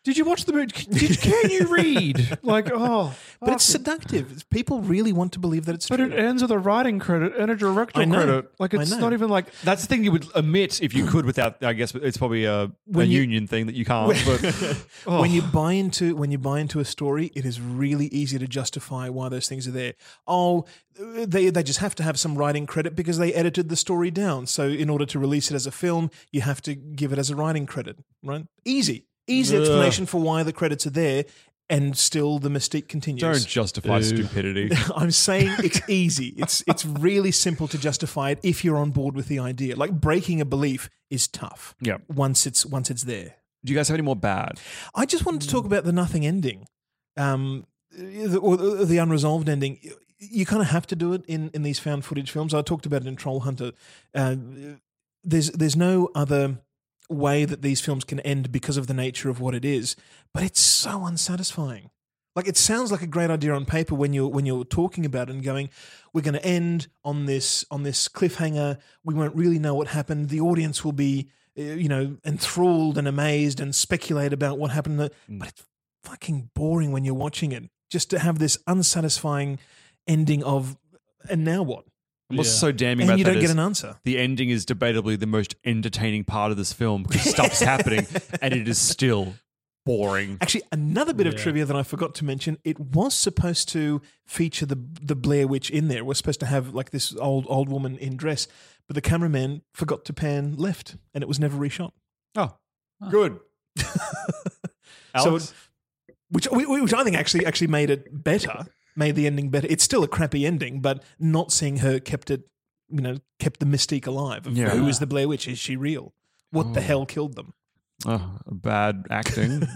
Did 0.06 0.16
you 0.16 0.24
watch 0.24 0.44
the 0.44 0.52
movie? 0.52 0.66
Did, 0.68 1.20
can 1.20 1.50
you 1.50 1.66
read? 1.66 2.38
Like, 2.44 2.70
oh, 2.72 3.12
But 3.40 3.54
it's 3.54 3.64
seductive. 3.64 4.48
People 4.50 4.80
really 4.80 5.12
want 5.12 5.32
to 5.32 5.40
believe 5.40 5.64
that 5.64 5.74
it's 5.74 5.88
But 5.88 5.96
true. 5.96 6.06
it 6.06 6.12
ends 6.16 6.42
with 6.42 6.52
a 6.52 6.58
writing 6.60 7.00
credit 7.00 7.34
and 7.36 7.50
a 7.50 7.56
director 7.56 8.06
know. 8.06 8.14
credit. 8.16 8.52
Like 8.60 8.72
I 8.74 8.82
it's 8.82 8.92
know. 8.92 8.98
not 9.00 9.12
even 9.14 9.28
like 9.28 9.46
that's 9.64 9.82
the 9.82 9.88
thing 9.88 10.04
you 10.04 10.12
would 10.12 10.26
omit 10.36 10.80
if 10.80 10.94
you 10.94 11.06
could 11.06 11.24
without. 11.26 11.60
I 11.64 11.72
guess 11.72 11.92
it's 11.92 12.16
probably 12.16 12.44
a, 12.44 12.66
a 12.66 12.72
When 12.86 13.10
you- 13.10 13.20
union 13.22 13.48
thing 13.48 13.66
that 13.66 13.74
you 13.74 13.84
can't. 13.84 14.16
But 14.24 14.76
oh. 15.08 15.20
When 15.22 15.32
you 15.32 15.42
buy 15.42 15.72
into 15.72 16.14
when 16.14 16.30
you 16.30 16.38
buy 16.38 16.60
into 16.60 16.78
a 16.78 16.84
story, 16.84 17.32
it 17.34 17.44
is 17.44 17.60
really 17.60 18.06
easy 18.06 18.38
to 18.38 18.46
justify 18.46 19.08
why 19.08 19.28
those 19.28 19.48
things 19.48 19.66
are 19.66 19.72
there. 19.72 19.94
Oh, 20.28 20.66
they 20.98 21.50
they 21.50 21.64
just 21.64 21.80
have 21.80 21.96
to 21.96 22.04
have 22.04 22.16
some 22.16 22.36
writing 22.38 22.64
credit 22.66 22.94
because 22.94 23.18
they 23.18 23.34
edited 23.34 23.68
the 23.70 23.76
story 23.76 24.12
down. 24.12 24.46
So 24.46 24.68
in 24.68 24.88
order 24.88 25.04
to 25.06 25.18
release 25.18 25.50
it 25.50 25.54
as 25.56 25.66
a 25.66 25.72
film, 25.72 26.12
you 26.30 26.42
have 26.42 26.62
to 26.62 26.76
give 26.76 27.12
it 27.12 27.18
as 27.18 27.28
a 27.28 27.34
writing 27.34 27.66
credit, 27.66 27.98
right? 28.22 28.46
Easy, 28.64 29.04
easy 29.26 29.56
Ugh. 29.56 29.62
explanation 29.62 30.06
for 30.06 30.20
why 30.20 30.42
the 30.42 30.52
credits 30.52 30.86
are 30.86 30.90
there, 30.90 31.24
and 31.68 31.96
still 31.96 32.38
the 32.38 32.48
mystique 32.48 32.88
continues. 32.88 33.20
don't 33.20 33.46
justify 33.46 34.00
stupidity. 34.00 34.70
I'm 34.96 35.10
saying 35.10 35.52
it's 35.58 35.80
easy. 35.88 36.34
It's 36.36 36.62
it's 36.66 36.84
really 36.84 37.32
simple 37.32 37.68
to 37.68 37.78
justify 37.78 38.30
it 38.30 38.38
if 38.42 38.64
you're 38.64 38.76
on 38.76 38.90
board 38.90 39.14
with 39.14 39.28
the 39.28 39.38
idea. 39.38 39.76
Like 39.76 39.92
breaking 39.92 40.40
a 40.40 40.44
belief 40.44 40.88
is 41.10 41.26
tough. 41.28 41.74
Yeah. 41.80 41.98
Once 42.08 42.46
it's 42.46 42.64
once 42.64 42.90
it's 42.90 43.04
there. 43.04 43.34
Do 43.64 43.72
you 43.72 43.78
guys 43.78 43.88
have 43.88 43.96
any 43.96 44.04
more 44.04 44.16
bad? 44.16 44.60
I 44.94 45.06
just 45.06 45.26
wanted 45.26 45.42
to 45.42 45.48
talk 45.48 45.64
about 45.64 45.84
the 45.84 45.92
nothing 45.92 46.24
ending, 46.24 46.66
um, 47.16 47.66
the, 47.90 48.38
or 48.38 48.56
the 48.56 48.84
the 48.84 48.98
unresolved 48.98 49.48
ending. 49.48 49.80
You 50.18 50.46
kind 50.46 50.62
of 50.62 50.68
have 50.68 50.86
to 50.88 50.96
do 50.96 51.12
it 51.12 51.24
in, 51.26 51.50
in 51.52 51.62
these 51.62 51.78
found 51.78 52.04
footage 52.04 52.30
films. 52.30 52.54
I 52.54 52.62
talked 52.62 52.86
about 52.86 53.02
it 53.02 53.08
in 53.08 53.16
Troll 53.16 53.40
Hunter. 53.40 53.72
Uh, 54.14 54.36
there's 55.24 55.50
there's 55.50 55.76
no 55.76 56.10
other 56.14 56.58
way 57.08 57.44
that 57.44 57.62
these 57.62 57.80
films 57.80 58.04
can 58.04 58.20
end 58.20 58.52
because 58.52 58.76
of 58.76 58.86
the 58.86 58.94
nature 58.94 59.28
of 59.28 59.40
what 59.40 59.54
it 59.54 59.64
is, 59.64 59.96
but 60.32 60.42
it's 60.42 60.60
so 60.60 61.04
unsatisfying. 61.04 61.90
Like 62.34 62.48
it 62.48 62.58
sounds 62.58 62.92
like 62.92 63.00
a 63.00 63.06
great 63.06 63.30
idea 63.30 63.54
on 63.54 63.64
paper 63.64 63.94
when 63.94 64.12
you're 64.12 64.28
when 64.28 64.44
you're 64.44 64.64
talking 64.64 65.06
about 65.06 65.30
it 65.30 65.34
and 65.34 65.42
going, 65.42 65.70
we're 66.12 66.20
going 66.20 66.34
to 66.34 66.44
end 66.44 66.88
on 67.02 67.24
this 67.24 67.64
on 67.70 67.82
this 67.82 68.08
cliffhanger. 68.08 68.78
We 69.02 69.14
won't 69.14 69.34
really 69.34 69.58
know 69.58 69.74
what 69.74 69.88
happened. 69.88 70.28
The 70.28 70.40
audience 70.40 70.84
will 70.84 70.92
be, 70.92 71.30
uh, 71.58 71.62
you 71.62 71.88
know, 71.88 72.18
enthralled 72.26 72.98
and 72.98 73.08
amazed 73.08 73.58
and 73.58 73.74
speculate 73.74 74.34
about 74.34 74.58
what 74.58 74.70
happened. 74.70 74.98
But 74.98 75.48
it's 75.48 75.64
fucking 76.02 76.50
boring 76.54 76.92
when 76.92 77.04
you're 77.04 77.14
watching 77.14 77.52
it. 77.52 77.70
Just 77.88 78.10
to 78.10 78.18
have 78.18 78.38
this 78.38 78.58
unsatisfying 78.66 79.58
ending 80.06 80.42
of, 80.44 80.76
and 81.30 81.42
now 81.42 81.62
what? 81.62 81.84
And 82.28 82.38
What's 82.38 82.50
so 82.52 82.72
damning 82.72 83.02
And 83.02 83.10
about 83.10 83.18
you 83.18 83.24
that 83.24 83.30
don't 83.32 83.40
get 83.40 83.44
is 83.44 83.50
an 83.52 83.60
answer. 83.60 83.96
The 84.04 84.18
ending 84.18 84.50
is 84.50 84.66
debatably 84.66 85.18
the 85.18 85.26
most 85.28 85.54
entertaining 85.64 86.24
part 86.24 86.50
of 86.50 86.56
this 86.56 86.72
film 86.72 87.04
because 87.04 87.22
stuff's 87.30 87.60
happening 87.60 88.06
and 88.42 88.52
it 88.52 88.66
is 88.66 88.78
still 88.78 89.34
boring. 89.84 90.36
Actually, 90.40 90.64
another 90.72 91.14
bit 91.14 91.28
of 91.28 91.34
Yeah. 91.34 91.38
trivia 91.40 91.64
that 91.66 91.76
I 91.76 91.84
forgot 91.84 92.16
to 92.16 92.24
mention: 92.24 92.58
it 92.64 92.80
was 92.80 93.14
supposed 93.14 93.68
to 93.70 94.02
feature 94.26 94.66
the 94.66 94.78
the 95.00 95.14
Blair 95.14 95.46
Witch 95.46 95.70
in 95.70 95.86
there. 95.86 95.98
It 95.98 96.06
was 96.06 96.18
supposed 96.18 96.40
to 96.40 96.46
have 96.46 96.74
like 96.74 96.90
this 96.90 97.14
old 97.16 97.46
old 97.48 97.68
woman 97.68 97.96
in 97.98 98.16
dress, 98.16 98.48
but 98.88 98.94
the 98.96 99.00
cameraman 99.00 99.62
forgot 99.72 100.04
to 100.06 100.12
pan 100.12 100.56
left, 100.56 100.96
and 101.14 101.22
it 101.22 101.28
was 101.28 101.38
never 101.38 101.56
reshot. 101.56 101.92
Oh, 102.34 102.56
good. 103.08 103.38
So, 105.18 105.30
Alex? 105.30 105.54
which 106.28 106.46
which 106.50 106.92
I 106.92 107.02
think 107.02 107.16
actually 107.16 107.46
actually 107.46 107.68
made 107.68 107.88
it 107.88 108.22
better, 108.22 108.66
made 108.96 109.14
the 109.16 109.26
ending 109.26 109.50
better. 109.50 109.66
It's 109.70 109.84
still 109.84 110.02
a 110.02 110.08
crappy 110.08 110.46
ending, 110.46 110.80
but 110.80 111.02
not 111.18 111.52
seeing 111.52 111.78
her 111.78 111.98
kept 112.00 112.30
it, 112.30 112.42
you 112.88 113.00
know, 113.00 113.18
kept 113.38 113.60
the 113.60 113.66
mystique 113.66 114.06
alive. 114.06 114.46
Of 114.46 114.56
Yeah. 114.56 114.70
Who 114.70 114.88
is 114.88 114.98
the 114.98 115.06
Blair 115.06 115.28
Witch? 115.28 115.46
Is 115.48 115.58
she 115.58 115.76
real? 115.76 116.14
What 116.50 116.72
the 116.74 116.80
Oh. 116.80 116.82
hell 116.82 117.06
killed 117.06 117.34
them? 117.36 117.52
Oh, 118.06 118.38
bad 118.46 119.04
acting. 119.10 119.66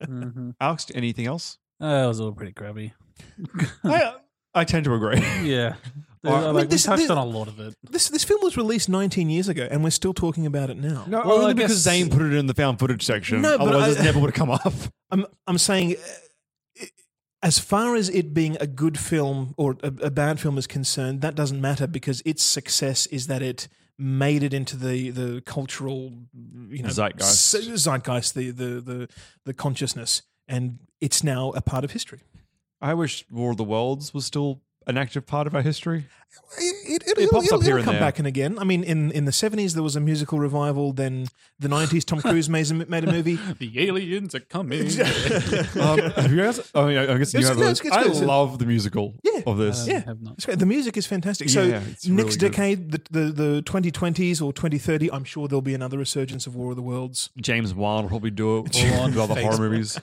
Alex, 0.60 0.86
anything 0.94 1.26
else? 1.26 1.58
Uh, 1.80 2.02
it 2.04 2.06
was 2.08 2.20
all 2.20 2.32
pretty 2.32 2.52
crappy. 2.52 2.92
I, 3.84 4.14
I 4.54 4.64
tend 4.64 4.84
to 4.84 4.94
agree. 4.94 5.20
Yeah. 5.42 5.74
All 6.24 6.32
right. 6.32 6.40
Like, 6.40 6.44
I 6.44 6.46
mean, 6.46 6.54
we 6.54 6.62
this- 6.66 6.84
touched 6.84 6.98
this- 7.02 7.10
on 7.10 7.18
a 7.18 7.24
lot 7.24 7.48
of 7.48 7.58
it. 7.58 7.74
This 7.90 8.08
this 8.08 8.22
film 8.22 8.40
was 8.42 8.56
released 8.56 8.88
19 8.88 9.28
years 9.28 9.48
ago, 9.48 9.66
and 9.68 9.82
we're 9.82 9.90
still 9.90 10.14
talking 10.14 10.46
about 10.46 10.70
it 10.70 10.76
now. 10.76 11.04
No, 11.08 11.18
Well, 11.24 11.32
only 11.32 11.50
I 11.50 11.52
because 11.54 11.72
guess- 11.72 11.78
Zane 11.78 12.10
put 12.10 12.22
it 12.22 12.32
in 12.34 12.46
the 12.46 12.54
found 12.54 12.78
footage 12.78 13.04
section. 13.04 13.42
No, 13.42 13.58
but 13.58 13.66
Otherwise, 13.68 13.96
I- 13.96 14.00
it 14.00 14.04
never 14.04 14.20
would 14.20 14.28
have 14.28 14.34
come 14.36 14.50
up. 14.52 14.72
I'm 15.10 15.26
I'm 15.48 15.58
saying, 15.58 15.96
uh, 15.96 16.00
as 17.42 17.58
far 17.58 17.96
as 17.96 18.08
it 18.08 18.32
being 18.32 18.56
a 18.60 18.66
good 18.66 18.98
film 18.98 19.54
or 19.56 19.76
a, 19.82 19.88
a 20.02 20.10
bad 20.10 20.38
film 20.38 20.56
is 20.56 20.66
concerned, 20.66 21.20
that 21.22 21.34
doesn't 21.34 21.60
matter 21.60 21.86
because 21.86 22.22
its 22.24 22.42
success 22.42 23.06
is 23.06 23.26
that 23.26 23.42
it 23.42 23.68
made 23.98 24.42
it 24.42 24.54
into 24.54 24.76
the 24.76 25.10
the 25.10 25.42
cultural 25.42 26.12
you 26.68 26.82
know 26.82 26.88
Zeitgeist. 26.88 27.54
zeitgeist, 27.84 28.34
the 28.34 28.50
the 28.50 28.80
the 28.80 29.08
the 29.44 29.54
consciousness, 29.54 30.22
and 30.48 30.78
it's 31.00 31.22
now 31.22 31.50
a 31.50 31.60
part 31.60 31.84
of 31.84 31.90
history. 31.90 32.20
I 32.80 32.94
wish 32.94 33.24
War 33.30 33.50
of 33.52 33.56
the 33.56 33.64
Worlds 33.64 34.14
was 34.14 34.26
still 34.26 34.60
an 34.86 34.96
active 34.98 35.26
part 35.26 35.46
of 35.46 35.54
our 35.54 35.62
history. 35.62 36.06
It, 36.58 37.02
It 37.18 37.30
pops 37.30 37.46
it'll, 37.46 37.58
up 37.58 37.62
here 37.62 37.72
it'll 37.72 37.76
and 37.78 37.84
come 37.84 37.94
there. 37.94 38.00
back 38.00 38.18
and 38.18 38.26
again. 38.26 38.58
I 38.58 38.64
mean, 38.64 38.82
in, 38.84 39.10
in 39.12 39.26
the 39.26 39.32
seventies 39.32 39.74
there 39.74 39.82
was 39.82 39.96
a 39.96 40.00
musical 40.00 40.38
revival. 40.38 40.92
Then 40.94 41.28
the 41.58 41.68
nineties, 41.68 42.06
Tom 42.06 42.20
Cruise 42.22 42.48
made 42.48 42.70
a, 42.70 42.74
made 42.74 43.04
a 43.04 43.12
movie. 43.12 43.38
the 43.58 43.86
aliens 43.86 44.34
are 44.34 44.40
coming. 44.40 44.80
um, 45.80 45.98
have 45.98 46.30
you 46.32 46.38
guys? 46.42 46.70
I 46.74 46.84
mean, 46.86 46.96
I 46.98 47.18
guess 47.18 47.34
you 47.34 47.40
It's- 47.40 47.48
have. 47.48 47.58
no, 47.58 47.64
it's- 47.64 47.80
it's 47.80 47.90
I 47.90 48.02
good. 48.04 48.12
It's- 48.12 48.22
love 48.22 48.58
the 48.58 48.64
musical 48.66 49.14
Yeah. 49.22 49.42
of 49.46 49.58
this. 49.58 49.86
yeah, 49.86 50.04
It's 50.32 50.46
great. 50.46 50.58
the 50.58 50.66
music 50.66 50.96
is 50.96 51.06
fantastic. 51.06 51.50
So 51.50 51.62
Yeah, 51.64 51.82
it's 51.90 52.06
next 52.06 52.36
good. 52.38 52.52
decade, 52.52 52.92
the 52.92 53.00
the 53.10 53.32
the 53.32 53.62
twenty 53.62 53.90
twenties 53.90 54.40
or 54.40 54.52
twenty 54.54 54.78
thirty, 54.78 55.10
I'm 55.12 55.24
sure 55.24 55.48
there'll 55.48 55.60
be 55.62 55.74
another 55.74 55.98
resurgence 55.98 56.46
of 56.46 56.54
War 56.56 56.70
of 56.70 56.76
the 56.76 56.82
Worlds. 56.82 57.28
James 57.40 57.74
Wan 57.74 58.04
will 58.04 58.08
probably 58.10 58.30
do 58.30 58.58
it. 58.60 58.74
Full 58.74 59.00
on 59.00 59.10
with 59.10 59.18
all 59.18 59.26
the 59.26 59.34
horror 59.42 59.58
movies. 59.58 60.00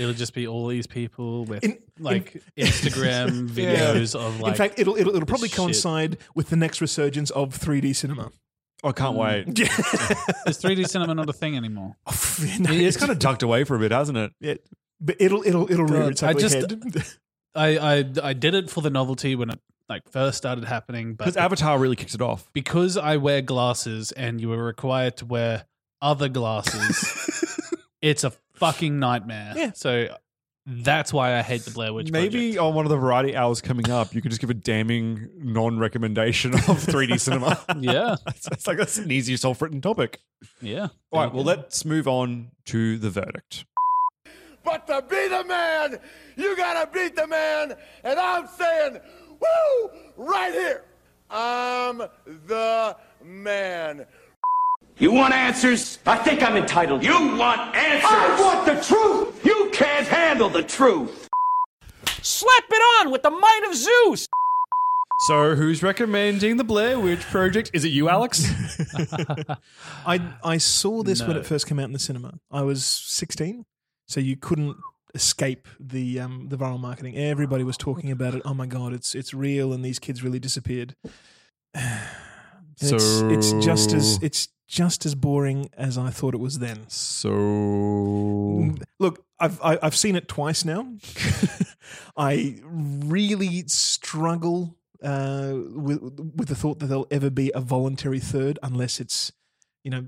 It'll 0.00 0.14
just 0.14 0.32
be 0.34 0.46
all 0.46 0.66
these 0.66 0.86
people 0.86 1.44
with 1.44 1.62
In- 1.62 1.78
like 1.98 2.42
Instagram 2.56 3.48
videos 3.50 4.14
of 4.14 4.40
like. 4.40 4.52
in 4.52 4.56
fact, 4.56 4.78
it'll 4.78 4.96
it'll, 4.96 5.14
it'll 5.14 5.26
probably 5.26 5.48
shit. 5.48 5.58
coincide 5.58 6.16
with 6.34 6.48
the 6.48 6.56
next 6.56 6.80
resurgence 6.80 7.30
of 7.30 7.56
3D 7.58 7.94
cinema. 7.94 8.30
Oh, 8.82 8.88
I 8.88 8.92
can't 8.92 9.14
mm. 9.16 9.46
wait. 9.46 9.58
Yeah. 9.58 9.66
is 10.46 10.58
3D 10.62 10.88
cinema 10.88 11.14
not 11.14 11.28
a 11.28 11.32
thing 11.34 11.56
anymore? 11.56 11.96
Oh, 12.06 12.14
it's 12.42 12.96
kind 12.96 13.12
of 13.12 13.18
tucked 13.18 13.42
away 13.42 13.64
for 13.64 13.76
a 13.76 13.78
bit, 13.78 13.92
hasn't 13.92 14.16
it? 14.16 14.32
Yeah, 14.40 14.54
but 15.00 15.16
it'll 15.20 15.46
it'll 15.46 15.70
it'll 15.70 15.84
rear 15.84 16.02
God, 16.04 16.12
its 16.12 16.22
I 16.22 16.32
just- 16.32 16.54
head. 16.54 17.04
I, 17.54 17.76
I 17.98 18.04
I 18.22 18.32
did 18.32 18.54
it 18.54 18.70
for 18.70 18.80
the 18.80 18.90
novelty 18.90 19.34
when 19.36 19.50
it 19.50 19.58
like 19.88 20.08
first 20.10 20.38
started 20.38 20.64
happening, 20.64 21.14
but 21.14 21.24
Because 21.24 21.36
Avatar 21.36 21.78
really 21.78 21.96
kicked 21.96 22.14
it 22.14 22.22
off. 22.22 22.48
because 22.54 22.96
I 22.96 23.16
wear 23.18 23.42
glasses 23.42 24.12
and 24.12 24.40
you 24.40 24.48
were 24.48 24.64
required 24.64 25.16
to 25.18 25.26
wear 25.26 25.64
other 26.00 26.28
glasses, 26.28 27.50
it's 28.00 28.22
a 28.24 28.32
fucking 28.60 28.98
nightmare. 28.98 29.54
Yeah. 29.56 29.72
So 29.74 30.14
that's 30.66 31.12
why 31.12 31.36
I 31.36 31.42
hate 31.42 31.62
the 31.62 31.70
Blair 31.70 31.92
Witch 31.92 32.12
Maybe 32.12 32.58
on 32.58 32.74
one 32.74 32.84
of 32.84 32.90
the 32.90 32.96
variety 32.96 33.34
hours 33.34 33.60
coming 33.60 33.90
up, 33.90 34.14
you 34.14 34.22
could 34.22 34.30
just 34.30 34.40
give 34.40 34.50
a 34.50 34.54
damning 34.54 35.28
non-recommendation 35.36 36.54
of 36.54 36.60
3D 36.62 37.18
cinema. 37.18 37.58
Yeah. 37.78 38.16
it's, 38.28 38.46
it's 38.46 38.66
like 38.66 38.78
that's 38.78 38.98
an 38.98 39.10
easy 39.10 39.36
self-written 39.36 39.80
topic. 39.80 40.20
Yeah. 40.60 40.88
All 41.10 41.24
right, 41.24 41.32
well, 41.32 41.44
let's 41.44 41.84
move 41.84 42.06
on 42.06 42.52
to 42.66 42.98
the 42.98 43.10
verdict. 43.10 43.64
But 44.62 44.86
to 44.86 45.02
be 45.02 45.28
the 45.28 45.44
man, 45.44 45.98
you 46.36 46.56
gotta 46.56 46.88
beat 46.92 47.16
the 47.16 47.26
man. 47.26 47.74
And 48.04 48.20
I'm 48.20 48.46
saying, 48.46 49.00
woo, 49.40 49.90
right 50.16 50.52
here. 50.52 50.84
I'm 51.30 52.02
the 52.26 52.96
man. 53.24 54.06
You 55.00 55.12
want 55.12 55.32
answers? 55.32 55.98
I 56.06 56.18
think 56.18 56.42
I'm 56.42 56.58
entitled. 56.58 57.02
You 57.02 57.14
want 57.38 57.74
answers? 57.74 58.04
I 58.04 58.38
want 58.38 58.66
the 58.66 58.74
truth. 58.84 59.42
You 59.42 59.70
can't 59.72 60.06
handle 60.06 60.50
the 60.50 60.62
truth. 60.62 61.26
Slap 62.20 62.64
it 62.68 62.82
on 63.00 63.10
with 63.10 63.22
the 63.22 63.30
might 63.30 63.62
of 63.66 63.74
Zeus! 63.74 64.28
So, 65.26 65.54
who's 65.54 65.82
recommending 65.82 66.58
the 66.58 66.64
Blair 66.64 67.00
Witch 67.00 67.20
Project? 67.20 67.70
Is 67.72 67.86
it 67.86 67.88
you, 67.88 68.10
Alex? 68.10 68.44
I 70.06 70.20
I 70.44 70.58
saw 70.58 71.02
this 71.02 71.22
when 71.26 71.38
it 71.38 71.46
first 71.46 71.66
came 71.66 71.78
out 71.78 71.86
in 71.86 71.92
the 71.94 71.98
cinema. 71.98 72.38
I 72.52 72.60
was 72.60 72.84
16, 72.84 73.64
so 74.06 74.20
you 74.20 74.36
couldn't 74.36 74.76
escape 75.14 75.66
the 75.78 76.20
um, 76.20 76.48
the 76.50 76.58
viral 76.58 76.78
marketing. 76.78 77.16
Everybody 77.16 77.64
was 77.64 77.78
talking 77.78 78.10
about 78.10 78.34
it. 78.34 78.42
Oh 78.44 78.52
my 78.52 78.66
god, 78.66 78.92
it's 78.92 79.14
it's 79.14 79.32
real, 79.32 79.72
and 79.72 79.82
these 79.82 79.98
kids 79.98 80.22
really 80.22 80.38
disappeared. 80.38 80.94
It's 82.82 83.20
it's 83.20 83.52
just 83.62 83.92
as 83.92 84.18
it's 84.22 84.48
just 84.70 85.04
as 85.04 85.16
boring 85.16 85.68
as 85.76 85.98
I 85.98 86.10
thought 86.10 86.32
it 86.32 86.38
was 86.40 86.60
then. 86.60 86.88
So, 86.88 88.72
Look, 89.00 89.24
I've 89.40 89.60
I, 89.62 89.78
I've 89.82 89.96
seen 89.96 90.14
it 90.16 90.28
twice 90.28 90.64
now. 90.64 90.86
I 92.16 92.56
really 92.64 93.64
struggle 93.66 94.76
uh, 95.02 95.54
with 95.74 96.00
with 96.36 96.48
the 96.48 96.54
thought 96.54 96.78
that 96.78 96.86
there'll 96.86 97.08
ever 97.10 97.30
be 97.30 97.50
a 97.54 97.60
voluntary 97.60 98.20
third, 98.20 98.58
unless 98.62 99.00
it's 99.00 99.32
you 99.82 99.90
know 99.90 100.04